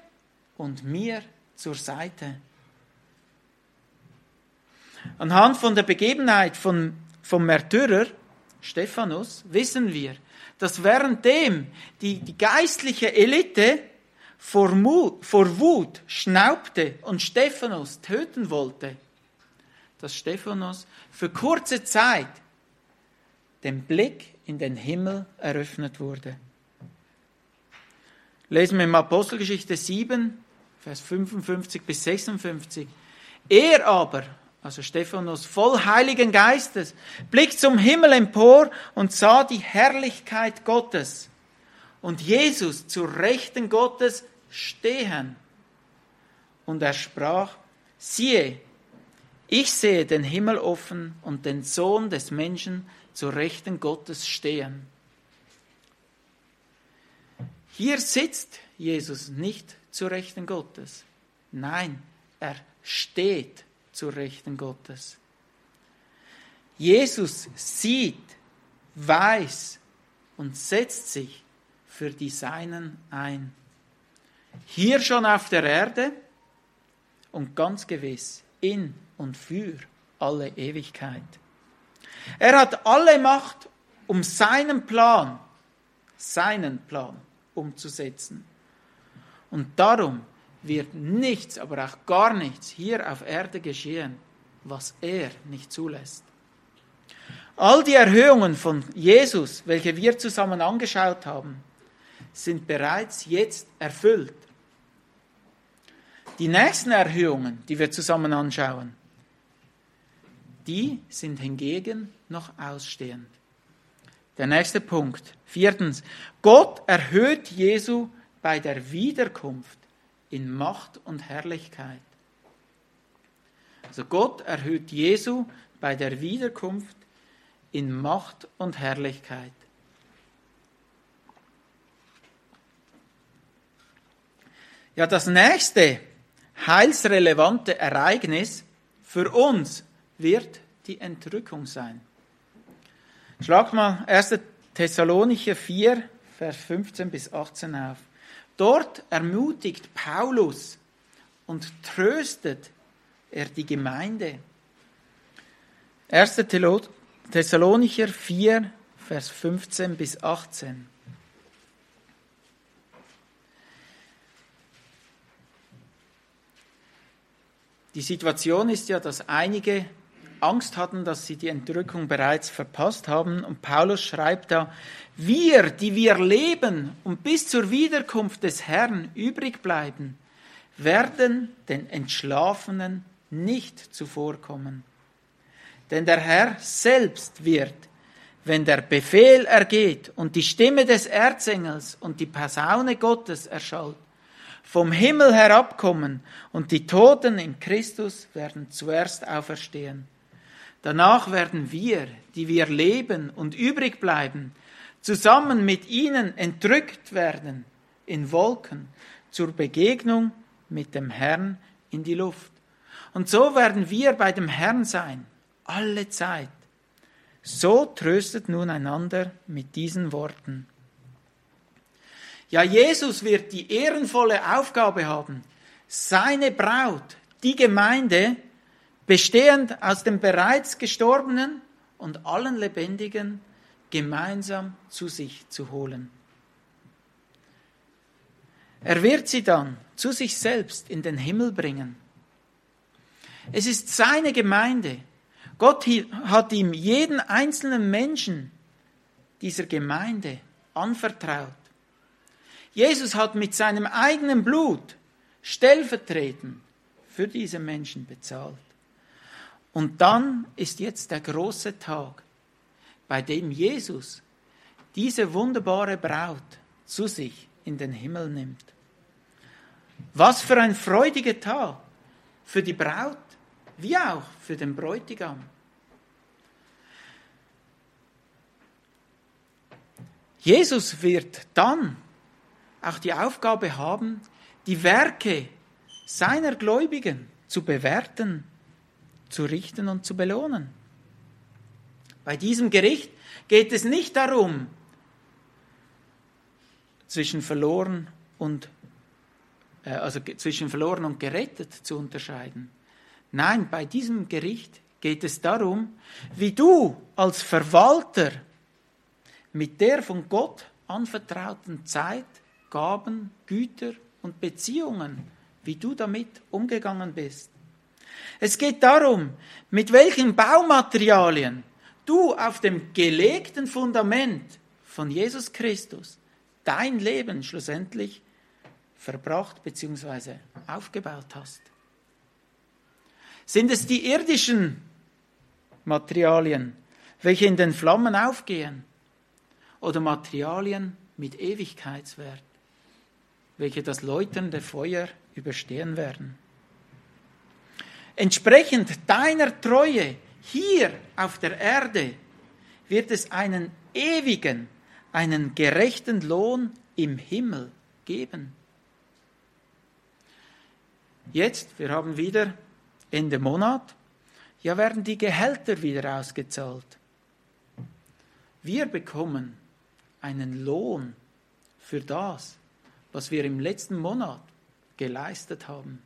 und 0.58 0.84
mir 0.84 1.22
zur 1.56 1.76
Seite. 1.76 2.36
Anhand 5.18 5.58
von 5.58 5.76
der 5.76 5.84
Begebenheit 5.84 6.58
von, 6.58 6.96
vom 7.22 7.46
Märtyrer 7.46 8.08
Stephanus 8.62 9.44
wissen 9.50 9.94
wir, 9.94 10.16
dass 10.58 10.84
währenddem 10.84 11.68
die, 12.02 12.20
die 12.20 12.38
geistliche 12.38 13.13
Elite 13.13 13.80
vor, 14.38 14.70
Mut, 14.76 15.26
vor 15.26 15.60
Wut 15.60 16.02
schnaubte 16.08 16.96
und 17.02 17.22
Stephanus 17.22 18.00
töten 18.02 18.50
wollte, 18.50 18.96
dass 20.00 20.16
Stephanus 20.16 20.88
für 21.12 21.30
kurze 21.30 21.84
Zeit 21.84 22.28
den 23.63 23.84
Blick 23.84 24.36
in 24.46 24.60
den 24.60 24.76
Himmel 24.76 25.26
eröffnet 25.38 26.00
wurde. 26.00 26.38
Lesen 28.50 28.78
wir 28.78 28.86
im 28.86 28.96
Apostelgeschichte 28.96 29.76
7, 29.78 30.42
Vers 30.84 31.00
55 31.00 31.82
bis 31.84 32.04
56. 32.04 32.89
Er 33.48 33.88
aber, 33.88 34.24
also 34.62 34.82
Stephanus, 34.82 35.46
voll 35.46 35.80
Heiligen 35.86 36.34
Geistes, 36.34 36.93
blickte 37.32 37.56
zum 37.56 37.78
Himmel 37.78 38.12
empor 38.12 38.69
und 38.93 39.13
sah 39.13 39.46
die 39.46 39.60
Herrlichkeit 39.60 40.65
Gottes 40.65 41.30
und 42.02 42.19
Jesus 42.19 42.86
zu 42.88 43.06
Rechten 43.06 43.69
Gottes 43.69 44.26
stehen. 44.50 45.38
Und 46.65 46.82
er 46.82 46.93
sprach, 46.93 47.56
siehe, 47.98 48.60
ich 49.48 49.72
sehe 49.72 50.06
den 50.06 50.24
Himmel 50.24 50.58
offen 50.58 51.15
und 51.22 51.46
den 51.46 51.63
Sohn 51.63 52.10
des 52.10 52.30
Menschen 52.30 52.86
zu 53.13 53.30
Rechten 53.30 53.80
Gottes 53.80 54.28
stehen. 54.28 54.86
Hier 57.69 58.02
sitzt 58.02 58.60
Jesus 58.78 59.30
nicht 59.30 59.78
zu 59.93 60.08
Rechten 60.08 60.47
Gottes. 60.47 61.06
Nein, 61.51 62.01
er 62.39 62.56
steht 62.82 63.63
zu 63.91 64.10
Rechten 64.10 64.58
Gottes. 64.58 65.17
Jesus 66.79 67.47
sieht, 67.56 68.25
weiß 68.95 69.79
und 70.36 70.58
setzt 70.58 71.13
sich 71.13 71.43
für 71.88 72.10
die 72.10 72.32
Seinen 72.32 72.97
ein. 73.12 73.53
Hier 74.65 74.99
schon 74.99 75.27
auf 75.27 75.49
der 75.49 75.63
Erde 75.63 76.12
und 77.32 77.56
ganz 77.56 77.86
gewiss 77.86 78.43
in 78.62 78.95
und 79.19 79.38
für 79.38 79.77
alle 80.17 80.47
Ewigkeit. 80.58 81.21
Er 82.39 82.60
hat 82.60 82.84
alle 82.84 83.19
Macht, 83.19 83.69
um 84.08 84.23
seinen 84.23 84.88
Plan, 84.88 85.39
seinen 86.17 86.79
Plan 86.79 87.15
umzusetzen. 87.53 88.43
Und 89.54 89.68
darum 89.76 90.22
wird 90.63 90.96
nichts, 90.96 91.60
aber 91.60 91.86
auch 91.86 92.08
gar 92.08 92.34
nichts 92.34 92.70
hier 92.70 93.12
auf 93.12 93.24
Erde 93.24 93.60
geschehen, 93.60 94.18
was 94.63 94.96
er 95.00 95.30
nicht 95.46 95.72
zulässt. 95.72 96.24
All 97.56 97.84
die 97.84 97.94
Erhöhungen 97.94 98.56
von 98.56 98.84
Jesus, 98.96 99.62
welche 99.68 99.96
wir 99.96 100.18
zusammen 100.18 100.60
angeschaut 100.60 101.28
haben, 101.28 101.63
sind 102.34 102.66
bereits 102.66 103.28
jetzt 103.28 103.68
erfüllt. 103.78 104.34
Die 106.39 106.48
nächsten 106.48 106.89
Erhöhungen, 106.89 107.62
die 107.70 107.78
wir 107.78 107.92
zusammen 107.92 108.34
anschauen, 108.34 108.96
die 110.66 111.00
sind 111.10 111.39
hingegen 111.39 112.12
noch 112.28 112.58
ausstehend. 112.58 113.28
Der 114.39 114.48
nächste 114.48 114.82
Punkt. 114.82 115.36
Viertens. 115.46 116.02
Gott 116.42 116.82
erhöht 116.88 117.50
Jesu 117.50 118.10
bei 118.43 118.60
der 118.60 118.91
Wiederkunft 118.91 119.79
in 120.29 120.53
Macht 120.53 120.99
und 121.06 121.27
Herrlichkeit. 121.29 122.01
Also 123.88 124.06
Gott 124.06 124.41
erhöht 124.41 124.91
Jesu 124.91 125.45
bei 125.79 125.95
der 125.95 126.19
Wiederkunft 126.19 126.97
in 127.71 127.91
Macht 127.91 128.47
und 128.58 128.77
Herrlichkeit. 128.77 129.53
Ja, 134.95 135.08
das 135.08 135.25
nächste 135.25 136.01
heilsrelevante 136.67 137.79
Ereignis 137.79 138.63
für 139.03 139.32
uns 139.32 139.84
wird 140.17 140.60
die 140.86 140.99
Entrückung 140.99 141.65
sein. 141.65 142.01
Schlag 143.39 143.73
mal 143.73 144.03
1. 144.08 144.39
Thessalonicher 144.73 145.56
4, 145.56 146.10
Vers 146.38 146.58
15 146.58 147.10
bis 147.10 147.32
18 147.32 147.75
auf. 147.75 147.97
Dort 148.58 149.04
ermutigt 149.10 149.94
Paulus 149.94 150.78
und 151.48 151.72
tröstet 151.84 152.70
er 153.32 153.46
die 153.46 153.66
Gemeinde. 153.66 154.39
1. 156.10 156.36
Thessalonicher 157.32 158.08
4, 158.08 158.72
Vers 158.98 159.30
15 159.30 159.98
bis 159.98 160.22
18. 160.24 160.88
Die 167.96 168.02
Situation 168.02 168.70
ist 168.70 168.89
ja, 168.89 169.00
dass 169.00 169.28
einige 169.28 169.86
Angst 170.43 170.77
hatten, 170.77 171.06
dass 171.06 171.25
sie 171.25 171.36
die 171.36 171.47
Entrückung 171.47 172.08
bereits 172.08 172.49
verpasst 172.49 173.08
haben. 173.08 173.43
Und 173.43 173.62
Paulus 173.62 174.01
schreibt 174.01 174.51
da, 174.51 174.71
wir, 175.15 175.69
die 175.69 175.95
wir 175.95 176.17
leben 176.17 176.91
und 177.03 177.23
bis 177.23 177.47
zur 177.47 177.71
Wiederkunft 177.71 178.43
des 178.43 178.67
Herrn 178.67 179.10
übrig 179.15 179.62
bleiben, 179.62 180.17
werden 180.77 181.56
den 181.69 181.89
Entschlafenen 181.89 183.06
nicht 183.29 183.79
zuvorkommen. 183.93 184.84
Denn 185.91 186.06
der 186.06 186.19
Herr 186.19 186.56
selbst 186.60 187.45
wird, 187.45 187.73
wenn 188.45 188.65
der 188.65 188.82
Befehl 188.82 189.45
ergeht 189.45 190.12
und 190.15 190.36
die 190.36 190.43
Stimme 190.43 190.86
des 190.86 191.06
Erzengels 191.06 191.97
und 191.99 192.19
die 192.19 192.25
Posaune 192.25 192.95
Gottes 192.95 193.47
erschallt, 193.47 193.95
vom 194.63 194.91
Himmel 194.91 195.34
herabkommen 195.34 196.21
und 196.51 196.71
die 196.71 196.88
Toten 196.88 197.38
in 197.38 197.60
Christus 197.60 198.27
werden 198.34 198.71
zuerst 198.71 199.27
auferstehen. 199.27 200.08
Danach 200.84 201.32
werden 201.32 201.72
wir, 201.72 202.08
die 202.36 202.48
wir 202.48 202.67
leben 202.67 203.30
und 203.30 203.56
übrig 203.56 204.00
bleiben, 204.00 204.54
zusammen 205.02 205.65
mit 205.65 205.88
ihnen 205.88 206.38
entrückt 206.38 207.13
werden 207.13 207.65
in 208.06 208.32
Wolken 208.32 208.89
zur 209.32 209.54
Begegnung 209.54 210.32
mit 210.69 210.93
dem 210.93 211.10
Herrn 211.10 211.58
in 211.89 212.04
die 212.04 212.15
Luft. 212.15 212.52
Und 213.13 213.30
so 213.30 213.56
werden 213.56 213.89
wir 213.89 214.13
bei 214.13 214.34
dem 214.34 214.50
Herrn 214.50 214.84
sein, 214.84 215.26
alle 215.63 216.10
Zeit. 216.10 216.50
So 217.41 217.86
tröstet 217.86 218.50
nun 218.50 218.69
einander 218.69 219.32
mit 219.48 219.76
diesen 219.76 220.12
Worten. 220.12 220.67
Ja, 222.50 222.62
Jesus 222.62 223.24
wird 223.24 223.54
die 223.54 223.72
ehrenvolle 223.72 224.58
Aufgabe 224.58 225.06
haben, 225.06 225.43
seine 225.88 226.52
Braut, 226.52 227.17
die 227.41 227.56
Gemeinde, 227.56 228.36
bestehend 229.06 229.82
aus 229.82 230.04
den 230.04 230.20
bereits 230.20 230.78
Gestorbenen 230.78 231.62
und 231.98 232.26
allen 232.26 232.58
Lebendigen, 232.58 233.42
gemeinsam 233.89 234.76
zu 234.89 235.08
sich 235.08 235.48
zu 235.50 235.72
holen. 235.72 236.10
Er 238.84 239.02
wird 239.04 239.28
sie 239.28 239.44
dann 239.44 239.78
zu 239.96 240.12
sich 240.12 240.38
selbst 240.38 240.89
in 240.89 241.02
den 241.02 241.18
Himmel 241.18 241.52
bringen. 241.52 241.96
Es 243.52 243.66
ist 243.66 243.89
seine 243.89 244.34
Gemeinde. 244.34 245.00
Gott 245.58 245.86
hat 246.26 246.52
ihm 246.52 246.74
jeden 246.74 247.20
einzelnen 247.20 247.89
Menschen 247.92 248.52
dieser 249.42 249.66
Gemeinde 249.66 250.39
anvertraut. 250.74 251.50
Jesus 252.74 253.13
hat 253.13 253.36
mit 253.36 253.54
seinem 253.54 253.86
eigenen 253.86 254.44
Blut 254.44 254.96
stellvertretend 255.42 256.60
für 257.10 257.28
diese 257.28 257.60
Menschen 257.60 258.08
bezahlt. 258.08 258.56
Und 259.74 260.00
dann 260.00 260.46
ist 260.56 260.80
jetzt 260.80 261.12
der 261.12 261.20
große 261.20 261.80
Tag, 261.80 262.24
bei 263.08 263.22
dem 263.22 263.52
Jesus 263.52 264.22
diese 264.96 265.34
wunderbare 265.34 265.98
Braut 265.98 266.60
zu 266.86 267.08
sich 267.08 267.48
in 267.66 267.78
den 267.78 267.92
Himmel 267.92 268.30
nimmt. 268.30 268.64
Was 270.14 270.42
für 270.42 270.62
ein 270.62 270.76
freudiger 270.76 271.40
Tag 271.40 271.78
für 272.46 272.62
die 272.62 272.74
Braut, 272.74 273.18
wie 273.78 273.98
auch 273.98 274.24
für 274.42 274.56
den 274.56 274.76
Bräutigam. 274.76 275.44
Jesus 280.40 281.02
wird 281.02 281.48
dann 281.54 281.96
auch 282.82 283.00
die 283.00 283.14
Aufgabe 283.14 283.78
haben, 283.78 284.22
die 284.68 284.84
Werke 284.84 285.48
seiner 286.06 286.56
Gläubigen 286.56 287.30
zu 287.48 287.64
bewerten, 287.64 288.44
zu 289.34 289.46
richten 289.46 289.88
und 289.88 290.06
zu 290.06 290.15
belohnen. 290.15 290.69
Bei 292.24 292.38
diesem 292.38 292.69
Gericht 292.69 293.12
geht 293.48 293.74
es 293.74 293.84
nicht 293.84 294.15
darum, 294.15 294.67
zwischen 297.08 297.41
verloren 297.41 298.08
und 298.39 298.69
äh, 299.84 299.91
also 299.91 300.19
zwischen 300.38 300.69
verloren 300.69 301.06
und 301.06 301.19
gerettet 301.19 301.74
zu 301.74 301.98
unterscheiden. 301.98 302.72
Nein, 303.32 303.67
bei 303.69 303.86
diesem 303.86 304.28
Gericht 304.30 304.82
geht 305.02 305.24
es 305.24 305.41
darum, 305.41 305.93
wie 306.36 306.54
du 306.54 306.96
als 307.15 307.41
Verwalter 307.41 308.32
mit 309.52 309.80
der 309.82 310.02
von 310.02 310.28
Gott 310.30 310.65
anvertrauten 310.88 311.86
Zeit 311.86 312.26
Gaben, 312.69 313.30
Güter 313.46 313.93
und 314.24 314.39
Beziehungen, 314.39 315.24
wie 315.63 315.76
du 315.76 315.93
damit 315.93 316.41
umgegangen 316.50 317.13
bist. 317.13 317.53
Es 318.39 318.58
geht 318.58 318.84
darum, 318.84 319.32
mit 319.72 319.92
welchen 319.92 320.36
Baumaterialien 320.36 321.63
du 322.06 322.34
auf 322.34 322.60
dem 322.60 322.94
gelegten 322.94 323.68
Fundament 323.68 324.60
von 324.84 325.10
Jesus 325.10 325.54
Christus 325.54 326.20
dein 326.63 327.00
Leben 327.00 327.44
schlussendlich 327.44 328.22
verbracht 328.96 329.63
bzw. 329.63 330.36
aufgebaut 330.68 331.36
hast. 331.36 331.62
Sind 333.46 333.72
es 333.72 333.86
die 333.86 334.10
irdischen 334.10 334.82
Materialien, 335.86 336.76
welche 337.22 337.46
in 337.46 337.58
den 337.58 337.74
Flammen 337.74 338.16
aufgehen? 338.16 338.84
Oder 339.82 340.00
Materialien 340.00 340.96
mit 341.18 341.39
Ewigkeitswert, 341.39 342.44
welche 343.58 343.84
das 343.84 344.02
Läutern 344.02 344.50
der 344.50 344.62
Feuer 344.62 345.10
überstehen 345.36 345.98
werden? 345.98 346.38
Entsprechend 348.15 348.99
deiner 349.08 349.60
Treue 349.60 350.15
hier 350.41 350.93
auf 351.15 351.39
der 351.39 351.60
Erde 351.60 352.13
wird 352.88 353.12
es 353.12 353.32
einen 353.32 353.71
ewigen, 353.93 354.67
einen 355.12 355.56
gerechten 355.56 356.21
Lohn 356.21 356.71
im 356.95 357.17
Himmel 357.17 357.71
geben. 358.06 358.54
Jetzt, 361.32 361.80
wir 361.80 361.89
haben 361.89 362.17
wieder 362.17 362.54
Ende 363.10 363.39
Monat, 363.39 363.95
ja 364.62 364.78
werden 364.78 365.04
die 365.04 365.17
Gehälter 365.17 365.82
wieder 365.82 366.19
ausgezahlt. 366.19 366.97
Wir 368.62 368.86
bekommen 368.86 369.58
einen 370.21 370.63
Lohn 370.63 371.15
für 371.80 371.99
das, 371.99 372.56
was 373.12 373.32
wir 373.32 373.43
im 373.43 373.60
letzten 373.60 373.97
Monat 373.97 374.41
geleistet 374.97 375.67
haben, 375.67 376.02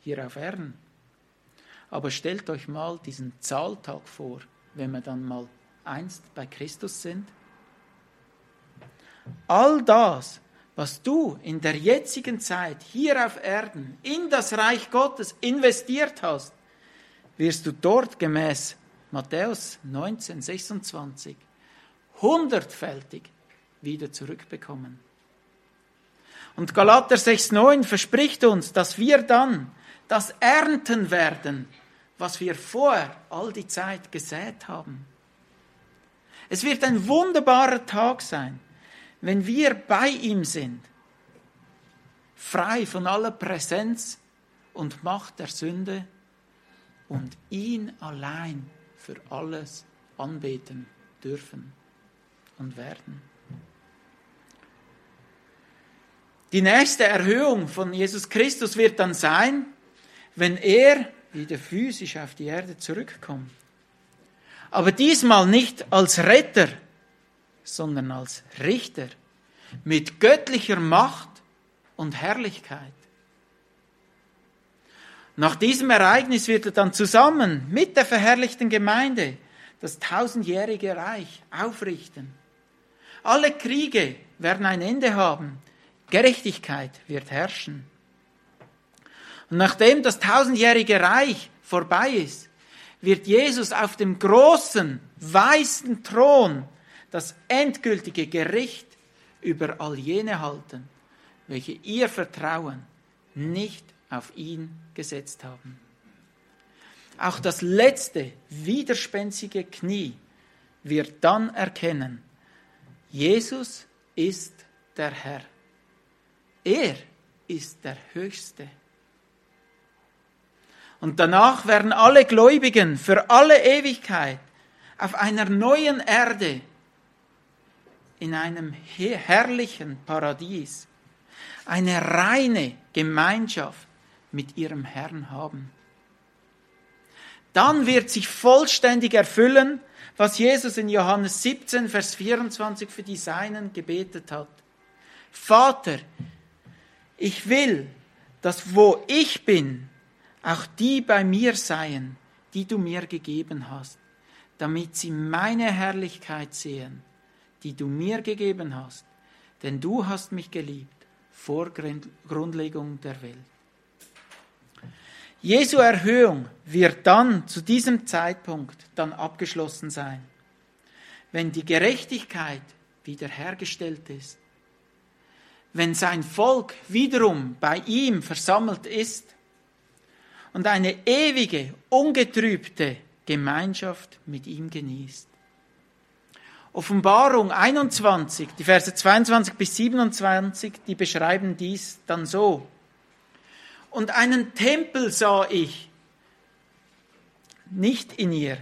hier 0.00 0.24
auf 0.24 0.36
Erden. 0.36 0.74
Aber 1.90 2.10
stellt 2.10 2.48
euch 2.50 2.68
mal 2.68 2.98
diesen 3.04 3.32
Zahltag 3.40 4.06
vor, 4.06 4.40
wenn 4.74 4.92
wir 4.92 5.00
dann 5.00 5.24
mal 5.24 5.48
einst 5.84 6.22
bei 6.34 6.46
Christus 6.46 7.02
sind. 7.02 7.26
All 9.46 9.82
das, 9.82 10.40
was 10.76 11.02
du 11.02 11.38
in 11.42 11.60
der 11.60 11.76
jetzigen 11.76 12.40
Zeit 12.40 12.82
hier 12.82 13.24
auf 13.26 13.42
Erden 13.42 13.98
in 14.02 14.30
das 14.30 14.56
Reich 14.56 14.90
Gottes 14.90 15.34
investiert 15.40 16.22
hast, 16.22 16.52
wirst 17.36 17.66
du 17.66 17.72
dort 17.72 18.18
gemäß 18.18 18.76
Matthäus 19.10 19.78
19, 19.82 20.40
26 20.42 21.36
hundertfältig 22.22 23.22
wieder 23.80 24.12
zurückbekommen. 24.12 25.00
Und 26.56 26.74
Galater 26.74 27.16
6,9 27.16 27.84
verspricht 27.84 28.44
uns, 28.44 28.72
dass 28.72 28.98
wir 28.98 29.22
dann 29.22 29.70
das 30.10 30.34
ernten 30.40 31.10
werden, 31.10 31.68
was 32.18 32.40
wir 32.40 32.54
vorher 32.54 33.16
all 33.30 33.52
die 33.52 33.66
Zeit 33.66 34.12
gesät 34.12 34.68
haben. 34.68 35.06
Es 36.48 36.64
wird 36.64 36.82
ein 36.84 37.06
wunderbarer 37.06 37.86
Tag 37.86 38.20
sein 38.20 38.60
wenn 39.20 39.46
wir 39.46 39.74
bei 39.74 40.08
ihm 40.08 40.44
sind, 40.44 40.80
frei 42.34 42.86
von 42.86 43.06
aller 43.06 43.30
Präsenz 43.30 44.18
und 44.72 45.04
Macht 45.04 45.38
der 45.38 45.48
Sünde 45.48 46.06
und 47.08 47.36
ihn 47.50 47.92
allein 48.00 48.70
für 48.96 49.16
alles 49.28 49.84
anbeten 50.16 50.86
dürfen 51.22 51.72
und 52.58 52.76
werden. 52.76 53.22
Die 56.52 56.62
nächste 56.62 57.04
Erhöhung 57.04 57.68
von 57.68 57.92
Jesus 57.92 58.28
Christus 58.28 58.76
wird 58.76 58.98
dann 58.98 59.14
sein, 59.14 59.66
wenn 60.36 60.56
er 60.56 61.08
wieder 61.32 61.58
physisch 61.58 62.16
auf 62.16 62.34
die 62.34 62.46
Erde 62.46 62.76
zurückkommt. 62.76 63.50
Aber 64.70 64.92
diesmal 64.92 65.46
nicht 65.46 65.92
als 65.92 66.18
Retter, 66.18 66.68
sondern 67.64 68.10
als 68.10 68.42
Richter 68.62 69.08
mit 69.84 70.20
göttlicher 70.20 70.80
Macht 70.80 71.28
und 71.96 72.20
Herrlichkeit. 72.20 72.92
Nach 75.36 75.56
diesem 75.56 75.90
Ereignis 75.90 76.48
wird 76.48 76.66
er 76.66 76.72
dann 76.72 76.92
zusammen 76.92 77.66
mit 77.70 77.96
der 77.96 78.04
verherrlichten 78.04 78.68
Gemeinde 78.68 79.36
das 79.80 79.98
tausendjährige 79.98 80.96
Reich 80.96 81.42
aufrichten. 81.50 82.34
Alle 83.22 83.50
Kriege 83.50 84.16
werden 84.38 84.66
ein 84.66 84.82
Ende 84.82 85.14
haben. 85.14 85.58
Gerechtigkeit 86.10 86.90
wird 87.06 87.30
herrschen. 87.30 87.86
Und 89.50 89.58
nachdem 89.58 90.02
das 90.02 90.18
tausendjährige 90.18 91.00
Reich 91.00 91.50
vorbei 91.62 92.10
ist, 92.10 92.48
wird 93.00 93.26
Jesus 93.26 93.72
auf 93.72 93.96
dem 93.96 94.18
großen, 94.18 95.00
weißen 95.16 96.02
Thron 96.02 96.64
das 97.10 97.34
endgültige 97.48 98.26
Gericht 98.26 98.86
über 99.40 99.80
all 99.80 99.98
jene 99.98 100.40
halten, 100.40 100.88
welche 101.48 101.72
ihr 101.72 102.08
Vertrauen 102.08 102.84
nicht 103.34 103.84
auf 104.10 104.32
ihn 104.36 104.70
gesetzt 104.94 105.44
haben. 105.44 105.80
Auch 107.18 107.40
das 107.40 107.62
letzte 107.62 108.32
widerspenstige 108.48 109.64
Knie 109.64 110.14
wird 110.82 111.22
dann 111.22 111.54
erkennen, 111.54 112.22
Jesus 113.10 113.86
ist 114.14 114.54
der 114.96 115.10
Herr. 115.10 115.42
Er 116.64 116.96
ist 117.48 117.84
der 117.84 117.96
Höchste. 118.12 118.68
Und 121.00 121.18
danach 121.18 121.66
werden 121.66 121.92
alle 121.92 122.24
Gläubigen 122.24 122.98
für 122.98 123.30
alle 123.30 123.62
Ewigkeit 123.62 124.38
auf 124.98 125.14
einer 125.14 125.46
neuen 125.46 126.00
Erde 126.00 126.60
in 128.18 128.34
einem 128.34 128.72
herrlichen 128.72 129.98
Paradies 130.04 130.86
eine 131.64 132.02
reine 132.02 132.76
Gemeinschaft 132.92 133.88
mit 134.32 134.56
ihrem 134.56 134.84
Herrn 134.84 135.30
haben. 135.30 135.70
Dann 137.52 137.86
wird 137.86 138.10
sich 138.10 138.28
vollständig 138.28 139.14
erfüllen, 139.14 139.80
was 140.16 140.38
Jesus 140.38 140.76
in 140.76 140.88
Johannes 140.88 141.42
17, 141.42 141.88
Vers 141.88 142.14
24 142.14 142.88
für 142.90 143.02
die 143.02 143.16
Seinen 143.16 143.72
gebetet 143.72 144.30
hat. 144.30 144.48
Vater, 145.30 145.98
ich 147.16 147.48
will, 147.48 147.88
dass 148.42 148.74
wo 148.74 149.02
ich 149.06 149.44
bin, 149.44 149.89
auch 150.42 150.66
die 150.78 151.00
bei 151.00 151.24
mir 151.24 151.54
seien, 151.56 152.16
die 152.54 152.64
du 152.64 152.78
mir 152.78 153.06
gegeben 153.06 153.70
hast, 153.70 153.98
damit 154.58 154.96
sie 154.96 155.10
meine 155.10 155.70
Herrlichkeit 155.70 156.54
sehen, 156.54 157.02
die 157.62 157.74
du 157.74 157.86
mir 157.86 158.22
gegeben 158.22 158.74
hast, 158.74 159.04
denn 159.62 159.80
du 159.80 160.06
hast 160.06 160.32
mich 160.32 160.50
geliebt 160.50 161.06
vor 161.30 161.70
Grundlegung 162.28 163.00
der 163.00 163.20
Welt. 163.22 163.36
Jesu 165.42 165.78
Erhöhung 165.78 166.46
wird 166.66 167.06
dann 167.06 167.48
zu 167.48 167.62
diesem 167.62 168.06
Zeitpunkt 168.06 168.76
dann 168.94 169.12
abgeschlossen 169.14 169.88
sein, 169.88 170.22
wenn 171.32 171.50
die 171.50 171.64
Gerechtigkeit 171.64 172.62
wiederhergestellt 173.04 174.10
ist, 174.10 174.38
wenn 175.72 175.94
sein 175.94 176.22
Volk 176.22 176.74
wiederum 176.88 177.56
bei 177.58 177.78
ihm 177.86 178.22
versammelt 178.22 178.86
ist 178.86 179.34
und 180.52 180.66
eine 180.66 181.06
ewige, 181.06 181.74
ungetrübte 181.88 182.96
Gemeinschaft 183.26 184.18
mit 184.26 184.46
ihm 184.46 184.70
genießt. 184.70 185.28
Offenbarung 186.72 187.50
21, 187.50 188.48
die 188.58 188.64
Verse 188.64 188.94
22 188.94 189.54
bis 189.54 189.76
27, 189.76 190.72
die 190.86 190.94
beschreiben 190.94 191.56
dies 191.56 191.98
dann 192.06 192.26
so. 192.26 192.66
Und 193.90 194.12
einen 194.12 194.54
Tempel 194.54 195.10
sah 195.10 195.48
ich, 195.50 195.88
nicht 197.70 198.12
in 198.14 198.32
ihr, 198.32 198.58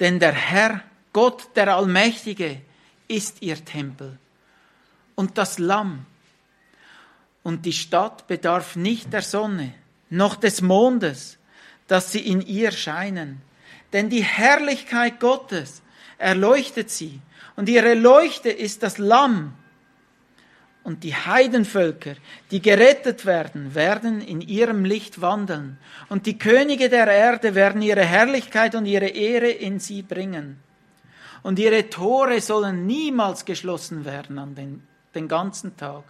denn 0.00 0.18
der 0.20 0.32
Herr, 0.32 0.82
Gott 1.12 1.54
der 1.54 1.74
Allmächtige, 1.74 2.60
ist 3.08 3.42
ihr 3.42 3.62
Tempel 3.64 4.18
und 5.14 5.36
das 5.36 5.58
Lamm. 5.58 6.06
Und 7.42 7.66
die 7.66 7.72
Stadt 7.72 8.26
bedarf 8.26 8.76
nicht 8.76 9.12
der 9.12 9.22
Sonne, 9.22 9.74
noch 10.10 10.36
des 10.36 10.60
Mondes, 10.60 11.38
dass 11.86 12.12
sie 12.12 12.20
in 12.20 12.40
ihr 12.40 12.72
scheinen. 12.72 13.40
Denn 13.92 14.10
die 14.10 14.22
Herrlichkeit 14.22 15.18
Gottes 15.18 15.82
erleuchtet 16.18 16.90
sie 16.90 17.20
und 17.56 17.68
ihre 17.68 17.94
Leuchte 17.94 18.50
ist 18.50 18.82
das 18.82 18.98
Lamm. 18.98 19.54
Und 20.82 21.04
die 21.04 21.14
Heidenvölker, 21.14 22.14
die 22.50 22.62
gerettet 22.62 23.26
werden, 23.26 23.74
werden 23.74 24.22
in 24.22 24.40
ihrem 24.40 24.84
Licht 24.86 25.20
wandeln. 25.20 25.78
Und 26.08 26.24
die 26.24 26.38
Könige 26.38 26.88
der 26.88 27.06
Erde 27.06 27.54
werden 27.54 27.82
ihre 27.82 28.04
Herrlichkeit 28.04 28.74
und 28.74 28.86
ihre 28.86 29.08
Ehre 29.08 29.50
in 29.50 29.78
sie 29.78 30.00
bringen. 30.02 30.58
Und 31.42 31.58
ihre 31.58 31.90
Tore 31.90 32.40
sollen 32.40 32.86
niemals 32.86 33.44
geschlossen 33.44 34.04
werden 34.04 34.38
an 34.38 34.54
den, 34.54 34.82
den 35.14 35.28
ganzen 35.28 35.76
Tag. 35.76 36.04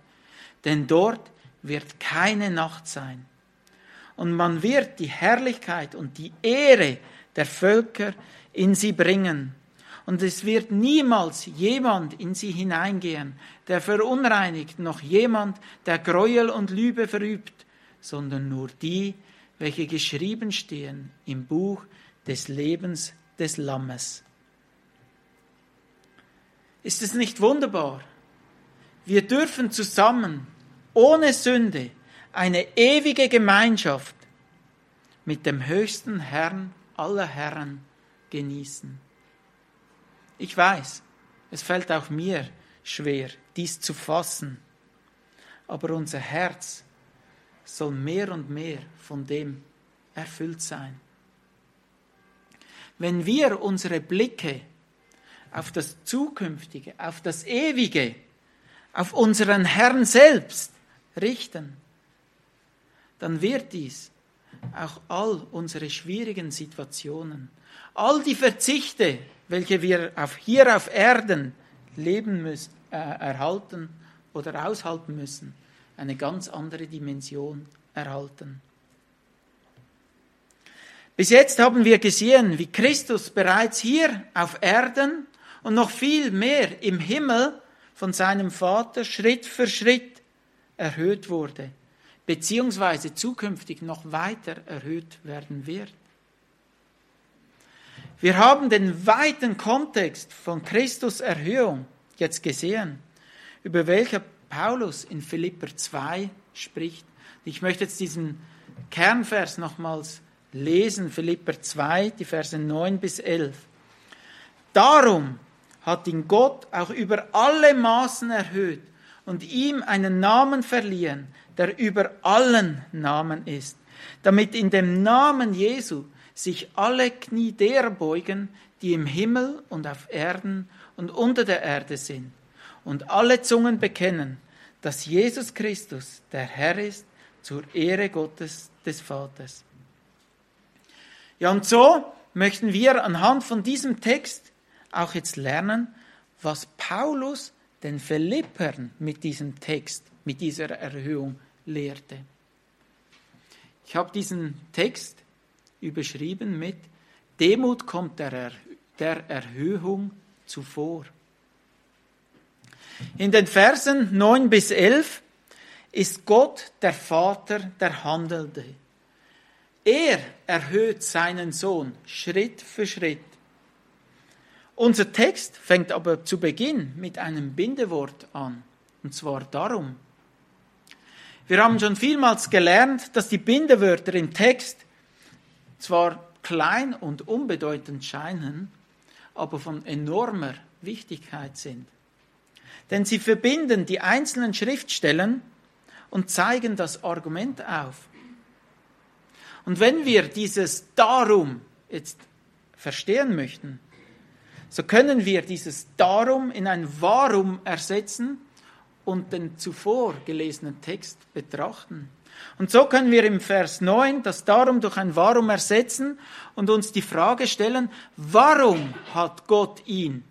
Denn 0.65 0.87
dort 0.87 1.31
wird 1.63 1.99
keine 1.99 2.51
Nacht 2.51 2.87
sein. 2.87 3.27
Und 4.21 4.33
man 4.33 4.63
wird 4.63 4.99
die 5.01 5.09
Herrlichkeit 5.09 5.95
und 5.95 6.19
die 6.19 6.31
Ehre 6.43 6.99
der 7.37 7.47
Völker 7.47 8.13
in 8.53 8.75
sie 8.75 8.93
bringen. 8.93 9.55
Und 10.05 10.21
es 10.21 10.45
wird 10.45 10.71
niemals 10.71 11.47
jemand 11.47 12.21
in 12.21 12.35
sie 12.35 12.51
hineingehen, 12.51 13.33
der 13.67 13.81
verunreinigt, 13.81 14.79
noch 14.79 15.01
jemand, 15.01 15.57
der 15.87 15.99
Gräuel 15.99 16.51
und 16.51 16.69
Lübe 16.69 17.09
verübt, 17.09 17.65
sondern 18.03 18.51
nur 18.51 18.69
die, 18.83 19.15
welche 19.59 19.87
geschrieben 19.87 20.53
stehen 20.53 21.11
im 21.25 21.47
Buch 21.47 21.83
des 22.27 22.49
Lebens 22.49 23.15
des 23.39 23.57
Lammes. 23.57 24.23
Ist 26.83 27.01
es 27.01 27.15
nicht 27.15 27.41
wunderbar? 27.41 28.03
Wir 29.07 29.23
dürfen 29.23 29.71
zusammen, 29.71 30.47
ohne 30.93 31.33
Sünde, 31.33 31.91
eine 32.33 32.77
ewige 32.77 33.29
Gemeinschaft 33.29 34.15
mit 35.25 35.47
dem 35.47 35.67
höchsten 35.67 36.21
Herrn 36.21 36.73
aller 36.97 37.27
Herren 37.27 37.85
genießen. 38.31 38.99
Ich 40.39 40.57
weiß, 40.57 41.03
es 41.51 41.63
fällt 41.63 41.91
auch 41.91 42.11
mir 42.11 42.49
schwer, 42.83 43.31
dies 43.57 43.81
zu 43.81 43.93
fassen, 43.95 44.59
aber 45.67 45.95
unser 45.95 46.19
Herz 46.19 46.85
soll 47.65 47.93
mehr 47.93 48.33
und 48.33 48.51
mehr 48.51 48.79
von 48.99 49.27
dem 49.27 49.63
erfüllt 50.15 50.63
sein. 50.63 51.01
Wenn 52.99 53.25
wir 53.25 53.61
unsere 53.61 54.01
Blicke 54.01 54.61
auf 55.53 55.73
das 55.73 56.03
Zukünftige, 56.05 56.95
auf 56.99 57.21
das 57.21 57.45
Ewige, 57.45 58.15
auf 58.93 59.13
unseren 59.13 59.65
Herrn 59.65 60.05
selbst 60.05 60.73
richten, 61.17 61.77
dann 63.21 63.41
wird 63.41 63.73
dies 63.73 64.11
auch 64.77 65.01
all 65.09 65.47
unsere 65.53 65.89
schwierigen 65.89 66.51
Situationen, 66.51 67.49
all 67.95 68.23
die 68.23 68.35
Verzichte, 68.35 69.19
welche 69.49 69.81
wir 69.81 70.13
auf, 70.17 70.37
hier 70.37 70.77
auf 70.77 70.93
Erden 70.93 71.55
leben 71.97 72.43
müssen, 72.43 72.73
äh, 72.91 72.97
erhalten 72.97 73.89
oder 74.35 74.67
aushalten 74.67 75.17
müssen, 75.17 75.55
eine 75.97 76.17
ganz 76.17 76.49
andere 76.49 76.87
Dimension 76.87 77.67
erhalten. 77.95 78.61
Bis 81.17 81.31
jetzt 81.31 81.59
haben 81.59 81.85
wir 81.85 81.99
gesehen, 81.99 82.59
wie 82.59 82.67
Christus 82.67 83.31
bereits 83.31 83.81
hier 83.81 84.25
auf 84.33 84.59
Erden 84.61 85.27
und 85.63 85.75
noch 85.75 85.91
viel 85.91 86.31
mehr 86.31 86.83
im 86.83 86.99
Himmel 86.99 87.61
von 87.95 88.13
seinem 88.13 88.51
Vater 88.51 89.05
Schritt 89.05 89.45
für 89.45 89.67
Schritt 89.67 90.23
erhöht 90.79 91.29
wurde, 91.29 91.71
beziehungsweise 92.31 93.13
zukünftig 93.13 93.83
noch 93.83 94.13
weiter 94.13 94.59
erhöht 94.67 95.19
werden 95.25 95.67
wird. 95.67 95.93
Wir 98.21 98.37
haben 98.37 98.71
den 98.71 99.05
weiten 99.05 99.57
Kontext 99.57 100.33
von 100.33 100.65
Christus 100.65 101.21
Erhöhung 101.21 101.87
jetzt 102.19 102.45
gesehen, 102.45 103.01
über 103.65 103.89
welcher 103.89 104.23
Paulus 104.49 105.03
in 105.03 105.23
Philipper 105.23 105.75
2 105.75 106.31
spricht. 106.55 107.05
Ich 107.45 107.63
möchte 107.63 107.83
jetzt 107.83 107.99
diesen 107.99 108.39
Kernvers 108.91 109.59
nochmals 109.59 110.21
lesen, 110.53 111.11
Philipper 111.11 111.61
2, 111.61 112.11
die 112.11 112.25
Verse 112.25 112.57
9 112.57 113.01
bis 113.01 113.19
11. 113.19 113.57
Darum 114.73 115.41
hat 115.83 116.07
ihn 116.07 116.29
Gott 116.29 116.69
auch 116.71 116.91
über 116.91 117.27
alle 117.33 117.75
Maßen 117.75 118.31
erhöht 118.31 118.83
und 119.27 119.43
ihm 119.43 119.83
einen 119.83 120.21
Namen 120.21 120.63
verliehen, 120.63 121.27
der 121.61 121.79
über 121.79 122.13
allen 122.23 122.83
Namen 122.91 123.47
ist, 123.47 123.77
damit 124.23 124.55
in 124.55 124.71
dem 124.71 125.03
Namen 125.03 125.53
Jesu 125.53 126.05
sich 126.33 126.71
alle 126.75 127.11
Knie 127.11 127.53
derer 127.53 127.91
beugen, 127.91 128.49
die 128.81 128.95
im 128.95 129.05
Himmel 129.05 129.63
und 129.69 129.87
auf 129.87 130.09
Erden 130.11 130.71
und 130.97 131.11
unter 131.11 131.45
der 131.45 131.61
Erde 131.61 131.99
sind, 131.99 132.33
und 132.83 133.11
alle 133.11 133.43
Zungen 133.43 133.79
bekennen, 133.79 134.39
dass 134.81 135.05
Jesus 135.05 135.53
Christus 135.53 136.23
der 136.33 136.45
Herr 136.45 136.79
ist, 136.79 137.05
zur 137.43 137.63
Ehre 137.75 138.09
Gottes 138.09 138.71
des 138.87 139.03
Vaters. 139.03 139.63
Ja, 141.41 141.51
und 141.51 141.67
so 141.67 142.11
möchten 142.33 142.73
wir 142.73 143.05
anhand 143.05 143.45
von 143.45 143.63
diesem 143.63 144.01
Text 144.01 144.51
auch 144.93 145.15
jetzt 145.15 145.37
lernen, 145.37 145.95
was 146.41 146.65
Paulus 146.79 147.53
den 147.83 148.01
Philippern 148.01 148.93
mit 148.99 149.25
diesem 149.25 149.61
Text, 149.61 150.05
mit 150.25 150.41
dieser 150.41 150.71
Erhöhung 150.71 151.39
lehrte. 151.71 152.19
Ich 153.87 153.97
habe 153.97 154.13
diesen 154.13 154.61
Text 154.73 155.17
überschrieben 155.81 156.59
mit 156.59 156.77
Demut 157.41 157.87
kommt 157.87 158.19
der, 158.19 158.33
er 158.33 158.53
der 158.99 159.31
Erhöhung 159.31 160.11
zuvor. 160.45 161.07
In 163.17 163.31
den 163.31 163.47
Versen 163.47 164.17
9 164.17 164.51
bis 164.51 164.71
11 164.71 165.23
ist 165.91 166.27
Gott 166.27 166.71
der 166.83 166.93
Vater 166.93 167.61
der 167.81 168.05
Handelnde. 168.05 168.65
Er 169.85 170.21
erhöht 170.47 171.03
seinen 171.03 171.53
Sohn 171.53 171.95
Schritt 172.05 172.61
für 172.61 172.87
Schritt. 172.87 173.25
Unser 174.77 175.11
Text 175.11 175.57
fängt 175.57 175.93
aber 175.93 176.25
zu 176.25 176.39
Beginn 176.39 176.93
mit 176.97 177.17
einem 177.19 177.55
Bindewort 177.55 178.29
an, 178.35 178.63
und 179.03 179.15
zwar 179.15 179.45
darum. 179.45 179.97
Wir 181.51 181.65
haben 181.65 181.81
schon 181.81 181.97
vielmals 181.97 182.49
gelernt, 182.49 183.17
dass 183.17 183.29
die 183.29 183.37
Bindewörter 183.37 184.15
im 184.15 184.33
Text 184.33 184.77
zwar 185.81 186.31
klein 186.45 186.95
und 186.95 187.27
unbedeutend 187.27 188.05
scheinen, 188.05 188.71
aber 189.35 189.59
von 189.59 189.85
enormer 189.85 190.55
Wichtigkeit 190.81 191.57
sind. 191.57 191.89
Denn 192.93 193.05
sie 193.05 193.19
verbinden 193.19 193.85
die 193.85 194.01
einzelnen 194.01 194.55
Schriftstellen 194.55 195.43
und 196.09 196.31
zeigen 196.31 196.77
das 196.77 197.03
Argument 197.03 197.67
auf. 197.67 197.97
Und 199.65 199.81
wenn 199.81 200.05
wir 200.05 200.29
dieses 200.29 200.85
Darum 200.95 201.63
jetzt 201.89 202.21
verstehen 202.77 203.35
möchten, 203.35 203.81
so 204.69 204.85
können 204.85 205.25
wir 205.25 205.43
dieses 205.43 205.89
Darum 205.97 206.53
in 206.53 206.69
ein 206.69 206.87
Warum 207.01 207.59
ersetzen 207.65 208.39
und 209.05 209.33
den 209.33 209.59
zuvor 209.59 210.15
gelesenen 210.25 210.81
Text 210.81 211.19
betrachten. 211.33 212.11
Und 212.59 212.71
so 212.71 212.87
können 212.87 213.11
wir 213.11 213.25
im 213.25 213.41
Vers 213.41 213.81
9 213.81 214.23
das 214.23 214.45
Darum 214.45 214.81
durch 214.81 214.97
ein 214.97 215.17
Warum 215.17 215.51
ersetzen 215.51 216.19
und 216.55 216.71
uns 216.71 216.93
die 216.93 217.03
Frage 217.03 217.47
stellen, 217.47 217.91
warum 218.17 218.95
hat 219.15 219.47
Gott 219.47 219.83
ihn 219.87 220.25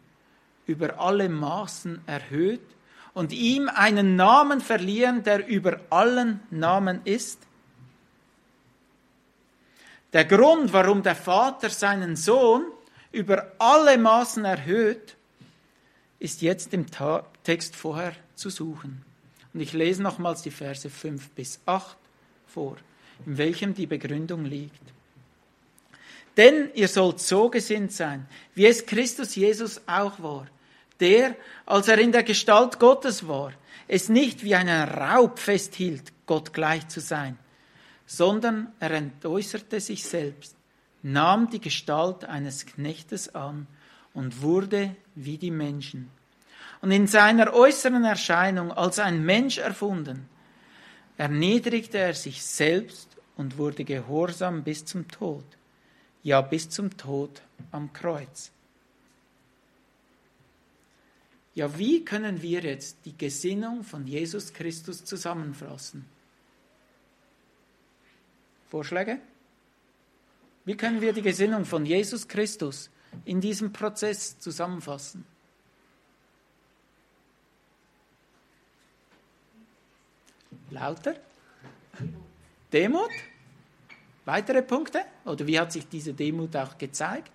über 0.65 0.99
alle 0.99 1.29
Maßen 1.29 2.01
erhöht 2.05 2.61
und 3.13 3.31
ihm 3.31 3.69
einen 3.69 4.15
Namen 4.15 4.61
verliehen, 4.61 5.23
der 5.23 5.47
über 5.47 5.79
allen 5.89 6.39
Namen 6.51 7.01
ist? 7.05 7.39
Der 10.13 10.25
Grund, 10.25 10.73
warum 10.73 11.03
der 11.03 11.15
Vater 11.15 11.69
seinen 11.69 12.15
Sohn 12.15 12.65
über 13.11 13.51
alle 13.59 13.97
Maßen 13.97 14.45
erhöht, 14.45 15.15
ist 16.19 16.41
jetzt 16.41 16.73
im 16.73 16.85
Text 17.43 17.75
vorher 17.75 18.13
zu 18.39 18.49
suchen. 18.49 19.03
Und 19.53 19.59
ich 19.59 19.73
lese 19.73 20.01
nochmals 20.01 20.41
die 20.41 20.51
Verse 20.51 20.89
5 20.89 21.29
bis 21.31 21.59
8 21.65 21.97
vor, 22.47 22.77
in 23.25 23.37
welchem 23.37 23.73
die 23.73 23.87
Begründung 23.87 24.45
liegt. 24.45 24.81
Denn 26.37 26.69
ihr 26.73 26.87
sollt 26.87 27.19
so 27.19 27.49
gesinnt 27.49 27.91
sein, 27.91 28.27
wie 28.55 28.65
es 28.65 28.85
Christus 28.85 29.35
Jesus 29.35 29.81
auch 29.87 30.21
war, 30.21 30.47
der, 30.99 31.35
als 31.65 31.87
er 31.87 31.97
in 31.99 32.11
der 32.11 32.23
Gestalt 32.23 32.79
Gottes 32.79 33.27
war, 33.27 33.53
es 33.87 34.09
nicht 34.09 34.43
wie 34.43 34.55
einen 34.55 34.87
Raub 34.87 35.39
festhielt, 35.39 36.13
Gott 36.25 36.53
gleich 36.53 36.87
zu 36.87 36.99
sein, 36.99 37.37
sondern 38.05 38.71
er 38.79 38.91
entäußerte 38.91 39.79
sich 39.79 40.03
selbst, 40.03 40.55
nahm 41.01 41.49
die 41.49 41.61
Gestalt 41.61 42.25
eines 42.25 42.65
Knechtes 42.65 43.33
an 43.33 43.67
und 44.13 44.41
wurde 44.41 44.95
wie 45.15 45.37
die 45.37 45.51
Menschen. 45.51 46.09
Und 46.81 46.91
in 46.91 47.07
seiner 47.07 47.53
äußeren 47.53 48.05
Erscheinung 48.05 48.71
als 48.71 48.99
ein 48.99 49.25
Mensch 49.25 49.57
erfunden, 49.57 50.29
erniedrigte 51.17 51.97
er 51.97 52.13
sich 52.13 52.43
selbst 52.43 53.09
und 53.35 53.57
wurde 53.57 53.83
gehorsam 53.83 54.63
bis 54.63 54.85
zum 54.85 55.07
Tod, 55.07 55.45
ja 56.23 56.41
bis 56.41 56.69
zum 56.69 56.95
Tod 56.95 57.41
am 57.71 57.91
Kreuz. 57.91 58.51
Ja, 61.55 61.77
wie 61.77 62.05
können 62.05 62.41
wir 62.41 62.61
jetzt 62.61 62.97
die 63.03 63.17
Gesinnung 63.17 63.83
von 63.83 64.07
Jesus 64.07 64.53
Christus 64.53 65.03
zusammenfassen? 65.03 66.05
Vorschläge? 68.69 69.19
Wie 70.63 70.77
können 70.77 71.01
wir 71.01 71.11
die 71.11 71.21
Gesinnung 71.21 71.65
von 71.65 71.85
Jesus 71.85 72.27
Christus 72.27 72.89
in 73.25 73.41
diesem 73.41 73.73
Prozess 73.73 74.39
zusammenfassen? 74.39 75.25
Lauter? 80.71 81.15
Demut? 82.71 83.11
Weitere 84.25 84.61
Punkte? 84.61 85.05
Oder 85.25 85.47
wie 85.47 85.59
hat 85.59 85.71
sich 85.71 85.87
diese 85.87 86.13
Demut 86.13 86.55
auch 86.55 86.77
gezeigt? 86.77 87.31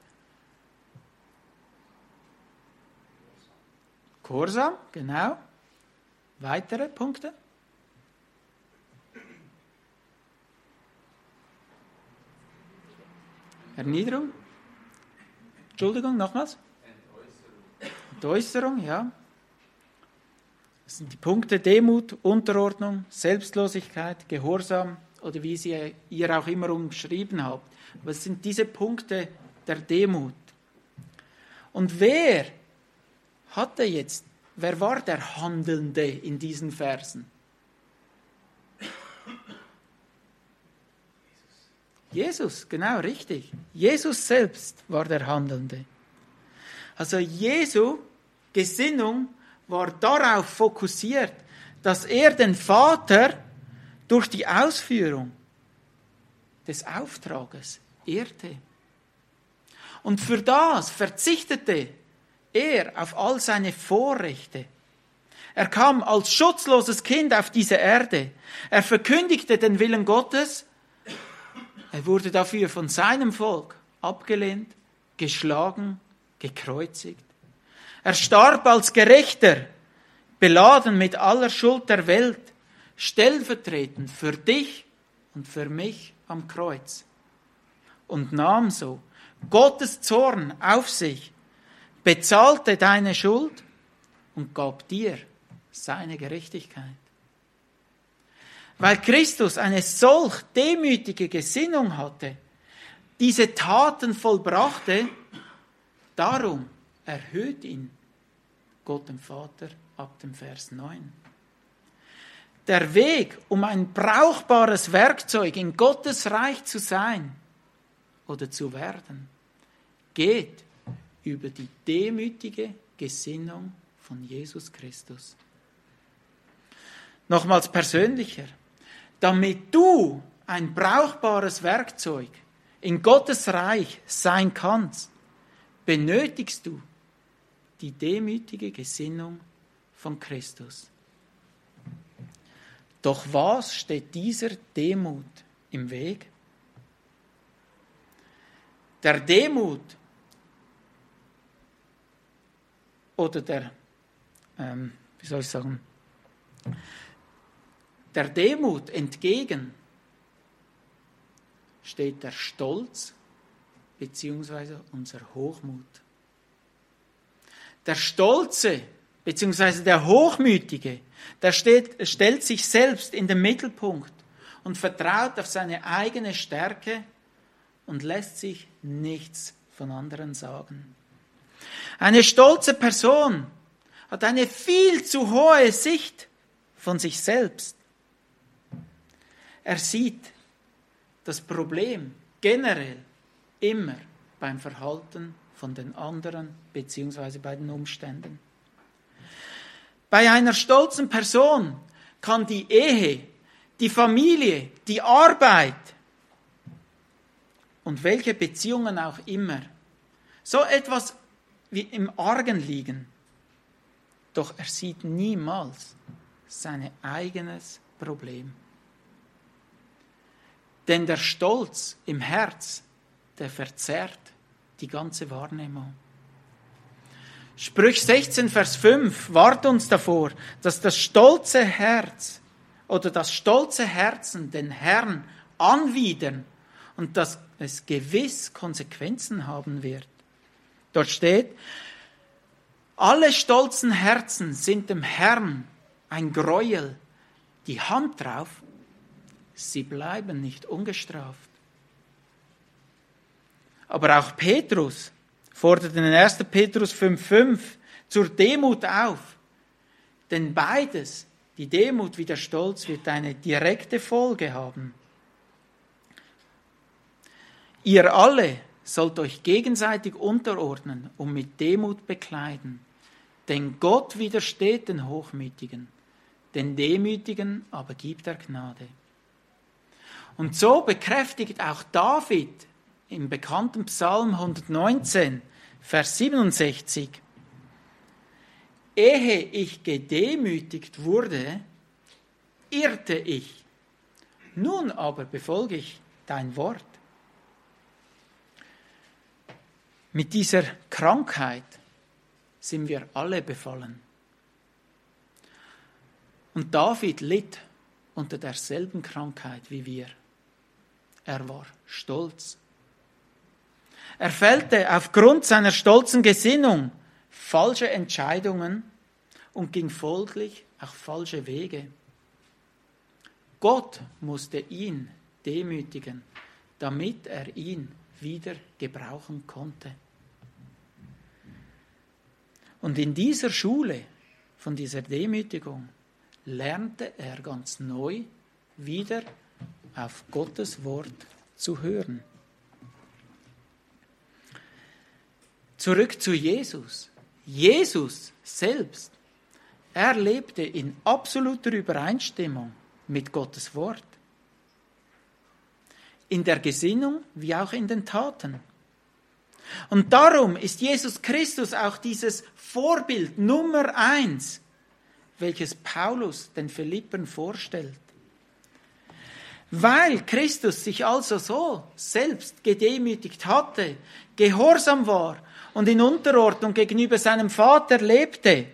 Gehorsam, 4.23 4.75
genau. 4.93 5.37
Weitere 6.39 6.89
Punkte? 6.89 7.33
Erniederung? 13.77 14.33
Entschuldigung, 15.71 16.17
nochmals? 16.17 16.57
Entäußerung, 18.13 18.79
ja. 18.79 19.11
Das 20.95 20.99
sind 20.99 21.13
die 21.13 21.17
Punkte 21.17 21.59
Demut, 21.59 22.17
Unterordnung, 22.23 23.05
Selbstlosigkeit, 23.11 24.29
Gehorsam 24.29 24.97
oder 25.23 25.43
wie 25.43 25.57
sie 25.57 25.93
ihr 26.09 26.39
auch 26.39 26.47
immer 26.47 26.71
umschrieben 26.71 27.43
habt. 27.43 27.69
Es 28.07 28.23
sind 28.23 28.45
diese 28.45 28.65
Punkte 28.65 29.27
der 29.67 29.75
Demut. 29.75 30.35
Und 31.73 31.99
wer 31.99 32.47
hatte 33.51 33.83
jetzt, 33.83 34.25
wer 34.55 34.79
war 34.79 35.01
der 35.01 35.37
Handelnde 35.37 36.07
in 36.07 36.39
diesen 36.39 36.71
Versen? 36.71 37.29
Jesus, 42.13 42.69
genau 42.69 43.01
richtig. 43.01 43.51
Jesus 43.73 44.29
selbst 44.29 44.85
war 44.87 45.07
der 45.07 45.27
Handelnde. 45.27 45.87
Also 46.95 47.19
Jesu 47.19 47.99
Gesinnung 48.53 49.31
war 49.69 49.91
darauf 49.93 50.47
fokussiert, 50.47 51.33
dass 51.83 52.05
er 52.05 52.33
den 52.33 52.55
Vater 52.55 53.39
durch 54.09 54.29
die 54.29 54.47
Ausführung 54.47 55.33
des 56.67 56.87
Auftrages 56.87 57.81
ehrte. 58.07 58.57
Und 60.03 60.21
für 60.21 60.43
das 60.43 60.91
verzichtete 60.91 61.89
er 62.53 62.93
auf 62.97 63.17
all 63.17 63.41
seine 63.41 63.73
Vorrechte. 63.73 64.67
Er 65.55 65.67
kam 65.67 66.03
als 66.03 66.33
schutzloses 66.33 67.03
Kind 67.03 67.33
auf 67.33 67.51
diese 67.51 67.77
Erde. 67.77 68.31
Er 68.71 68.83
verkündigte 68.83 69.57
den 69.57 69.79
Willen 69.79 70.05
Gottes. 70.05 70.67
Er 71.93 72.07
wurde 72.07 72.31
dafür 72.31 72.69
von 72.69 72.89
seinem 72.89 73.33
Volk 73.33 73.77
abgelehnt, 74.01 74.73
geschlagen, 75.17 76.01
gekreuzigt. 76.39 77.25
Er 78.05 78.13
starb 78.15 78.67
als 78.67 78.93
Gerechter, 78.93 79.67
beladen 80.39 80.99
mit 80.99 81.17
aller 81.17 81.49
Schuld 81.49 81.89
der 81.89 82.07
Welt, 82.07 82.53
stellvertretend 82.97 84.11
für 84.11 84.33
dich 84.33 84.85
und 85.35 85.49
für 85.49 85.71
mich 85.71 86.13
am 86.29 86.47
Kreuz. 86.47 87.05
Und 88.07 88.33
nahm 88.33 88.71
so 88.71 89.01
Gottes 89.49 90.03
Zorn 90.03 90.55
auf 90.61 90.91
sich, 90.91 91.33
bezahlte 92.05 92.77
deine 92.77 93.15
Schuld 93.15 93.65
und 94.35 94.55
gab 94.55 94.87
dir 94.89 95.19
seine 95.73 96.19
Gerechtigkeit. 96.19 96.85
Weil 98.79 99.01
Christus 99.01 99.57
eine 99.57 99.81
solch 99.81 100.43
demütige 100.55 101.31
Gesinnung 101.31 101.97
hatte, 101.97 102.37
diese 103.19 103.55
Taten 103.55 104.13
vollbrachte, 104.13 105.09
darum 106.17 106.69
erhöht 107.05 107.65
ihn 107.65 107.91
Gott 108.85 109.09
dem 109.09 109.19
Vater 109.19 109.69
ab 109.97 110.19
dem 110.21 110.35
Vers 110.35 110.73
9. 110.73 111.13
Der 112.67 112.95
Weg, 112.95 113.39
um 113.49 113.65
ein 113.65 113.93
brauchbares 113.93 114.93
Werkzeug 114.93 115.57
in 115.57 115.77
Gottes 115.77 116.31
Reich 116.31 116.65
zu 116.65 116.79
sein 116.79 117.35
oder 118.27 118.51
zu 118.51 118.73
werden, 118.73 119.29
geht 120.15 120.65
über 121.25 121.51
die 121.51 121.69
demütige 121.87 122.75
Gesinnung 122.97 123.73
von 124.01 124.23
Jesus 124.25 124.73
Christus. 124.73 125.37
Nochmals 127.29 127.71
persönlicher. 127.71 128.47
Damit 129.21 129.75
du 129.75 130.23
ein 130.47 130.75
brauchbares 130.75 131.63
Werkzeug 131.63 132.29
in 132.81 133.03
Gottes 133.03 133.49
Reich 133.49 134.01
sein 134.07 134.53
kannst, 134.53 135.11
benötigst 135.87 136.67
du 136.67 136.81
die 137.85 137.93
demütige 137.93 138.71
Gesinnung 138.71 139.39
von 139.93 140.19
Christus. 140.19 140.91
Doch 143.03 143.27
was 143.31 143.75
steht 143.75 144.15
dieser 144.15 144.57
Demut 144.75 145.27
im 145.71 145.91
Weg? 145.91 146.27
Der 149.03 149.21
Demut 149.21 149.83
oder 153.17 153.43
der, 153.43 153.71
ähm, 154.59 154.95
wie 155.19 155.27
soll 155.27 155.41
ich 155.41 155.49
sagen, 155.49 155.79
der 158.15 158.31
Demut 158.31 158.89
entgegen 158.89 159.75
steht 161.83 162.23
der 162.23 162.33
Stolz 162.33 163.13
bzw. 163.99 164.77
unser 164.93 165.21
Hochmut. 165.35 166.04
Der 167.87 167.95
Stolze 167.95 168.83
bzw. 169.25 169.83
der 169.83 170.07
Hochmütige, 170.07 171.01
der 171.43 171.53
steht, 171.53 172.07
stellt 172.09 172.43
sich 172.43 172.67
selbst 172.67 173.15
in 173.15 173.27
den 173.27 173.41
Mittelpunkt 173.41 174.13
und 174.63 174.79
vertraut 174.79 175.39
auf 175.39 175.47
seine 175.47 175.85
eigene 175.85 176.35
Stärke 176.35 177.05
und 177.87 178.03
lässt 178.03 178.39
sich 178.39 178.67
nichts 178.83 179.55
von 179.77 179.91
anderen 179.91 180.35
sagen. 180.35 180.95
Eine 181.99 182.23
stolze 182.23 182.75
Person 182.75 183.47
hat 184.11 184.25
eine 184.25 184.47
viel 184.47 185.05
zu 185.05 185.31
hohe 185.31 185.71
Sicht 185.73 186.29
von 186.77 186.99
sich 186.99 187.21
selbst. 187.21 187.77
Er 189.63 189.79
sieht 189.79 190.21
das 191.25 191.41
Problem 191.41 192.15
generell 192.41 192.99
immer 193.61 193.97
beim 194.39 194.61
Verhalten 194.61 195.35
von 195.55 195.75
den 195.75 195.95
anderen 195.95 196.55
beziehungsweise 196.75 197.39
bei 197.39 197.57
den 197.57 197.71
Umständen. 197.71 198.39
Bei 200.11 200.31
einer 200.31 200.53
stolzen 200.53 201.09
Person 201.09 201.81
kann 202.21 202.47
die 202.47 202.71
Ehe, 202.71 203.27
die 203.81 203.89
Familie, 203.89 204.71
die 204.87 205.01
Arbeit 205.01 205.95
und 207.85 208.05
welche 208.05 208.35
Beziehungen 208.35 208.99
auch 208.99 209.19
immer 209.27 209.63
so 210.43 210.63
etwas 210.63 211.17
wie 211.71 211.81
im 211.81 212.13
Argen 212.19 212.61
liegen. 212.61 213.07
Doch 214.35 214.55
er 214.59 214.67
sieht 214.67 215.05
niemals 215.05 215.97
sein 216.47 216.91
eigenes 217.03 217.81
Problem. 217.99 218.53
Denn 220.87 221.07
der 221.07 221.17
Stolz 221.17 221.97
im 222.05 222.21
Herz, 222.21 222.83
der 223.39 223.49
verzerrt 223.49 224.21
die 224.81 224.87
ganze 224.87 225.31
Wahrnehmung. 225.31 225.95
Sprüch 227.57 228.03
16, 228.03 228.49
Vers 228.49 228.77
5 228.77 229.33
wart 229.33 229.65
uns 229.67 229.89
davor, 229.89 230.33
dass 230.63 230.81
das 230.81 230.97
stolze 230.99 231.65
Herz 231.65 232.41
oder 232.89 233.11
das 233.11 233.33
stolze 233.33 233.87
Herzen 233.87 234.51
den 234.51 234.71
Herrn 234.71 235.25
anwidern 235.59 236.45
und 236.97 237.17
dass 237.17 237.39
es 237.59 237.87
gewiss 237.87 238.53
Konsequenzen 238.53 239.47
haben 239.47 239.83
wird. 239.83 240.09
Dort 240.93 241.09
steht, 241.09 241.57
alle 242.97 243.33
stolzen 243.33 243.93
Herzen 243.93 244.53
sind 244.53 244.91
dem 244.91 245.03
Herrn 245.03 245.67
ein 246.09 246.33
Gräuel. 246.33 246.97
Die 247.67 247.81
Hand 247.81 248.21
drauf, 248.21 248.49
sie 249.55 249.83
bleiben 249.83 250.41
nicht 250.41 250.67
ungestraft. 250.67 251.51
Aber 253.89 254.19
auch 254.19 254.37
Petrus 254.37 255.13
fordert 255.55 255.97
in 255.97 256.05
1. 256.05 256.45
Petrus 256.51 256.93
5,5 256.93 257.59
zur 258.09 258.29
Demut 258.29 258.85
auf. 258.85 259.37
Denn 260.31 260.53
beides, 260.53 261.27
die 261.57 261.69
Demut 261.69 262.19
wie 262.19 262.25
der 262.25 262.37
Stolz, 262.37 262.87
wird 262.89 263.07
eine 263.09 263.35
direkte 263.35 264.01
Folge 264.01 264.53
haben. 264.53 264.93
Ihr 267.85 268.13
alle 268.13 268.57
sollt 268.83 269.19
euch 269.19 269.43
gegenseitig 269.43 270.15
unterordnen 270.17 271.11
und 271.17 271.33
mit 271.33 271.61
Demut 271.61 272.07
bekleiden. 272.07 272.81
Denn 273.49 273.79
Gott 273.79 274.19
widersteht 274.19 274.89
den 274.89 275.09
Hochmütigen, 275.09 275.87
den 276.55 276.77
Demütigen 276.77 277.65
aber 277.71 277.95
gibt 277.95 278.27
er 278.27 278.35
Gnade. 278.35 278.89
Und 280.37 280.57
so 280.57 280.81
bekräftigt 280.81 281.61
auch 281.61 281.83
David 281.93 282.67
im 283.09 283.29
bekannten 283.29 283.85
Psalm 283.87 284.35
119, 284.35 285.43
Vers 285.81 286.19
67, 286.19 287.11
Ehe 288.97 289.43
ich 289.43 289.83
gedemütigt 289.83 291.03
wurde, 291.03 291.61
irrte 292.71 293.17
ich. 293.17 293.65
Nun 294.55 294.91
aber 294.91 295.25
befolge 295.25 295.77
ich 295.77 296.01
dein 296.27 296.55
Wort. 296.57 296.85
Mit 300.13 300.33
dieser 300.33 300.63
Krankheit 300.91 301.65
sind 302.61 302.89
wir 302.89 303.09
alle 303.15 303.43
befallen. 303.43 304.01
Und 306.55 306.73
David 306.73 307.21
litt 307.21 307.59
unter 308.15 308.39
derselben 308.39 309.03
Krankheit 309.03 309.71
wie 309.71 309.85
wir. 309.85 310.07
Er 311.25 311.49
war 311.49 311.67
stolz. 311.85 312.57
Er 314.19 314.31
fällte 314.31 314.95
aufgrund 314.95 315.45
seiner 315.45 315.73
stolzen 315.73 316.23
Gesinnung 316.23 316.91
falsche 317.31 317.91
Entscheidungen 317.91 318.85
und 319.53 319.73
ging 319.73 319.91
folglich 319.91 320.65
auch 320.81 320.95
falsche 320.95 321.47
Wege. 321.47 321.87
Gott 323.61 324.01
musste 324.21 324.59
ihn 324.59 325.09
demütigen, 325.45 326.23
damit 326.79 327.27
er 327.27 327.57
ihn 327.57 327.89
wieder 328.21 328.55
gebrauchen 328.79 329.45
konnte. 329.47 329.93
Und 332.81 332.99
in 332.99 333.15
dieser 333.15 333.51
Schule 333.51 334.03
von 334.59 334.77
dieser 334.77 335.03
Demütigung 335.03 335.89
lernte 336.45 337.13
er 337.19 337.41
ganz 337.41 337.81
neu 337.81 338.23
wieder 338.77 339.23
auf 339.97 340.25
Gottes 340.31 340.85
Wort 340.85 341.27
zu 341.57 341.81
hören. 341.81 342.23
Zurück 345.85 346.19
zu 346.19 346.33
Jesus. 346.33 347.11
Jesus 347.45 348.33
selbst, 348.43 349.13
er 349.93 350.15
lebte 350.15 350.63
in 350.63 350.97
absoluter 351.05 351.73
Übereinstimmung 351.73 352.73
mit 353.07 353.31
Gottes 353.31 353.75
Wort. 353.75 354.03
In 356.31 356.43
der 356.43 356.59
Gesinnung 356.61 357.23
wie 357.35 357.55
auch 357.55 357.75
in 357.75 357.87
den 357.87 358.07
Taten. 358.07 358.61
Und 359.91 360.11
darum 360.11 360.57
ist 360.57 360.81
Jesus 360.81 361.21
Christus 361.21 361.75
auch 361.75 361.99
dieses 361.99 362.45
Vorbild 362.57 363.37
Nummer 363.37 363.95
eins, 363.95 364.63
welches 365.39 365.75
Paulus 365.75 366.51
den 366.55 366.71
Philippen 366.71 367.27
vorstellt. 367.27 368.01
Weil 369.71 370.25
Christus 370.25 370.83
sich 370.83 371.05
also 371.05 371.37
so 371.37 371.85
selbst 371.95 372.65
gedemütigt 372.65 373.45
hatte, 373.45 373.99
gehorsam 374.35 375.07
war 375.07 375.44
und 375.75 375.89
in 375.89 376.01
Unterordnung 376.01 376.73
gegenüber 376.73 377.19
seinem 377.19 377.51
Vater 377.51 377.99
lebte, 377.99 378.67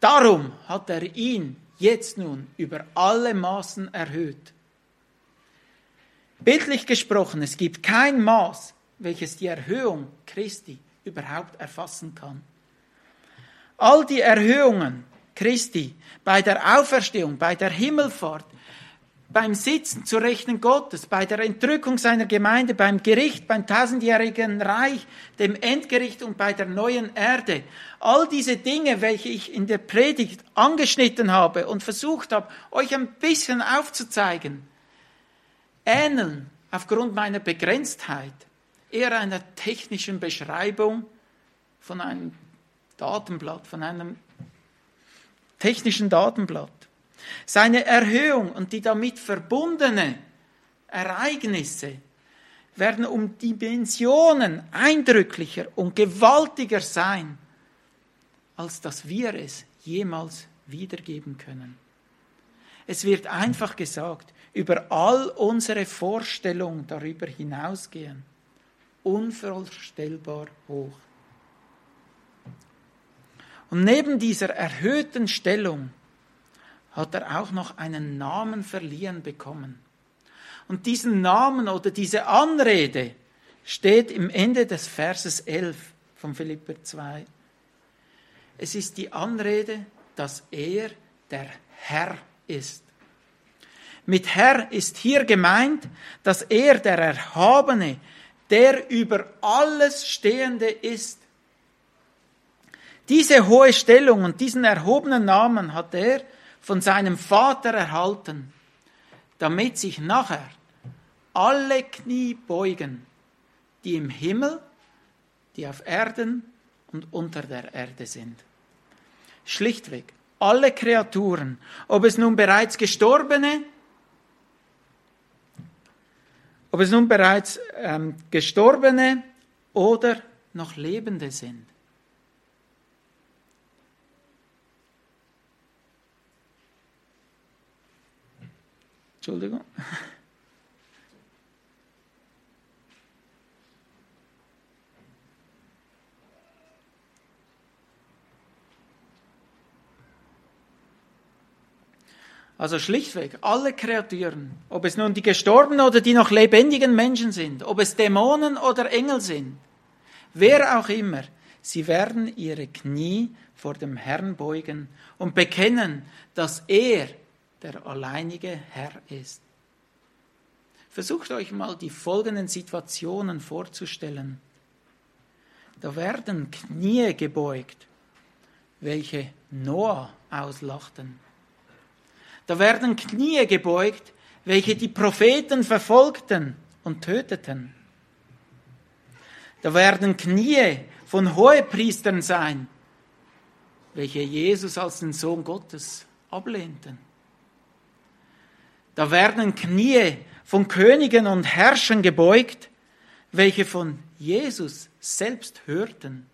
darum 0.00 0.52
hat 0.66 0.90
er 0.90 1.02
ihn 1.14 1.56
jetzt 1.78 2.18
nun 2.18 2.48
über 2.56 2.84
alle 2.94 3.34
Maßen 3.34 3.92
erhöht. 3.92 4.52
Bildlich 6.40 6.86
gesprochen, 6.86 7.42
es 7.42 7.56
gibt 7.56 7.82
kein 7.82 8.22
Maß, 8.22 8.74
welches 8.98 9.36
die 9.36 9.46
Erhöhung 9.46 10.08
Christi 10.26 10.78
überhaupt 11.04 11.60
erfassen 11.60 12.14
kann. 12.14 12.42
All 13.76 14.06
die 14.06 14.20
Erhöhungen 14.20 15.04
Christi 15.34 15.94
bei 16.24 16.42
der 16.42 16.78
Auferstehung, 16.78 17.36
bei 17.36 17.54
der 17.54 17.70
Himmelfahrt, 17.70 18.46
beim 19.28 19.54
Sitzen 19.54 20.04
zu 20.04 20.18
Rechten 20.18 20.60
Gottes, 20.60 21.06
bei 21.06 21.26
der 21.26 21.40
Entrückung 21.40 21.98
seiner 21.98 22.26
Gemeinde, 22.26 22.74
beim 22.74 23.02
Gericht, 23.02 23.48
beim 23.48 23.66
tausendjährigen 23.66 24.62
Reich, 24.62 25.06
dem 25.38 25.54
Endgericht 25.56 26.22
und 26.22 26.36
bei 26.36 26.52
der 26.52 26.66
neuen 26.66 27.14
Erde. 27.14 27.64
All 27.98 28.28
diese 28.28 28.56
Dinge, 28.56 29.00
welche 29.00 29.28
ich 29.28 29.52
in 29.52 29.66
der 29.66 29.78
Predigt 29.78 30.44
angeschnitten 30.54 31.32
habe 31.32 31.66
und 31.66 31.82
versucht 31.82 32.32
habe, 32.32 32.48
euch 32.70 32.94
ein 32.94 33.14
bisschen 33.14 33.62
aufzuzeigen, 33.62 34.62
ähneln 35.84 36.50
aufgrund 36.70 37.14
meiner 37.14 37.40
Begrenztheit 37.40 38.34
eher 38.90 39.18
einer 39.18 39.40
technischen 39.54 40.20
Beschreibung 40.20 41.04
von 41.80 42.00
einem 42.00 42.32
Datenblatt, 42.96 43.66
von 43.66 43.82
einem 43.82 44.16
technischen 45.58 46.08
Datenblatt. 46.08 46.70
Seine 47.44 47.84
Erhöhung 47.84 48.52
und 48.52 48.72
die 48.72 48.80
damit 48.80 49.18
verbundene 49.18 50.18
Ereignisse 50.88 51.98
werden 52.76 53.06
um 53.06 53.38
Dimensionen 53.38 54.62
eindrücklicher 54.70 55.66
und 55.76 55.96
gewaltiger 55.96 56.80
sein, 56.80 57.38
als 58.56 58.80
dass 58.80 59.08
wir 59.08 59.34
es 59.34 59.64
jemals 59.82 60.46
wiedergeben 60.66 61.38
können. 61.38 61.76
Es 62.86 63.04
wird 63.04 63.26
einfach 63.26 63.76
gesagt, 63.76 64.32
über 64.52 64.90
all 64.90 65.28
unsere 65.30 65.84
Vorstellungen 65.84 66.86
darüber 66.86 67.26
hinausgehen, 67.26 68.22
unvorstellbar 69.02 70.46
hoch. 70.68 70.98
Und 73.70 73.84
neben 73.84 74.18
dieser 74.18 74.50
erhöhten 74.50 75.28
Stellung 75.28 75.90
hat 76.96 77.14
er 77.14 77.38
auch 77.40 77.52
noch 77.52 77.76
einen 77.76 78.16
Namen 78.18 78.64
verliehen 78.64 79.22
bekommen. 79.22 79.78
Und 80.66 80.86
diesen 80.86 81.20
Namen 81.20 81.68
oder 81.68 81.90
diese 81.90 82.26
Anrede 82.26 83.14
steht 83.64 84.10
im 84.10 84.30
Ende 84.30 84.66
des 84.66 84.88
Verses 84.88 85.40
11 85.40 85.76
von 86.16 86.34
Philipper 86.34 86.82
2. 86.82 87.26
Es 88.58 88.74
ist 88.74 88.96
die 88.96 89.12
Anrede, 89.12 89.84
dass 90.16 90.42
er 90.50 90.90
der 91.30 91.48
Herr 91.76 92.16
ist. 92.46 92.82
Mit 94.06 94.34
Herr 94.34 94.72
ist 94.72 94.96
hier 94.96 95.24
gemeint, 95.24 95.86
dass 96.22 96.42
er 96.42 96.78
der 96.78 96.98
Erhabene, 96.98 97.98
der 98.48 98.88
über 98.90 99.26
alles 99.40 100.08
Stehende 100.08 100.70
ist. 100.70 101.18
Diese 103.08 103.46
hohe 103.46 103.72
Stellung 103.72 104.24
und 104.24 104.40
diesen 104.40 104.64
erhobenen 104.64 105.24
Namen 105.24 105.74
hat 105.74 105.94
er 105.94 106.22
von 106.66 106.80
seinem 106.80 107.16
Vater 107.16 107.72
erhalten, 107.72 108.52
damit 109.38 109.78
sich 109.78 110.00
nachher 110.00 110.50
alle 111.32 111.84
Knie 111.84 112.34
beugen, 112.34 113.06
die 113.84 113.94
im 113.94 114.10
Himmel, 114.10 114.60
die 115.54 115.68
auf 115.68 115.86
Erden 115.86 116.42
und 116.90 117.06
unter 117.12 117.42
der 117.42 117.72
Erde 117.72 118.04
sind. 118.04 118.36
Schlichtweg, 119.44 120.12
alle 120.40 120.72
Kreaturen, 120.72 121.58
ob 121.86 122.04
es 122.04 122.18
nun 122.18 122.34
bereits 122.34 122.76
Gestorbene, 122.76 123.62
ob 126.72 126.80
es 126.80 126.90
nun 126.90 127.06
bereits 127.06 127.60
ähm, 127.76 128.16
Gestorbene 128.32 129.22
oder 129.72 130.20
noch 130.52 130.74
Lebende 130.74 131.30
sind. 131.30 131.64
Entschuldigung. 139.26 139.64
Also 152.56 152.78
schlichtweg, 152.78 153.38
alle 153.40 153.72
Kreaturen, 153.72 154.52
ob 154.68 154.84
es 154.84 154.96
nun 154.96 155.12
die 155.12 155.22
gestorbenen 155.22 155.84
oder 155.84 156.00
die 156.00 156.14
noch 156.14 156.30
lebendigen 156.30 156.94
Menschen 156.94 157.32
sind, 157.32 157.64
ob 157.64 157.80
es 157.80 157.96
Dämonen 157.96 158.56
oder 158.56 158.92
Engel 158.92 159.20
sind, 159.20 159.58
wer 160.34 160.78
auch 160.78 160.88
immer, 160.88 161.24
sie 161.60 161.88
werden 161.88 162.34
ihre 162.36 162.68
Knie 162.68 163.34
vor 163.56 163.74
dem 163.74 163.96
Herrn 163.96 164.36
beugen 164.36 164.86
und 165.18 165.34
bekennen, 165.34 166.02
dass 166.34 166.62
er 166.68 167.08
der 167.62 167.86
alleinige 167.86 168.60
Herr 168.70 168.92
ist. 169.08 169.40
Versucht 170.90 171.30
euch 171.30 171.52
mal 171.52 171.76
die 171.76 171.90
folgenden 171.90 172.48
Situationen 172.48 173.40
vorzustellen. 173.40 174.40
Da 175.80 175.94
werden 175.94 176.50
Knie 176.50 177.14
gebeugt, 177.14 177.86
welche 178.80 179.30
Noah 179.50 180.12
auslachten. 180.30 181.18
Da 182.46 182.58
werden 182.58 182.96
Knie 182.96 183.46
gebeugt, 183.46 184.12
welche 184.44 184.76
die 184.76 184.88
Propheten 184.88 185.64
verfolgten 185.64 186.56
und 186.84 187.02
töteten. 187.02 187.74
Da 189.62 189.74
werden 189.74 190.16
Knie 190.16 190.78
von 191.04 191.34
Hohepriestern 191.34 192.22
sein, 192.22 192.68
welche 193.94 194.20
Jesus 194.20 194.78
als 194.78 195.00
den 195.00 195.12
Sohn 195.12 195.42
Gottes 195.42 196.06
ablehnten. 196.30 197.05
Da 198.96 199.10
werden 199.10 199.54
Knie 199.54 200.16
von 200.42 200.66
Königen 200.66 201.26
und 201.26 201.44
Herrschern 201.44 202.02
gebeugt, 202.02 202.70
welche 203.30 203.66
von 203.66 203.98
Jesus 204.18 204.88
selbst 204.98 205.60
hörten, 205.66 206.26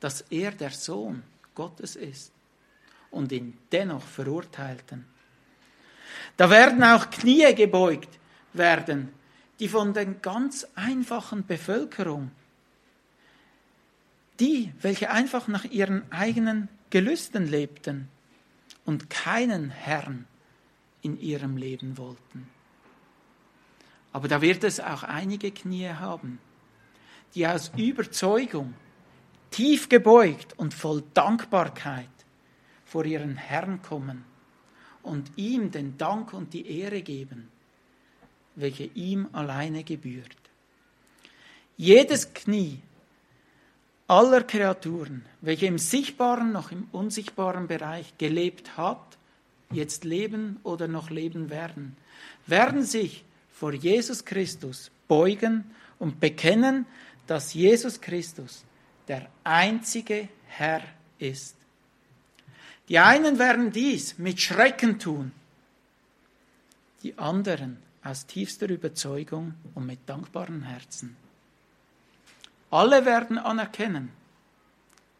dass 0.00 0.22
er 0.30 0.52
der 0.52 0.70
Sohn 0.70 1.22
Gottes 1.54 1.94
ist 1.94 2.32
und 3.10 3.30
ihn 3.30 3.58
dennoch 3.70 4.02
verurteilten. 4.02 5.04
Da 6.38 6.48
werden 6.48 6.82
auch 6.82 7.10
Knie 7.10 7.54
gebeugt 7.54 8.18
werden, 8.54 9.12
die 9.60 9.68
von 9.68 9.92
der 9.92 10.06
ganz 10.06 10.66
einfachen 10.76 11.46
Bevölkerung, 11.46 12.30
die, 14.40 14.72
welche 14.80 15.10
einfach 15.10 15.46
nach 15.46 15.64
ihren 15.64 16.10
eigenen 16.10 16.68
Gelüsten 16.88 17.46
lebten 17.46 18.08
und 18.86 19.10
keinen 19.10 19.68
Herrn 19.68 20.26
in 21.06 21.20
ihrem 21.20 21.56
Leben 21.56 21.96
wollten. 21.98 22.48
Aber 24.12 24.26
da 24.26 24.42
wird 24.42 24.64
es 24.64 24.80
auch 24.80 25.04
einige 25.04 25.52
Knie 25.52 25.88
haben, 25.88 26.40
die 27.34 27.46
aus 27.46 27.70
Überzeugung, 27.76 28.74
tief 29.50 29.88
gebeugt 29.88 30.58
und 30.58 30.74
voll 30.74 31.04
Dankbarkeit 31.14 32.08
vor 32.84 33.04
ihren 33.04 33.36
Herrn 33.36 33.82
kommen 33.82 34.24
und 35.02 35.30
ihm 35.36 35.70
den 35.70 35.96
Dank 35.96 36.32
und 36.32 36.52
die 36.52 36.80
Ehre 36.80 37.02
geben, 37.02 37.48
welche 38.56 38.84
ihm 38.94 39.28
alleine 39.32 39.84
gebührt. 39.84 40.36
Jedes 41.76 42.34
Knie 42.34 42.80
aller 44.08 44.42
Kreaturen, 44.42 45.24
welche 45.40 45.66
im 45.66 45.78
sichtbaren 45.78 46.50
noch 46.50 46.72
im 46.72 46.88
unsichtbaren 46.90 47.68
Bereich 47.68 48.18
gelebt 48.18 48.76
hat, 48.76 49.18
jetzt 49.70 50.04
leben 50.04 50.58
oder 50.62 50.88
noch 50.88 51.10
leben 51.10 51.50
werden, 51.50 51.96
werden 52.46 52.84
sich 52.84 53.24
vor 53.52 53.72
Jesus 53.72 54.24
Christus 54.24 54.90
beugen 55.08 55.70
und 55.98 56.20
bekennen, 56.20 56.86
dass 57.26 57.54
Jesus 57.54 58.00
Christus 58.00 58.64
der 59.08 59.28
einzige 59.44 60.28
Herr 60.46 60.82
ist. 61.18 61.56
Die 62.88 62.98
einen 62.98 63.38
werden 63.38 63.72
dies 63.72 64.18
mit 64.18 64.40
Schrecken 64.40 64.98
tun, 64.98 65.32
die 67.02 67.18
anderen 67.18 67.78
aus 68.04 68.26
tiefster 68.26 68.68
Überzeugung 68.68 69.54
und 69.74 69.86
mit 69.86 69.98
dankbaren 70.06 70.62
Herzen. 70.62 71.16
Alle 72.70 73.04
werden 73.04 73.38
anerkennen, 73.38 74.10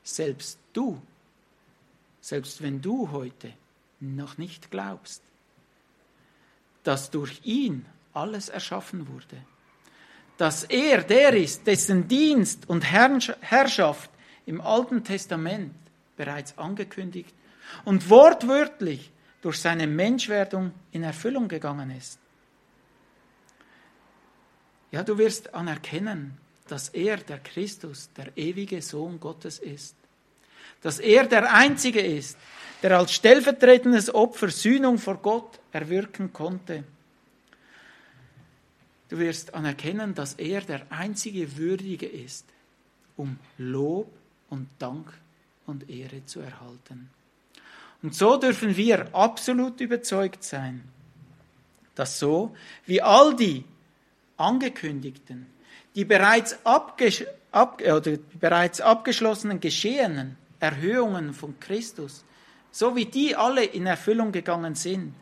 selbst 0.04 0.58
du, 0.72 1.00
selbst 2.20 2.62
wenn 2.62 2.80
du 2.80 3.10
heute 3.10 3.52
noch 4.00 4.38
nicht 4.38 4.70
glaubst, 4.70 5.22
dass 6.82 7.10
durch 7.10 7.40
ihn 7.44 7.86
alles 8.12 8.48
erschaffen 8.48 9.08
wurde, 9.08 9.36
dass 10.36 10.64
er 10.64 11.02
der 11.02 11.34
ist, 11.34 11.66
dessen 11.66 12.08
Dienst 12.08 12.68
und 12.68 12.82
Herrschaft 12.82 14.10
im 14.44 14.60
Alten 14.60 15.02
Testament 15.02 15.74
bereits 16.16 16.56
angekündigt 16.58 17.34
und 17.84 18.08
wortwörtlich 18.08 19.10
durch 19.42 19.60
seine 19.60 19.86
Menschwerdung 19.86 20.72
in 20.92 21.02
Erfüllung 21.02 21.48
gegangen 21.48 21.90
ist. 21.90 22.18
Ja, 24.90 25.02
du 25.02 25.18
wirst 25.18 25.54
anerkennen, 25.54 26.38
dass 26.68 26.88
er, 26.90 27.18
der 27.18 27.38
Christus, 27.38 28.10
der 28.16 28.36
ewige 28.36 28.80
Sohn 28.82 29.20
Gottes 29.20 29.58
ist. 29.58 29.94
Dass 30.86 31.00
er 31.00 31.26
der 31.26 31.52
Einzige 31.52 32.00
ist, 32.00 32.38
der 32.80 32.96
als 32.96 33.12
stellvertretendes 33.12 34.14
Opfer 34.14 34.50
Sühnung 34.50 34.98
vor 34.98 35.16
Gott 35.16 35.58
erwirken 35.72 36.32
konnte. 36.32 36.84
Du 39.08 39.18
wirst 39.18 39.52
anerkennen, 39.52 40.14
dass 40.14 40.34
er 40.34 40.60
der 40.60 40.86
einzige 40.90 41.56
Würdige 41.56 42.06
ist, 42.06 42.44
um 43.16 43.36
Lob 43.58 44.08
und 44.48 44.68
Dank 44.78 45.12
und 45.66 45.90
Ehre 45.90 46.24
zu 46.24 46.38
erhalten. 46.38 47.10
Und 48.00 48.14
so 48.14 48.36
dürfen 48.36 48.76
wir 48.76 49.12
absolut 49.12 49.80
überzeugt 49.80 50.44
sein, 50.44 50.84
dass 51.96 52.20
so 52.20 52.54
wie 52.84 53.02
all 53.02 53.34
die 53.34 53.64
angekündigten, 54.36 55.46
die 55.96 56.04
bereits, 56.04 56.64
abges 56.64 57.24
ab 57.50 57.82
bereits 58.38 58.80
abgeschlossenen 58.80 59.58
Geschehenen, 59.58 60.36
Erhöhungen 60.60 61.32
von 61.32 61.58
Christus, 61.60 62.24
so 62.70 62.94
wie 62.94 63.06
die 63.06 63.34
alle 63.34 63.64
in 63.64 63.86
Erfüllung 63.86 64.32
gegangen 64.32 64.74
sind, 64.74 65.14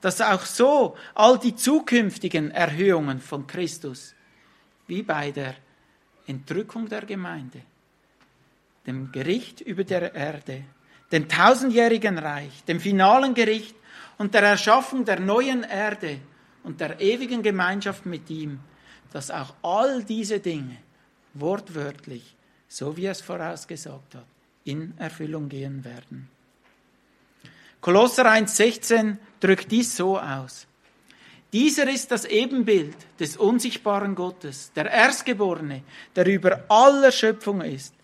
dass 0.00 0.20
auch 0.20 0.44
so 0.44 0.96
all 1.14 1.38
die 1.38 1.56
zukünftigen 1.56 2.50
Erhöhungen 2.50 3.20
von 3.20 3.46
Christus, 3.46 4.14
wie 4.86 5.02
bei 5.02 5.30
der 5.30 5.54
Entrückung 6.26 6.88
der 6.88 7.02
Gemeinde, 7.02 7.60
dem 8.86 9.12
Gericht 9.12 9.60
über 9.60 9.84
der 9.84 10.14
Erde, 10.14 10.64
dem 11.12 11.28
tausendjährigen 11.28 12.18
Reich, 12.18 12.64
dem 12.64 12.80
finalen 12.80 13.34
Gericht 13.34 13.76
und 14.18 14.34
der 14.34 14.42
Erschaffung 14.42 15.04
der 15.04 15.20
neuen 15.20 15.62
Erde 15.62 16.18
und 16.62 16.80
der 16.80 17.00
ewigen 17.00 17.42
Gemeinschaft 17.42 18.06
mit 18.06 18.28
ihm, 18.30 18.60
dass 19.12 19.30
auch 19.30 19.54
all 19.62 20.02
diese 20.02 20.40
Dinge 20.40 20.76
wortwörtlich, 21.34 22.34
so 22.68 22.96
wie 22.96 23.06
er 23.06 23.12
es 23.12 23.20
vorausgesagt 23.20 24.14
hat, 24.14 24.26
in 24.64 24.94
Erfüllung 24.98 25.48
gehen 25.48 25.84
werden. 25.84 26.28
Kolosser 27.80 28.26
1,16 28.26 29.16
drückt 29.40 29.70
dies 29.70 29.96
so 29.96 30.18
aus. 30.18 30.66
Dieser 31.52 31.88
ist 31.88 32.10
das 32.10 32.24
Ebenbild 32.24 32.96
des 33.20 33.36
unsichtbaren 33.36 34.14
Gottes, 34.14 34.72
der 34.74 34.90
Erstgeborene, 34.90 35.82
der 36.16 36.26
über 36.26 36.64
aller 36.68 37.12
Schöpfung 37.12 37.60
ist. 37.60 37.94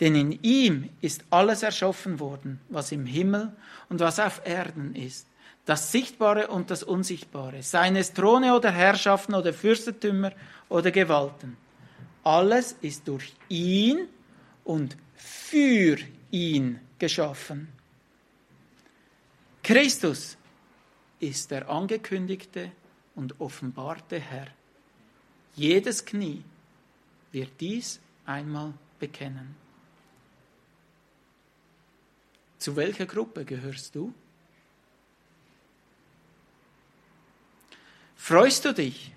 Denn 0.00 0.14
in 0.14 0.38
ihm 0.42 0.90
ist 1.00 1.24
alles 1.30 1.62
erschaffen 1.62 2.20
worden, 2.20 2.60
was 2.68 2.90
im 2.92 3.06
Himmel 3.06 3.52
und 3.88 4.00
was 4.00 4.18
auf 4.18 4.42
Erden 4.44 4.94
ist, 4.94 5.26
das 5.64 5.92
Sichtbare 5.92 6.48
und 6.48 6.70
das 6.70 6.82
Unsichtbare, 6.82 7.62
seines 7.62 8.12
Throne 8.12 8.54
oder 8.54 8.70
Herrschaften 8.70 9.34
oder 9.34 9.52
Fürstentümer 9.52 10.32
oder 10.68 10.90
Gewalten. 10.90 11.56
Alles 12.24 12.76
ist 12.80 13.06
durch 13.08 13.32
ihn 13.48 14.08
und 14.64 14.96
für 15.22 15.98
ihn 16.30 16.80
geschaffen. 16.98 17.68
Christus 19.62 20.36
ist 21.18 21.50
der 21.50 21.68
angekündigte 21.68 22.72
und 23.14 23.40
offenbarte 23.40 24.18
Herr. 24.18 24.48
Jedes 25.54 26.04
Knie 26.04 26.42
wird 27.32 27.50
dies 27.60 28.00
einmal 28.24 28.72
bekennen. 28.98 29.54
Zu 32.58 32.76
welcher 32.76 33.06
Gruppe 33.06 33.44
gehörst 33.44 33.94
du? 33.94 34.12
Freust 38.16 38.64
du 38.64 38.74
dich, 38.74 39.12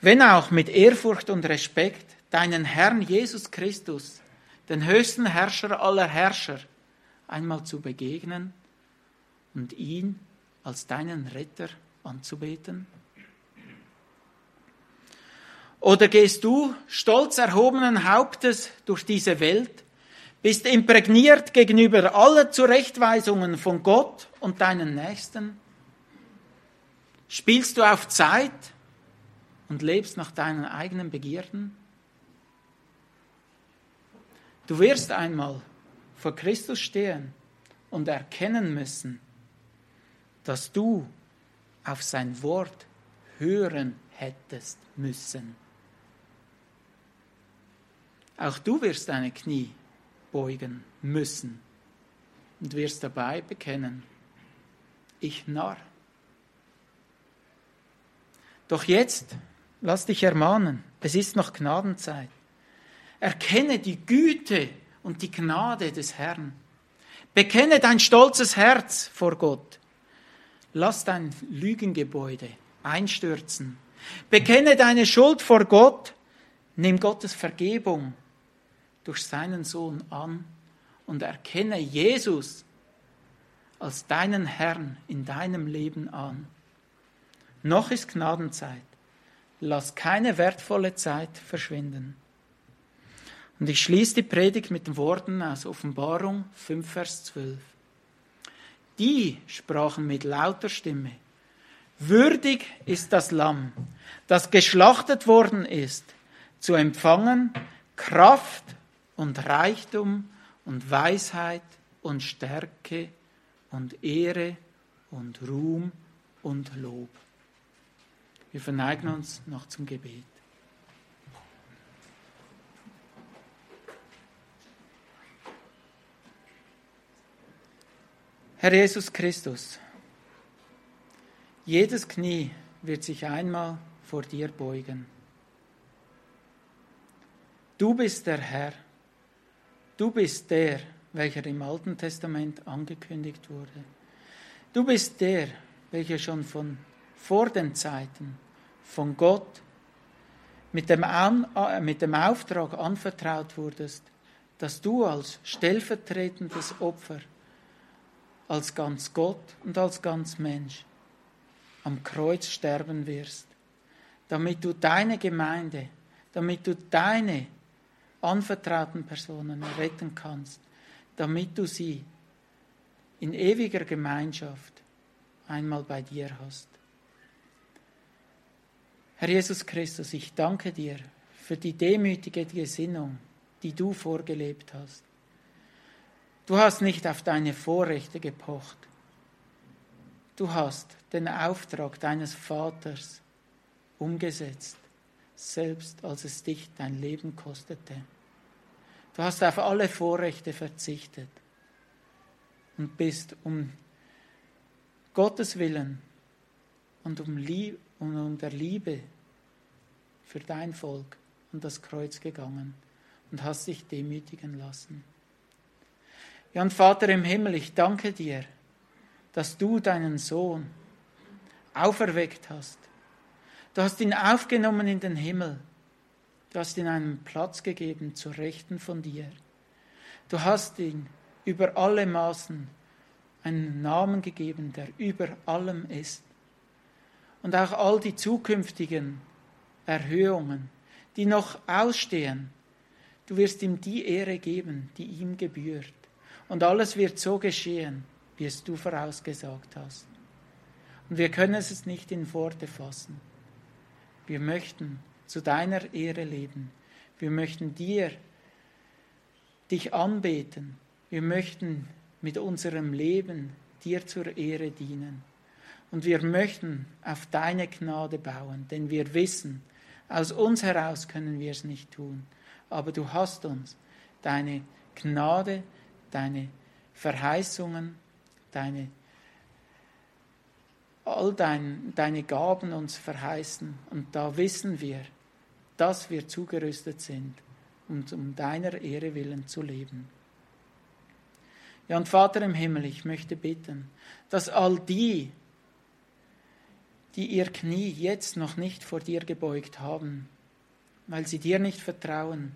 wenn 0.00 0.22
auch 0.22 0.50
mit 0.50 0.68
Ehrfurcht 0.68 1.28
und 1.28 1.44
Respekt, 1.44 2.16
deinen 2.30 2.64
Herrn 2.64 3.02
Jesus 3.02 3.50
Christus, 3.50 4.20
den 4.68 4.84
höchsten 4.84 5.26
Herrscher 5.26 5.80
aller 5.80 6.06
Herrscher, 6.06 6.58
einmal 7.28 7.64
zu 7.64 7.80
begegnen 7.80 8.52
und 9.54 9.72
ihn 9.72 10.18
als 10.62 10.86
deinen 10.86 11.26
Retter 11.28 11.68
anzubeten? 12.02 12.86
Oder 15.80 16.08
gehst 16.08 16.44
du 16.44 16.74
stolz 16.86 17.38
erhobenen 17.38 18.10
Hauptes 18.10 18.70
durch 18.86 19.04
diese 19.04 19.38
Welt, 19.40 19.84
bist 20.40 20.66
imprägniert 20.66 21.52
gegenüber 21.52 22.14
aller 22.14 22.50
Zurechtweisungen 22.50 23.58
von 23.58 23.82
Gott 23.82 24.28
und 24.40 24.60
deinen 24.60 24.94
Nächsten 24.94 25.58
Spielst 27.34 27.78
du 27.78 27.82
auf 27.82 28.06
Zeit 28.06 28.52
und 29.68 29.82
lebst 29.82 30.16
nach 30.16 30.30
deinen 30.30 30.64
eigenen 30.64 31.10
Begierden? 31.10 31.76
Du 34.66 34.78
wirst 34.78 35.12
einmal 35.12 35.60
vor 36.16 36.34
Christus 36.34 36.80
stehen 36.80 37.34
und 37.90 38.08
erkennen 38.08 38.72
müssen, 38.72 39.20
dass 40.42 40.72
du 40.72 41.06
auf 41.84 42.02
sein 42.02 42.42
Wort 42.42 42.86
hören 43.38 43.96
hättest 44.12 44.78
müssen. 44.96 45.56
Auch 48.36 48.58
du 48.58 48.80
wirst 48.80 49.08
deine 49.08 49.30
Knie 49.30 49.70
beugen 50.32 50.82
müssen 51.02 51.60
und 52.60 52.74
wirst 52.74 53.02
dabei 53.04 53.42
bekennen, 53.42 54.02
ich 55.20 55.46
Narr. 55.46 55.76
Doch 58.66 58.84
jetzt, 58.84 59.36
lass 59.82 60.06
dich 60.06 60.22
ermahnen, 60.22 60.82
es 61.00 61.14
ist 61.14 61.36
noch 61.36 61.52
Gnadenzeit. 61.52 62.30
Erkenne 63.24 63.78
die 63.78 63.96
Güte 64.04 64.68
und 65.02 65.22
die 65.22 65.30
Gnade 65.30 65.92
des 65.92 66.18
Herrn. 66.18 66.52
Bekenne 67.32 67.80
dein 67.80 67.98
stolzes 67.98 68.58
Herz 68.58 69.08
vor 69.14 69.36
Gott. 69.36 69.80
Lass 70.74 71.06
dein 71.06 71.34
Lügengebäude 71.48 72.50
einstürzen. 72.82 73.78
Bekenne 74.28 74.76
deine 74.76 75.06
Schuld 75.06 75.40
vor 75.40 75.64
Gott. 75.64 76.12
Nimm 76.76 77.00
Gottes 77.00 77.32
Vergebung 77.32 78.12
durch 79.04 79.24
seinen 79.24 79.64
Sohn 79.64 80.04
an 80.10 80.44
und 81.06 81.22
erkenne 81.22 81.78
Jesus 81.78 82.66
als 83.78 84.06
deinen 84.06 84.44
Herrn 84.44 84.98
in 85.08 85.24
deinem 85.24 85.66
Leben 85.66 86.10
an. 86.10 86.46
Noch 87.62 87.90
ist 87.90 88.08
Gnadenzeit. 88.08 88.82
Lass 89.60 89.94
keine 89.94 90.36
wertvolle 90.36 90.94
Zeit 90.94 91.38
verschwinden. 91.38 92.16
Und 93.64 93.70
ich 93.70 93.80
schließe 93.80 94.16
die 94.16 94.22
Predigt 94.22 94.70
mit 94.70 94.86
den 94.86 94.98
Worten 94.98 95.40
aus 95.40 95.64
Offenbarung 95.64 96.44
5, 96.52 96.86
Vers 96.86 97.24
12. 97.24 97.56
Die 98.98 99.38
sprachen 99.46 100.06
mit 100.06 100.22
lauter 100.22 100.68
Stimme, 100.68 101.12
würdig 101.98 102.66
ist 102.84 103.14
das 103.14 103.30
Lamm, 103.30 103.72
das 104.26 104.50
geschlachtet 104.50 105.26
worden 105.26 105.64
ist, 105.64 106.04
zu 106.60 106.74
empfangen 106.74 107.54
Kraft 107.96 108.64
und 109.16 109.46
Reichtum 109.46 110.28
und 110.66 110.90
Weisheit 110.90 111.62
und 112.02 112.22
Stärke 112.22 113.08
und 113.70 114.04
Ehre 114.04 114.58
und 115.10 115.40
Ruhm 115.40 115.90
und 116.42 116.70
Lob. 116.76 117.08
Wir 118.52 118.60
verneigen 118.60 119.08
uns 119.08 119.40
noch 119.46 119.64
zum 119.68 119.86
Gebet. 119.86 120.33
Herr 128.64 128.72
Jesus 128.72 129.12
Christus, 129.12 129.78
jedes 131.66 132.08
Knie 132.08 132.50
wird 132.80 133.04
sich 133.04 133.26
einmal 133.26 133.76
vor 134.04 134.22
dir 134.22 134.48
beugen. 134.48 135.04
Du 137.76 137.92
bist 137.92 138.26
der 138.26 138.38
Herr, 138.38 138.72
du 139.98 140.10
bist 140.10 140.50
der, 140.50 140.80
welcher 141.12 141.44
im 141.44 141.60
Alten 141.60 141.98
Testament 141.98 142.66
angekündigt 142.66 143.50
wurde. 143.50 143.84
Du 144.72 144.82
bist 144.82 145.20
der, 145.20 145.48
welcher 145.90 146.18
schon 146.18 146.42
von 146.42 146.78
vor 147.18 147.50
den 147.50 147.74
Zeiten 147.74 148.38
von 148.82 149.14
Gott 149.14 149.60
mit 150.72 150.88
dem, 150.88 151.04
An, 151.04 151.46
äh, 151.54 151.82
mit 151.82 152.00
dem 152.00 152.14
Auftrag 152.14 152.72
anvertraut 152.72 153.58
wurdest, 153.58 154.04
dass 154.56 154.80
du 154.80 155.04
als 155.04 155.38
stellvertretendes 155.42 156.76
Opfer 156.80 157.20
als 158.48 158.74
ganz 158.74 159.12
Gott 159.12 159.42
und 159.64 159.76
als 159.78 160.00
ganz 160.00 160.38
Mensch 160.38 160.84
am 161.84 162.02
Kreuz 162.02 162.46
sterben 162.46 163.06
wirst, 163.06 163.46
damit 164.28 164.64
du 164.64 164.72
deine 164.72 165.18
Gemeinde, 165.18 165.88
damit 166.32 166.66
du 166.66 166.74
deine 166.74 167.46
anvertrauten 168.20 169.04
Personen 169.04 169.62
retten 169.78 170.14
kannst, 170.14 170.60
damit 171.16 171.56
du 171.56 171.66
sie 171.66 172.02
in 173.20 173.34
ewiger 173.34 173.84
Gemeinschaft 173.84 174.82
einmal 175.46 175.82
bei 175.82 176.02
dir 176.02 176.30
hast. 176.40 176.68
Herr 179.16 179.28
Jesus 179.28 179.64
Christus, 179.64 180.12
ich 180.12 180.34
danke 180.34 180.72
dir 180.72 180.98
für 181.40 181.56
die 181.56 181.72
demütige 181.72 182.44
Gesinnung, 182.46 183.18
die 183.62 183.72
du 183.72 183.92
vorgelebt 183.92 184.74
hast. 184.74 185.04
Du 186.46 186.58
hast 186.58 186.82
nicht 186.82 187.06
auf 187.06 187.22
deine 187.22 187.54
Vorrechte 187.54 188.20
gepocht. 188.20 188.76
Du 190.36 190.52
hast 190.52 190.94
den 191.12 191.26
Auftrag 191.26 191.98
deines 192.00 192.34
Vaters 192.34 193.20
umgesetzt, 193.98 194.76
selbst 195.36 196.04
als 196.04 196.24
es 196.24 196.42
dich 196.42 196.68
dein 196.76 197.00
Leben 197.00 197.34
kostete. 197.34 197.94
Du 199.16 199.22
hast 199.22 199.42
auf 199.42 199.58
alle 199.58 199.88
Vorrechte 199.88 200.52
verzichtet 200.52 201.28
und 202.76 202.96
bist 202.96 203.36
um 203.44 203.72
Gottes 205.14 205.58
Willen 205.58 206.02
und 207.04 207.20
um, 207.20 207.36
Lieb 207.36 207.78
und 208.00 208.16
um 208.16 208.36
der 208.36 208.50
Liebe 208.50 209.00
für 210.24 210.40
dein 210.40 210.74
Volk 210.74 211.16
an 211.52 211.60
das 211.60 211.80
Kreuz 211.80 212.20
gegangen 212.20 212.74
und 213.30 213.42
hast 213.44 213.68
dich 213.68 213.86
demütigen 213.86 214.58
lassen. 214.58 215.04
Ja, 216.54 216.62
und 216.62 216.72
Vater 216.72 217.08
im 217.08 217.24
Himmel, 217.24 217.56
ich 217.56 217.74
danke 217.74 218.12
dir, 218.12 218.44
dass 219.32 219.58
du 219.58 219.80
deinen 219.80 220.18
Sohn 220.18 220.70
auferweckt 221.74 222.48
hast. 222.48 222.78
Du 223.74 223.82
hast 223.82 224.00
ihn 224.00 224.14
aufgenommen 224.14 224.86
in 224.86 225.00
den 225.00 225.16
Himmel. 225.16 225.58
Du 226.52 226.60
hast 226.60 226.78
ihm 226.78 226.86
einen 226.86 227.18
Platz 227.24 227.64
gegeben 227.64 228.14
zur 228.14 228.38
Rechten 228.38 228.78
von 228.78 229.02
dir. 229.02 229.26
Du 230.28 230.40
hast 230.40 230.78
ihn 230.78 231.08
über 231.44 231.76
alle 231.76 232.06
Maßen 232.06 232.68
einen 233.42 233.82
Namen 233.82 234.22
gegeben, 234.22 234.72
der 234.72 234.86
über 234.96 235.28
allem 235.46 235.86
ist. 235.90 236.22
Und 237.42 237.56
auch 237.56 237.72
all 237.72 237.98
die 237.98 238.14
zukünftigen 238.14 239.20
Erhöhungen, 239.86 240.70
die 241.16 241.26
noch 241.26 241.58
ausstehen, 241.66 242.50
du 243.26 243.36
wirst 243.36 243.60
ihm 243.64 243.80
die 243.80 244.06
Ehre 244.06 244.38
geben, 244.38 244.90
die 244.96 245.04
ihm 245.04 245.36
gebührt. 245.36 246.03
Und 246.48 246.62
alles 246.62 246.96
wird 246.96 247.18
so 247.18 247.38
geschehen, 247.38 248.04
wie 248.36 248.44
es 248.44 248.62
du 248.62 248.76
vorausgesagt 248.76 249.76
hast. 249.76 250.06
Und 251.08 251.18
wir 251.18 251.30
können 251.30 251.54
es 251.54 251.86
nicht 251.86 252.12
in 252.12 252.32
Worte 252.32 252.66
fassen. 252.66 253.20
Wir 254.26 254.40
möchten 254.40 255.00
zu 255.26 255.40
deiner 255.40 255.92
Ehre 255.92 256.24
leben. 256.24 256.70
Wir 257.18 257.30
möchten 257.30 257.74
dir, 257.74 258.10
dich 259.70 259.94
anbeten. 259.94 260.76
Wir 261.10 261.22
möchten 261.22 261.88
mit 262.22 262.38
unserem 262.38 262.92
Leben 262.92 263.52
dir 263.84 264.06
zur 264.06 264.36
Ehre 264.36 264.70
dienen. 264.70 265.22
Und 265.90 266.04
wir 266.04 266.24
möchten 266.24 266.86
auf 267.02 267.26
deine 267.26 267.68
Gnade 267.68 268.18
bauen, 268.18 268.66
denn 268.70 268.90
wir 268.90 269.14
wissen, 269.14 269.62
aus 270.08 270.32
uns 270.32 270.62
heraus 270.62 271.06
können 271.08 271.38
wir 271.38 271.52
es 271.52 271.64
nicht 271.64 271.92
tun. 271.92 272.26
Aber 272.70 272.92
du 272.92 273.12
hast 273.12 273.44
uns 273.44 273.76
deine 274.22 274.62
Gnade 274.94 275.62
deine 276.14 276.48
Verheißungen, 276.92 277.96
deine, 278.52 278.88
all 281.04 281.34
dein, 281.34 281.92
deine 281.94 282.22
Gaben 282.22 282.72
uns 282.72 282.96
verheißen. 282.96 283.74
Und 283.90 284.14
da 284.14 284.36
wissen 284.36 284.80
wir, 284.80 285.00
dass 285.76 286.08
wir 286.10 286.28
zugerüstet 286.28 287.00
sind, 287.00 287.34
um 287.88 288.04
um 288.12 288.34
deiner 288.36 288.80
Ehre 288.80 289.14
willen 289.14 289.46
zu 289.48 289.60
leben. 289.60 290.08
Ja, 291.88 291.98
und 291.98 292.08
Vater 292.08 292.40
im 292.42 292.54
Himmel, 292.54 292.86
ich 292.86 293.04
möchte 293.04 293.36
bitten, 293.36 293.90
dass 294.30 294.48
all 294.48 294.78
die, 294.78 295.30
die 297.16 297.26
ihr 297.26 297.46
Knie 297.52 297.90
jetzt 297.90 298.36
noch 298.36 298.56
nicht 298.56 298.82
vor 298.82 299.00
dir 299.00 299.20
gebeugt 299.20 299.80
haben, 299.80 300.28
weil 301.06 301.26
sie 301.26 301.38
dir 301.38 301.58
nicht 301.58 301.80
vertrauen, 301.80 302.52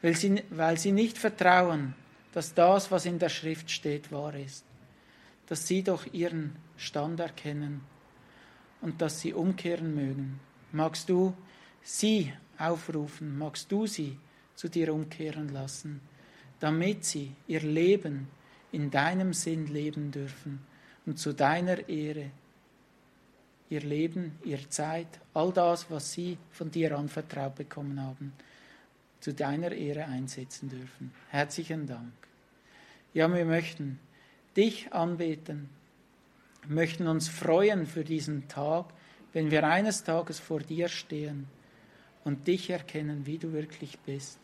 weil 0.00 0.16
sie, 0.16 0.42
weil 0.50 0.78
sie 0.78 0.92
nicht 0.92 1.18
vertrauen, 1.18 1.94
dass 2.32 2.54
das, 2.54 2.90
was 2.90 3.06
in 3.06 3.18
der 3.18 3.28
Schrift 3.28 3.70
steht, 3.70 4.12
wahr 4.12 4.34
ist, 4.34 4.64
dass 5.46 5.66
sie 5.66 5.82
doch 5.82 6.06
ihren 6.12 6.56
Stand 6.76 7.20
erkennen 7.20 7.80
und 8.80 9.00
dass 9.02 9.20
sie 9.20 9.32
umkehren 9.32 9.94
mögen. 9.94 10.40
Magst 10.72 11.08
du 11.08 11.34
sie 11.82 12.32
aufrufen, 12.58 13.36
magst 13.36 13.70
du 13.72 13.86
sie 13.86 14.18
zu 14.54 14.68
dir 14.68 14.94
umkehren 14.94 15.48
lassen, 15.48 16.00
damit 16.60 17.04
sie 17.04 17.32
ihr 17.48 17.62
Leben 17.62 18.28
in 18.72 18.90
deinem 18.90 19.32
Sinn 19.32 19.66
leben 19.66 20.12
dürfen 20.12 20.60
und 21.06 21.18
zu 21.18 21.32
deiner 21.32 21.88
Ehre 21.88 22.30
ihr 23.70 23.80
Leben, 23.80 24.38
ihre 24.44 24.68
Zeit, 24.68 25.06
all 25.32 25.52
das, 25.52 25.90
was 25.90 26.12
sie 26.12 26.36
von 26.50 26.70
dir 26.70 26.96
anvertraut 26.98 27.54
bekommen 27.54 28.02
haben, 28.02 28.32
zu 29.20 29.34
deiner 29.34 29.72
Ehre 29.72 30.06
einsetzen 30.06 30.68
dürfen. 30.68 31.12
Herzlichen 31.28 31.86
Dank. 31.86 32.12
Ja, 33.12 33.32
wir 33.32 33.44
möchten 33.44 33.98
dich 34.56 34.92
anbeten, 34.92 35.68
möchten 36.68 37.06
uns 37.06 37.28
freuen 37.28 37.86
für 37.86 38.04
diesen 38.04 38.48
Tag, 38.48 38.86
wenn 39.32 39.50
wir 39.50 39.64
eines 39.64 40.04
Tages 40.04 40.40
vor 40.40 40.60
dir 40.60 40.88
stehen 40.88 41.46
und 42.24 42.46
dich 42.46 42.70
erkennen, 42.70 43.26
wie 43.26 43.38
du 43.38 43.52
wirklich 43.52 43.98
bist, 44.00 44.38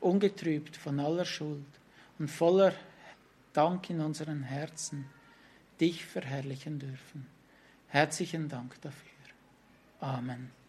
ungetrübt 0.00 0.76
von 0.76 1.00
aller 1.00 1.24
Schuld 1.24 1.66
und 2.18 2.28
voller 2.28 2.72
Dank 3.52 3.90
in 3.90 4.00
unseren 4.00 4.42
Herzen, 4.42 5.06
dich 5.80 6.04
verherrlichen 6.04 6.78
dürfen. 6.78 7.26
Herzlichen 7.88 8.48
Dank 8.48 8.80
dafür. 8.80 9.10
Amen. 10.00 10.61